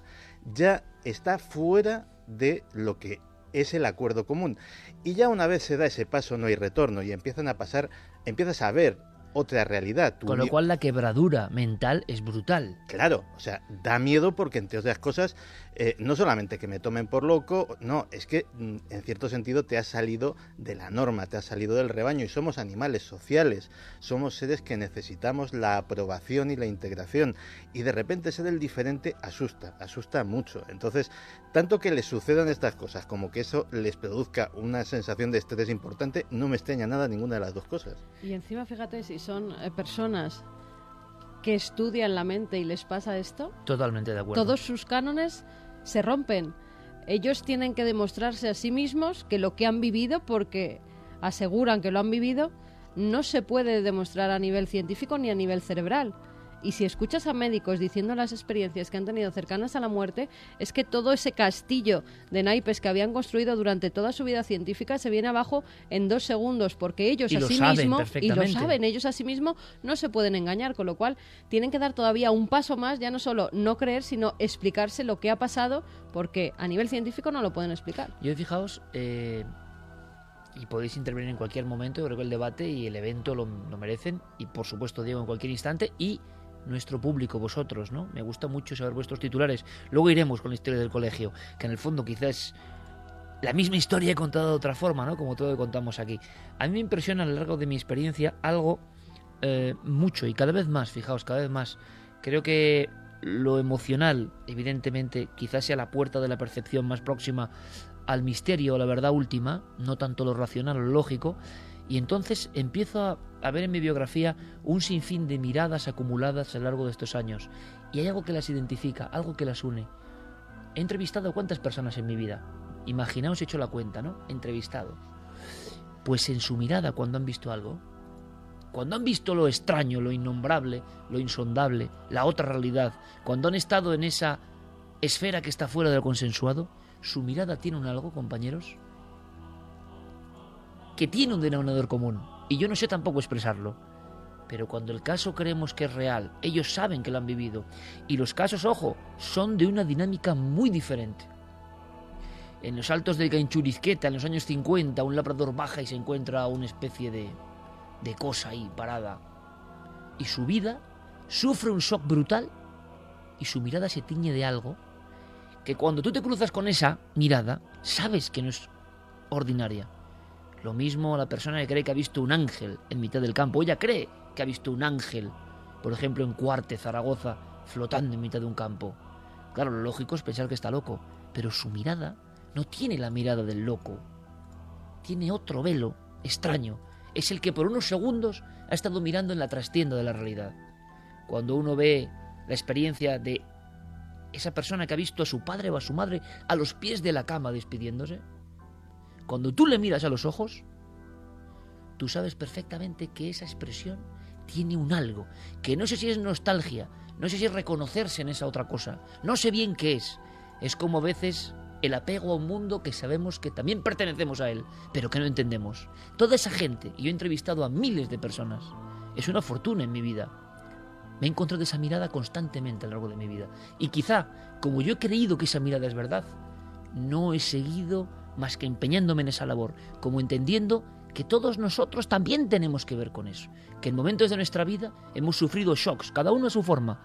Ya 0.52 0.84
está 1.04 1.38
fuera 1.38 2.06
de 2.26 2.64
lo 2.72 2.98
que 2.98 3.20
es 3.52 3.72
el 3.72 3.86
acuerdo 3.86 4.26
común. 4.26 4.58
Y 5.04 5.14
ya 5.14 5.28
una 5.28 5.46
vez 5.46 5.62
se 5.62 5.76
da 5.76 5.86
ese 5.86 6.04
paso 6.04 6.36
no 6.36 6.48
hay 6.48 6.56
retorno 6.56 7.02
y 7.02 7.12
empiezan 7.12 7.48
a 7.48 7.56
pasar, 7.56 7.88
empiezas 8.24 8.62
a 8.62 8.72
ver 8.72 8.98
otra 9.34 9.64
realidad. 9.64 10.16
Con 10.24 10.38
lo 10.38 10.48
cual 10.48 10.68
la 10.68 10.78
quebradura 10.78 11.48
mental 11.50 12.04
es 12.06 12.22
brutal. 12.24 12.78
Claro, 12.86 13.24
o 13.36 13.40
sea, 13.40 13.62
da 13.82 13.98
miedo 13.98 14.32
porque 14.32 14.58
entre 14.58 14.78
otras 14.78 14.98
cosas, 14.98 15.36
eh, 15.76 15.96
no 15.98 16.14
solamente 16.14 16.58
que 16.58 16.68
me 16.68 16.78
tomen 16.78 17.06
por 17.06 17.24
loco, 17.24 17.76
no, 17.80 18.06
es 18.12 18.26
que 18.26 18.46
mm, 18.58 18.76
en 18.90 19.02
cierto 19.02 19.28
sentido 19.28 19.64
te 19.64 19.76
has 19.76 19.86
salido 19.86 20.36
de 20.56 20.74
la 20.74 20.90
norma, 20.90 21.26
te 21.26 21.36
has 21.36 21.44
salido 21.44 21.74
del 21.74 21.88
rebaño 21.88 22.24
y 22.24 22.28
somos 22.28 22.58
animales 22.58 23.02
sociales, 23.02 23.70
somos 23.98 24.36
seres 24.36 24.62
que 24.62 24.76
necesitamos 24.76 25.52
la 25.52 25.76
aprobación 25.76 26.50
y 26.50 26.56
la 26.56 26.66
integración 26.66 27.34
y 27.72 27.82
de 27.82 27.92
repente 27.92 28.32
ser 28.32 28.46
el 28.46 28.58
diferente 28.58 29.16
asusta, 29.20 29.76
asusta 29.80 30.22
mucho. 30.22 30.62
Entonces, 30.68 31.10
tanto 31.52 31.78
que 31.78 31.90
les 31.90 32.06
sucedan 32.06 32.48
estas 32.48 32.76
cosas 32.76 33.06
como 33.06 33.30
que 33.30 33.40
eso 33.40 33.66
les 33.70 33.96
produzca 33.96 34.50
una 34.54 34.84
sensación 34.84 35.30
de 35.30 35.38
estrés 35.38 35.68
importante, 35.68 36.26
no 36.30 36.48
me 36.48 36.56
extraña 36.56 36.86
nada 36.86 37.08
ninguna 37.08 37.34
de 37.34 37.40
las 37.40 37.54
dos 37.54 37.66
cosas. 37.66 37.96
Y 38.22 38.32
encima, 38.32 38.64
fíjate, 38.64 39.02
si 39.02 39.18
son 39.18 39.52
eh, 39.60 39.70
personas 39.70 40.44
que 41.44 41.54
estudian 41.54 42.14
la 42.14 42.24
mente 42.24 42.58
y 42.58 42.64
les 42.64 42.86
pasa 42.86 43.18
esto, 43.18 43.52
totalmente 43.66 44.14
de 44.14 44.20
acuerdo. 44.20 44.42
Todos 44.42 44.60
sus 44.60 44.86
cánones 44.86 45.44
se 45.84 46.02
rompen. 46.02 46.54
Ellos 47.06 47.42
tienen 47.42 47.74
que 47.74 47.84
demostrarse 47.84 48.48
a 48.48 48.54
sí 48.54 48.70
mismos 48.70 49.24
que 49.24 49.38
lo 49.38 49.54
que 49.54 49.66
han 49.66 49.80
vivido, 49.80 50.24
porque 50.24 50.80
aseguran 51.20 51.80
que 51.80 51.90
lo 51.90 52.00
han 52.00 52.10
vivido, 52.10 52.50
no 52.96 53.22
se 53.22 53.42
puede 53.42 53.82
demostrar 53.82 54.30
a 54.30 54.38
nivel 54.38 54.66
científico 54.66 55.18
ni 55.18 55.30
a 55.30 55.34
nivel 55.34 55.60
cerebral. 55.60 56.14
Y 56.64 56.72
si 56.72 56.86
escuchas 56.86 57.26
a 57.26 57.34
médicos 57.34 57.78
diciendo 57.78 58.14
las 58.14 58.32
experiencias 58.32 58.90
que 58.90 58.96
han 58.96 59.04
tenido 59.04 59.30
cercanas 59.30 59.76
a 59.76 59.80
la 59.80 59.88
muerte, 59.88 60.30
es 60.58 60.72
que 60.72 60.82
todo 60.82 61.12
ese 61.12 61.32
castillo 61.32 62.02
de 62.30 62.42
naipes 62.42 62.80
que 62.80 62.88
habían 62.88 63.12
construido 63.12 63.54
durante 63.54 63.90
toda 63.90 64.12
su 64.12 64.24
vida 64.24 64.42
científica 64.42 64.96
se 64.98 65.10
viene 65.10 65.28
abajo 65.28 65.62
en 65.90 66.08
dos 66.08 66.24
segundos, 66.24 66.74
porque 66.74 67.10
ellos 67.10 67.32
a 67.34 67.40
sí 67.42 67.60
mismos, 67.60 68.10
y 68.16 68.30
lo 68.30 68.48
saben, 68.48 68.82
ellos 68.82 69.04
a 69.04 69.12
sí 69.12 69.24
mismos 69.24 69.56
no 69.82 69.94
se 69.94 70.08
pueden 70.08 70.34
engañar, 70.34 70.74
con 70.74 70.86
lo 70.86 70.96
cual 70.96 71.18
tienen 71.48 71.70
que 71.70 71.78
dar 71.78 71.92
todavía 71.92 72.30
un 72.30 72.48
paso 72.48 72.78
más, 72.78 72.98
ya 72.98 73.10
no 73.10 73.18
solo 73.18 73.50
no 73.52 73.76
creer, 73.76 74.02
sino 74.02 74.34
explicarse 74.38 75.04
lo 75.04 75.20
que 75.20 75.30
ha 75.30 75.36
pasado, 75.36 75.84
porque 76.12 76.54
a 76.56 76.66
nivel 76.66 76.88
científico 76.88 77.30
no 77.30 77.42
lo 77.42 77.52
pueden 77.52 77.72
explicar. 77.72 78.16
Yo 78.22 78.34
fijaos, 78.34 78.80
eh, 78.94 79.44
y 80.56 80.64
podéis 80.66 80.96
intervenir 80.96 81.28
en 81.28 81.36
cualquier 81.36 81.66
momento, 81.66 82.00
yo 82.00 82.06
creo 82.06 82.16
que 82.16 82.22
el 82.22 82.30
debate 82.30 82.68
y 82.68 82.86
el 82.86 82.96
evento 82.96 83.34
lo, 83.34 83.44
lo 83.44 83.76
merecen, 83.76 84.22
y 84.38 84.46
por 84.46 84.64
supuesto 84.64 85.02
Diego 85.02 85.20
en 85.20 85.26
cualquier 85.26 85.50
instante, 85.50 85.92
y 85.98 86.20
nuestro 86.66 87.00
público, 87.00 87.38
vosotros, 87.38 87.92
¿no? 87.92 88.08
Me 88.12 88.22
gusta 88.22 88.48
mucho 88.48 88.76
saber 88.76 88.92
vuestros 88.92 89.20
titulares. 89.20 89.64
Luego 89.90 90.10
iremos 90.10 90.40
con 90.40 90.50
la 90.50 90.54
historia 90.54 90.80
del 90.80 90.90
colegio, 90.90 91.32
que 91.58 91.66
en 91.66 91.72
el 91.72 91.78
fondo 91.78 92.04
quizás 92.04 92.54
la 93.42 93.52
misma 93.52 93.76
historia 93.76 94.14
contada 94.14 94.46
de 94.48 94.54
otra 94.54 94.74
forma, 94.74 95.04
¿no? 95.04 95.16
Como 95.16 95.36
todo 95.36 95.48
lo 95.50 95.54
que 95.54 95.58
contamos 95.58 95.98
aquí. 95.98 96.18
A 96.58 96.66
mí 96.66 96.72
me 96.72 96.78
impresiona 96.78 97.24
a 97.24 97.26
lo 97.26 97.34
largo 97.34 97.56
de 97.56 97.66
mi 97.66 97.74
experiencia 97.74 98.34
algo 98.42 98.80
eh, 99.42 99.74
mucho 99.84 100.26
y 100.26 100.34
cada 100.34 100.52
vez 100.52 100.68
más, 100.68 100.90
fijaos, 100.90 101.24
cada 101.24 101.40
vez 101.40 101.50
más. 101.50 101.78
Creo 102.22 102.42
que 102.42 102.88
lo 103.20 103.58
emocional, 103.58 104.32
evidentemente, 104.46 105.28
quizás 105.36 105.66
sea 105.66 105.76
la 105.76 105.90
puerta 105.90 106.20
de 106.20 106.28
la 106.28 106.38
percepción 106.38 106.86
más 106.86 107.00
próxima 107.00 107.50
al 108.06 108.22
misterio 108.22 108.74
o 108.74 108.78
la 108.78 108.84
verdad 108.84 109.10
última, 109.12 109.62
no 109.78 109.96
tanto 109.96 110.24
lo 110.24 110.34
racional 110.34 110.76
o 110.76 110.80
lo 110.80 110.92
lógico, 110.92 111.36
Y 111.88 111.98
entonces 111.98 112.50
empiezo 112.54 113.18
a, 113.42 113.50
ver 113.50 113.64
en 113.64 113.70
mi 113.70 113.80
biografía 113.80 114.36
un 114.62 114.80
sinfín 114.80 115.28
de 115.28 115.38
miradas 115.38 115.86
acumuladas 115.88 116.54
a 116.54 116.58
lo 116.58 116.64
largo 116.64 116.84
de 116.86 116.92
estos 116.92 117.14
años. 117.14 117.50
Y 117.92 118.00
hay 118.00 118.08
algo 118.08 118.24
que 118.24 118.32
las 118.32 118.48
identifica, 118.48 119.04
algo 119.06 119.34
que 119.34 119.44
las 119.44 119.64
une. 119.64 119.86
He 120.74 120.80
entrevistado 120.80 121.34
cuántas 121.34 121.60
personas 121.60 121.98
en 121.98 122.06
mi 122.06 122.16
vida. 122.16 122.42
Imaginaos, 122.86 123.40
he 123.40 123.44
hecho 123.44 123.58
la 123.58 123.68
cuenta, 123.68 124.02
¿no? 124.02 124.18
Entrevistado. 124.28 124.96
Pues 126.04 126.28
en 126.28 126.40
su 126.40 126.56
mirada, 126.56 126.92
cuando 126.92 127.18
han 127.18 127.24
visto 127.24 127.52
algo, 127.52 127.78
cuando 128.72 128.96
han 128.96 129.04
visto 129.04 129.34
lo 129.34 129.46
extraño, 129.46 130.00
lo 130.00 130.10
innombrable, 130.10 130.82
lo 131.08 131.18
insondable, 131.18 131.90
la 132.10 132.24
otra 132.24 132.46
realidad, 132.46 132.94
cuando 133.22 133.48
han 133.48 133.54
estado 133.54 133.94
en 133.94 134.02
esa 134.02 134.40
esfera 135.00 135.42
que 135.42 135.50
está 135.50 135.68
fuera 135.68 135.90
del 135.90 136.02
consensuado, 136.02 136.68
su 137.00 137.22
mirada 137.22 137.56
tiene 137.56 137.78
un 137.78 137.86
algo, 137.86 138.12
compañeros, 138.12 138.76
que 140.96 141.08
tiene 141.08 141.34
un 141.34 141.40
denominador 141.40 141.88
común. 141.88 142.20
Y 142.48 142.58
yo 142.58 142.68
no 142.68 142.76
sé 142.76 142.88
tampoco 142.88 143.18
expresarlo. 143.18 143.74
Pero 144.48 144.68
cuando 144.68 144.92
el 144.92 145.02
caso 145.02 145.34
creemos 145.34 145.72
que 145.74 145.86
es 145.86 145.94
real, 145.94 146.32
ellos 146.42 146.72
saben 146.72 147.02
que 147.02 147.10
lo 147.10 147.18
han 147.18 147.26
vivido. 147.26 147.64
Y 148.08 148.16
los 148.16 148.34
casos, 148.34 148.64
ojo, 148.64 148.96
son 149.16 149.56
de 149.56 149.66
una 149.66 149.84
dinámica 149.84 150.34
muy 150.34 150.70
diferente. 150.70 151.26
En 152.62 152.76
los 152.76 152.90
altos 152.90 153.18
de 153.18 153.30
Canchurizqueta, 153.30 154.08
en 154.08 154.14
los 154.14 154.24
años 154.24 154.44
50, 154.44 155.02
un 155.02 155.16
labrador 155.16 155.54
baja 155.54 155.82
y 155.82 155.86
se 155.86 155.96
encuentra 155.96 156.46
una 156.46 156.66
especie 156.66 157.10
de, 157.10 157.30
de 158.02 158.14
cosa 158.14 158.50
ahí 158.50 158.70
parada. 158.76 159.18
Y 160.18 160.24
su 160.24 160.46
vida 160.46 160.80
sufre 161.28 161.70
un 161.70 161.80
shock 161.80 162.06
brutal 162.06 162.48
y 163.38 163.44
su 163.44 163.60
mirada 163.60 163.88
se 163.88 164.02
tiñe 164.02 164.32
de 164.32 164.44
algo 164.44 164.76
que 165.64 165.74
cuando 165.74 166.02
tú 166.02 166.12
te 166.12 166.22
cruzas 166.22 166.52
con 166.52 166.68
esa 166.68 166.98
mirada, 167.14 167.60
sabes 167.82 168.30
que 168.30 168.42
no 168.42 168.50
es 168.50 168.68
ordinaria. 169.30 169.88
Lo 170.64 170.72
mismo 170.72 171.18
la 171.18 171.28
persona 171.28 171.60
que 171.60 171.66
cree 171.66 171.84
que 171.84 171.90
ha 171.90 171.94
visto 171.94 172.22
un 172.22 172.32
ángel 172.32 172.78
en 172.88 172.98
mitad 172.98 173.20
del 173.20 173.34
campo. 173.34 173.62
Ella 173.62 173.78
cree 173.78 174.08
que 174.34 174.42
ha 174.42 174.46
visto 174.46 174.72
un 174.72 174.82
ángel, 174.82 175.30
por 175.82 175.92
ejemplo, 175.92 176.24
en 176.24 176.32
Cuarte, 176.32 176.78
Zaragoza, 176.78 177.36
flotando 177.66 178.14
en 178.14 178.22
mitad 178.22 178.40
de 178.40 178.46
un 178.46 178.54
campo. 178.54 178.94
Claro, 179.52 179.70
lo 179.70 179.82
lógico 179.82 180.14
es 180.14 180.22
pensar 180.22 180.48
que 180.48 180.54
está 180.54 180.70
loco, 180.70 181.00
pero 181.34 181.50
su 181.50 181.68
mirada 181.68 182.16
no 182.54 182.64
tiene 182.64 182.96
la 182.96 183.10
mirada 183.10 183.42
del 183.42 183.60
loco. 183.60 184.00
Tiene 185.02 185.30
otro 185.30 185.62
velo 185.62 185.94
extraño. 186.22 186.80
Es 187.14 187.30
el 187.30 187.42
que 187.42 187.52
por 187.52 187.66
unos 187.66 187.86
segundos 187.86 188.42
ha 188.70 188.74
estado 188.74 189.02
mirando 189.02 189.34
en 189.34 189.40
la 189.40 189.48
trastienda 189.48 189.96
de 189.96 190.02
la 190.02 190.14
realidad. 190.14 190.54
Cuando 191.28 191.56
uno 191.56 191.76
ve 191.76 192.08
la 192.48 192.54
experiencia 192.54 193.18
de 193.18 193.42
esa 194.32 194.54
persona 194.54 194.86
que 194.86 194.94
ha 194.94 194.96
visto 194.96 195.22
a 195.22 195.26
su 195.26 195.44
padre 195.44 195.68
o 195.68 195.76
a 195.76 195.82
su 195.82 195.92
madre 195.92 196.22
a 196.48 196.56
los 196.56 196.72
pies 196.72 197.02
de 197.02 197.12
la 197.12 197.26
cama 197.26 197.52
despidiéndose, 197.52 198.22
cuando 199.26 199.54
tú 199.54 199.66
le 199.66 199.78
miras 199.78 200.04
a 200.04 200.08
los 200.08 200.24
ojos, 200.24 200.64
tú 201.96 202.08
sabes 202.08 202.34
perfectamente 202.34 203.08
que 203.08 203.30
esa 203.30 203.44
expresión 203.44 203.98
tiene 204.46 204.76
un 204.76 204.92
algo, 204.92 205.26
que 205.62 205.76
no 205.76 205.86
sé 205.86 205.96
si 205.96 206.10
es 206.10 206.18
nostalgia, 206.18 206.88
no 207.18 207.28
sé 207.28 207.38
si 207.38 207.46
es 207.46 207.52
reconocerse 207.52 208.22
en 208.22 208.28
esa 208.28 208.46
otra 208.46 208.66
cosa, 208.68 209.00
no 209.22 209.36
sé 209.36 209.50
bien 209.50 209.74
qué 209.74 209.94
es. 209.94 210.18
Es 210.60 210.76
como 210.76 210.98
a 210.98 211.02
veces 211.02 211.54
el 211.82 211.94
apego 211.94 212.32
a 212.32 212.36
un 212.36 212.46
mundo 212.46 212.82
que 212.82 212.92
sabemos 212.92 213.38
que 213.38 213.50
también 213.50 213.82
pertenecemos 213.82 214.40
a 214.40 214.50
él, 214.50 214.64
pero 214.92 215.10
que 215.10 215.18
no 215.18 215.26
entendemos. 215.26 215.88
Toda 216.16 216.34
esa 216.34 216.50
gente, 216.50 216.92
y 216.96 217.04
yo 217.04 217.08
he 217.08 217.10
entrevistado 217.10 217.64
a 217.64 217.68
miles 217.68 218.08
de 218.08 218.18
personas, 218.18 218.64
es 219.16 219.28
una 219.28 219.42
fortuna 219.42 219.84
en 219.84 219.92
mi 219.92 220.00
vida. 220.00 220.30
Me 221.20 221.26
he 221.26 221.30
encontrado 221.30 221.62
esa 221.62 221.78
mirada 221.78 222.08
constantemente 222.08 222.86
a 222.86 222.88
lo 222.88 222.96
largo 222.96 223.08
de 223.08 223.16
mi 223.16 223.28
vida. 223.28 223.48
Y 223.78 223.88
quizá, 223.88 224.58
como 224.60 224.80
yo 224.80 224.94
he 224.94 224.98
creído 224.98 225.38
que 225.38 225.44
esa 225.44 225.60
mirada 225.60 225.86
es 225.86 225.94
verdad, 225.94 226.24
no 226.94 227.34
he 227.34 227.38
seguido 227.38 228.08
más 228.36 228.56
que 228.56 228.66
empeñándome 228.66 229.22
en 229.22 229.28
esa 229.28 229.46
labor, 229.46 229.74
como 230.00 230.20
entendiendo 230.20 230.84
que 231.14 231.24
todos 231.24 231.58
nosotros 231.58 232.08
también 232.08 232.48
tenemos 232.48 232.84
que 232.84 232.96
ver 232.96 233.12
con 233.12 233.28
eso, 233.28 233.48
que 233.80 233.90
en 233.90 233.94
momentos 233.94 234.30
de 234.30 234.36
nuestra 234.36 234.64
vida 234.64 234.92
hemos 235.14 235.36
sufrido 235.36 235.74
shocks, 235.74 236.10
cada 236.12 236.32
uno 236.32 236.48
a 236.48 236.50
su 236.50 236.62
forma. 236.62 237.00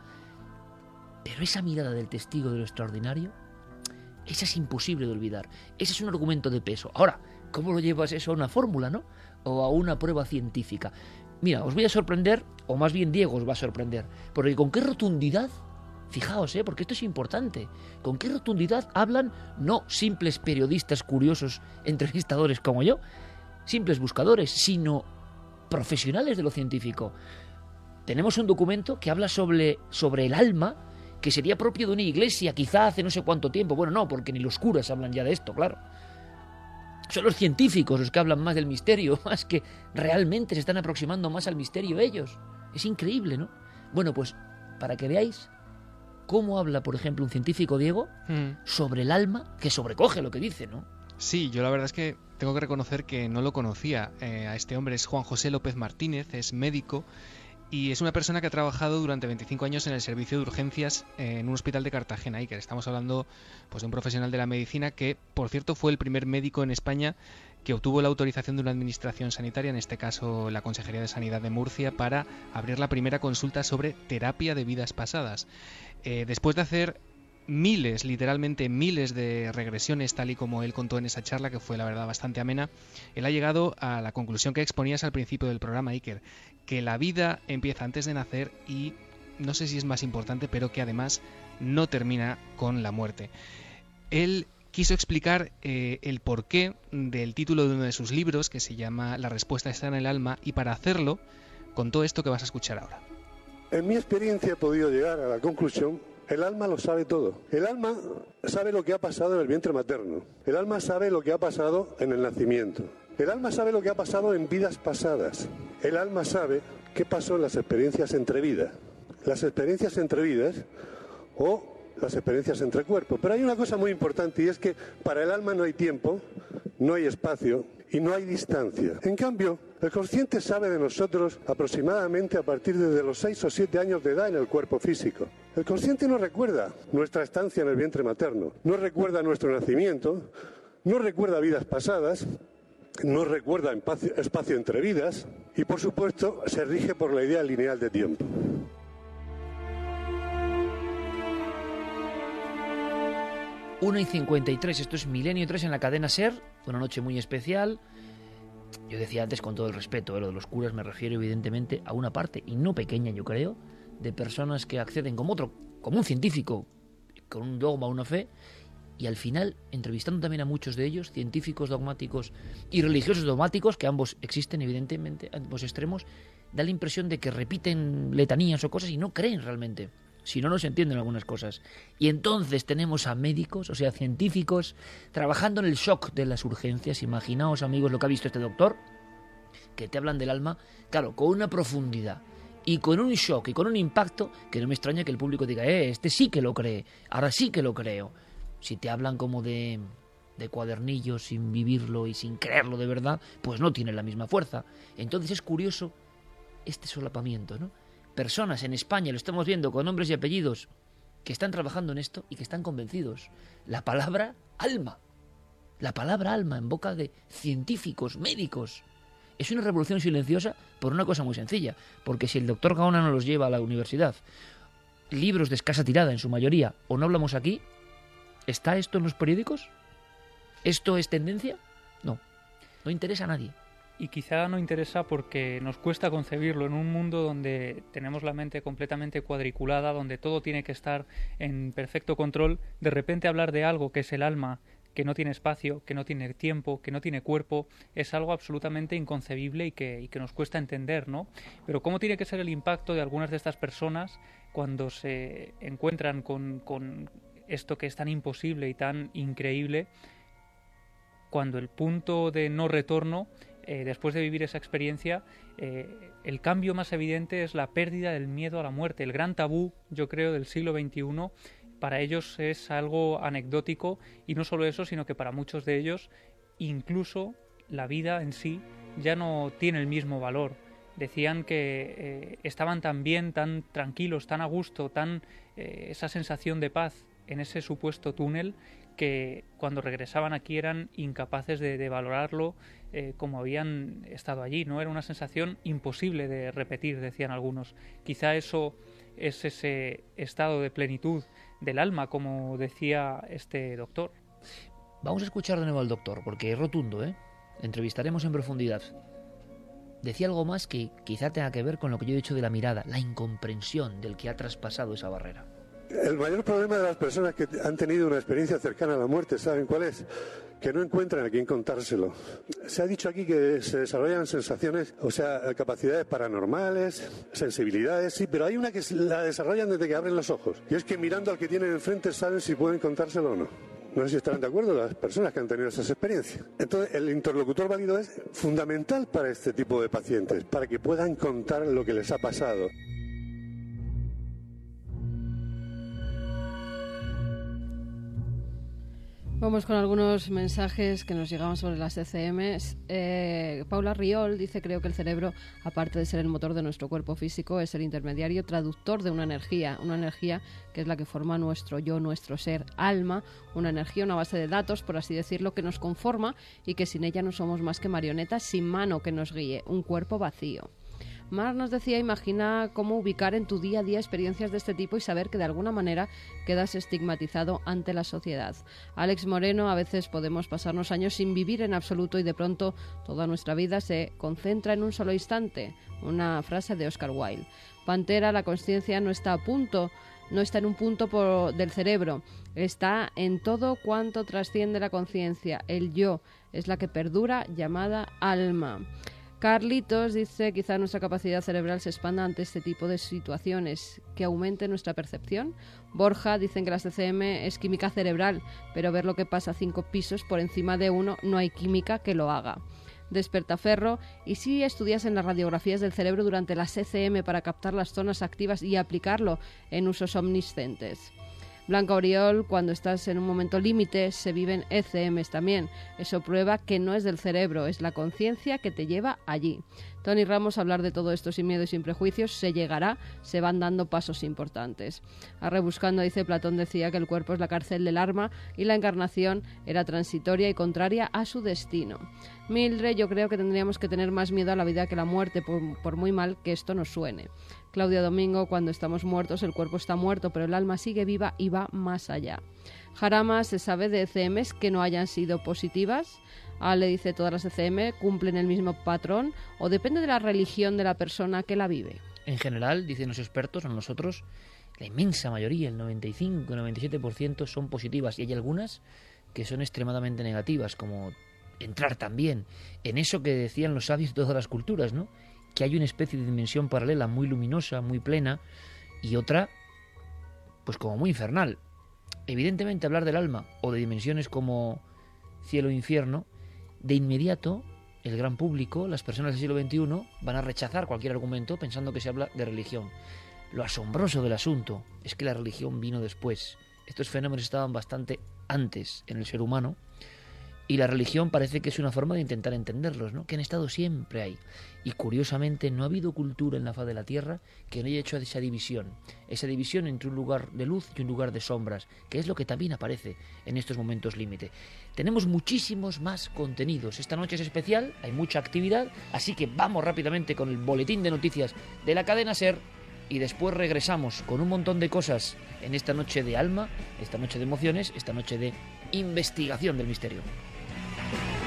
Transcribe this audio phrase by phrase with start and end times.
[1.24, 3.32] Pero esa mirada del testigo de lo extraordinario,
[4.26, 6.92] esa es imposible de olvidar, ese es un argumento de peso.
[6.96, 7.20] Ahora,
[7.52, 9.04] ¿cómo lo llevas eso a una fórmula, no?
[9.44, 10.92] O a una prueba científica.
[11.42, 14.72] Mira, os voy a sorprender, o más bien Diego os va a sorprender, porque con
[14.72, 15.50] qué rotundidad
[16.10, 16.64] Fijaos, ¿eh?
[16.64, 17.68] porque esto es importante.
[18.02, 23.00] ¿Con qué rotundidad hablan no simples periodistas curiosos, entrevistadores como yo,
[23.66, 25.06] simples buscadores, sino
[25.70, 27.14] profesionales de lo científico?
[28.06, 30.76] Tenemos un documento que habla sobre, sobre el alma,
[31.22, 33.76] que sería propio de una iglesia, quizá hace no sé cuánto tiempo.
[33.76, 35.78] Bueno, no, porque ni los curas hablan ya de esto, claro.
[37.10, 39.62] Son los científicos los que hablan más del misterio, más que
[39.94, 42.40] realmente se están aproximando más al misterio ellos.
[42.74, 43.48] Es increíble, ¿no?
[43.94, 44.36] Bueno, pues
[44.80, 45.50] para que veáis
[46.30, 48.64] cómo habla, por ejemplo, un científico, Diego, mm.
[48.64, 50.86] sobre el alma, que sobrecoge lo que dice, ¿no?
[51.18, 54.12] Sí, yo la verdad es que tengo que reconocer que no lo conocía.
[54.22, 57.04] Eh, a este hombre es Juan José López Martínez, es médico
[57.72, 61.06] y es una persona que ha trabajado durante 25 años en el servicio de urgencias
[61.18, 62.42] en un hospital de Cartagena.
[62.42, 63.28] Y que estamos hablando
[63.70, 66.72] pues, de un profesional de la medicina que, por cierto, fue el primer médico en
[66.72, 67.16] España
[67.64, 71.42] que obtuvo la autorización de una administración sanitaria, en este caso la Consejería de Sanidad
[71.42, 75.46] de Murcia, para abrir la primera consulta sobre terapia de vidas pasadas.
[76.04, 77.00] Eh, después de hacer
[77.50, 81.78] miles, literalmente miles de regresiones, tal y como él contó en esa charla, que fue
[81.78, 82.70] la verdad bastante amena,
[83.16, 86.22] él ha llegado a la conclusión que exponías al principio del programa, Iker,
[86.66, 88.94] que la vida empieza antes de nacer y
[89.40, 91.22] no sé si es más importante, pero que además
[91.60, 93.30] no termina con la muerte.
[94.12, 98.76] Él quiso explicar eh, el porqué del título de uno de sus libros, que se
[98.76, 101.20] llama La respuesta está en el alma, y para hacerlo
[101.74, 103.00] contó esto que vas a escuchar ahora.
[103.72, 107.34] En mi experiencia he podido llegar a la conclusión el alma lo sabe todo.
[107.52, 107.96] El alma
[108.44, 110.22] sabe lo que ha pasado en el vientre materno.
[110.46, 112.84] El alma sabe lo que ha pasado en el nacimiento.
[113.18, 115.50] El alma sabe lo que ha pasado en vidas pasadas.
[115.82, 116.62] El alma sabe
[116.94, 118.74] qué pasó en las experiencias entre vidas.
[119.26, 120.56] Las experiencias entre vidas
[121.36, 121.64] o
[122.00, 123.20] las experiencias entre cuerpos.
[123.20, 126.22] Pero hay una cosa muy importante y es que para el alma no hay tiempo,
[126.78, 129.00] no hay espacio y no hay distancia.
[129.02, 133.80] En cambio, el consciente sabe de nosotros aproximadamente a partir de los 6 o 7
[133.80, 135.28] años de edad en el cuerpo físico.
[135.56, 140.22] El consciente no recuerda nuestra estancia en el vientre materno, no recuerda nuestro nacimiento,
[140.84, 142.26] no recuerda vidas pasadas,
[143.04, 143.74] no recuerda
[144.18, 145.26] espacio entre vidas
[145.56, 148.26] y por supuesto se rige por la idea lineal de tiempo.
[153.82, 156.34] Una y 53, esto es Milenio 3 en la cadena Ser,
[156.68, 157.80] una noche muy especial.
[158.90, 160.20] Yo decía antes con todo el respeto, ¿eh?
[160.20, 163.56] lo de los curas me refiero evidentemente a una parte, y no pequeña yo creo,
[164.02, 166.66] de personas que acceden como otro, como un científico,
[167.30, 168.28] con un dogma, una fe,
[168.98, 172.34] y al final, entrevistando también a muchos de ellos, científicos dogmáticos
[172.70, 176.06] y religiosos dogmáticos, que ambos existen evidentemente, ambos extremos,
[176.52, 179.90] da la impresión de que repiten letanías o cosas y no creen realmente.
[180.30, 181.62] Si no, no se entienden algunas cosas.
[181.98, 184.76] Y entonces tenemos a médicos, o sea, científicos,
[185.12, 187.02] trabajando en el shock de las urgencias.
[187.02, 188.76] Imaginaos, amigos, lo que ha visto este doctor,
[189.76, 190.58] que te hablan del alma,
[190.90, 192.22] claro, con una profundidad
[192.66, 195.46] y con un shock y con un impacto que no me extraña que el público
[195.46, 198.12] diga, eh, este sí que lo cree, ahora sí que lo creo
[198.60, 199.80] si te hablan como de,
[200.38, 204.66] de cuadernillos sin vivirlo y sin creerlo de verdad, pues no tiene la misma fuerza.
[204.98, 205.92] Entonces es curioso
[206.66, 207.72] este solapamiento, ¿no?
[208.20, 210.68] Personas en España, lo estamos viendo con nombres y apellidos,
[211.24, 213.30] que están trabajando en esto y que están convencidos.
[213.66, 215.00] La palabra alma,
[215.80, 218.84] la palabra alma en boca de científicos, médicos.
[219.38, 223.10] Es una revolución silenciosa por una cosa muy sencilla, porque si el doctor Gaona no
[223.10, 224.14] los lleva a la universidad,
[225.12, 227.62] libros de escasa tirada en su mayoría, o no hablamos aquí,
[228.48, 229.70] ¿Está esto en los periódicos?
[230.66, 231.56] ¿Esto es tendencia?
[232.04, 232.20] No.
[232.84, 233.54] No interesa a nadie.
[234.00, 238.62] Y quizá no interesa porque nos cuesta concebirlo en un mundo donde tenemos la mente
[238.62, 241.06] completamente cuadriculada, donde todo tiene que estar
[241.38, 242.60] en perfecto control.
[242.80, 244.62] De repente hablar de algo que es el alma,
[244.94, 248.96] que no tiene espacio, que no tiene tiempo, que no tiene cuerpo, es algo absolutamente
[248.96, 251.28] inconcebible y que, y que nos cuesta entender, ¿no?
[251.66, 254.20] Pero ¿cómo tiene que ser el impacto de algunas de estas personas
[254.54, 257.10] cuando se encuentran con, con
[257.50, 259.88] esto que es tan imposible y tan increíble,
[261.30, 263.28] cuando el punto de no retorno,
[263.72, 265.22] eh, después de vivir esa experiencia,
[265.60, 265.88] eh,
[266.24, 269.04] el cambio más evidente es la pérdida del miedo a la muerte.
[269.04, 271.04] El gran tabú, yo creo, del siglo XXI,
[271.80, 276.10] para ellos es algo anecdótico y no solo eso, sino que para muchos de ellos
[276.58, 277.36] incluso
[277.70, 278.60] la vida en sí
[278.98, 280.56] ya no tiene el mismo valor.
[280.96, 285.22] Decían que eh, estaban tan bien, tan tranquilos, tan a gusto, tan
[285.56, 288.56] esa sensación de paz en ese supuesto túnel
[289.00, 292.54] que cuando regresaban aquí eran incapaces de, valorarlo
[292.92, 294.66] eh, como habían estado allí.
[294.66, 297.76] No era una sensación imposible de repetir, decían algunos.
[298.04, 298.76] Quizá eso
[299.16, 301.24] es ese estado de plenitud
[301.62, 304.12] del alma, como decía este doctor.
[305.02, 307.16] Vamos a escuchar de nuevo al doctor, porque es rotundo, ¿eh?
[307.62, 308.82] Entrevistaremos en profundidad.
[310.02, 312.42] Decía algo más que quizá tenga que ver con lo que yo he dicho de
[312.42, 315.46] la mirada, la incomprensión del que ha traspasado esa barrera.
[315.90, 319.38] El mayor problema de las personas que han tenido una experiencia cercana a la muerte,
[319.38, 320.06] ¿saben cuál es?
[320.60, 322.14] que no encuentran a quien contárselo.
[322.68, 328.46] Se ha dicho aquí que se desarrollan sensaciones, o sea, capacidades paranormales, sensibilidades, sí, pero
[328.46, 330.62] hay una que la desarrollan desde que abren los ojos.
[330.70, 333.48] Y es que mirando al que tienen enfrente saben si pueden contárselo o no.
[333.96, 336.46] No sé si estarán de acuerdo las personas que han tenido esas experiencias.
[336.60, 341.66] Entonces, el interlocutor válido es fundamental para este tipo de pacientes, para que puedan contar
[341.66, 342.68] lo que les ha pasado.
[349.40, 352.76] Vamos con algunos mensajes que nos llegaban sobre las ECMs.
[352.90, 355.34] Eh, Paula Riol dice, creo que el cerebro,
[355.64, 359.24] aparte de ser el motor de nuestro cuerpo físico, es el intermediario traductor de una
[359.24, 360.42] energía, una energía
[360.74, 363.24] que es la que forma nuestro yo, nuestro ser, alma,
[363.56, 366.36] una energía, una base de datos, por así decirlo, que nos conforma
[366.66, 369.84] y que sin ella no somos más que marionetas sin mano que nos guíe, un
[369.84, 370.70] cuerpo vacío.
[371.30, 374.98] Mar nos decía, imagina cómo ubicar en tu día a día experiencias de este tipo
[374.98, 376.10] y saber que de alguna manera
[376.46, 378.56] quedas estigmatizado ante la sociedad.
[378.96, 382.74] Alex Moreno, a veces podemos pasarnos años sin vivir en absoluto y de pronto
[383.06, 385.76] toda nuestra vida se concentra en un solo instante.
[386.02, 387.48] Una frase de Oscar Wilde.
[387.86, 389.92] Pantera, la conciencia no está a punto
[390.32, 392.22] no está en un punto del cerebro,
[392.56, 395.64] está en todo cuanto trasciende la conciencia.
[395.68, 396.22] El yo
[396.54, 398.82] es la que perdura llamada alma.
[399.40, 404.68] Carlitos dice quizá nuestra capacidad cerebral se expanda ante este tipo de situaciones, que aumente
[404.68, 405.56] nuestra percepción.
[405.94, 408.42] Borja dicen que la CCM es química cerebral,
[408.74, 412.16] pero ver lo que pasa cinco pisos por encima de uno no hay química que
[412.16, 412.60] lo haga.
[413.12, 417.94] Despertaferro, y si estudias en las radiografías del cerebro durante la CCM para captar las
[417.94, 419.40] zonas activas y aplicarlo
[419.72, 421.14] en usos omniscientes.
[421.70, 425.70] Blanca Oriol, cuando estás en un momento límite, se viven ECMs también.
[426.00, 429.60] Eso prueba que no es del cerebro, es la conciencia que te lleva allí.
[430.10, 433.60] Tony Ramos, hablar de todo esto sin miedo y sin prejuicios, se llegará, se van
[433.60, 435.04] dando pasos importantes.
[435.40, 438.74] A rebuscando, dice Platón, decía que el cuerpo es la cárcel del arma y la
[438.74, 442.00] encarnación era transitoria y contraria a su destino.
[442.50, 445.06] Mildred, yo creo que tendríamos que tener más miedo a la vida que a la
[445.06, 447.30] muerte, por muy mal que esto nos suene.
[447.72, 451.50] Claudia Domingo, cuando estamos muertos, el cuerpo está muerto, pero el alma sigue viva y
[451.50, 452.42] va más allá.
[452.96, 456.20] Jarama se sabe de ECMs que no hayan sido positivas.
[456.60, 460.84] Ale dice todas las ECM cumplen el mismo patrón o depende de la religión de
[460.84, 461.98] la persona que la vive.
[462.26, 464.24] En general, dicen los expertos, a nosotros,
[464.80, 468.82] la inmensa mayoría, el 95, el 97% son positivas y hay algunas
[469.34, 471.12] que son extremadamente negativas, como
[471.60, 472.46] entrar también
[472.84, 475.08] en eso que decían los sabios de todas las culturas, ¿no?
[475.56, 478.40] Que hay una especie de dimensión paralela muy luminosa, muy plena,
[479.02, 479.50] y otra,
[480.66, 481.58] pues como muy infernal.
[482.28, 484.82] Evidentemente hablar del alma o de dimensiones como
[485.46, 486.26] cielo e infierno,
[486.82, 487.64] de inmediato
[488.04, 492.02] el gran público, las personas del siglo XXI, van a rechazar cualquier argumento pensando que
[492.02, 492.90] se habla de religión.
[493.52, 496.58] Lo asombroso del asunto es que la religión vino después.
[496.88, 499.76] Estos fenómenos estaban bastante antes en el ser humano
[500.70, 503.26] y la religión parece que es una forma de intentar entenderlos, ¿no?
[503.26, 504.38] que han estado siempre ahí.
[504.84, 507.40] Y curiosamente no ha habido cultura en la faz de la Tierra
[507.72, 508.86] que no haya hecho esa división,
[509.28, 512.36] esa división entre un lugar de luz y un lugar de sombras, que es lo
[512.36, 513.16] que también aparece
[513.48, 514.52] en estos momentos límite.
[514.94, 517.00] Tenemos muchísimos más contenidos.
[517.00, 521.10] Esta noche es especial, hay mucha actividad, así que vamos rápidamente con el boletín de
[521.10, 522.60] noticias de la cadena Ser
[523.10, 526.70] y después regresamos con un montón de cosas en esta noche de alma,
[527.02, 528.54] esta noche de emociones, esta noche de
[528.92, 530.22] investigación del misterio.
[531.12, 531.18] Bye.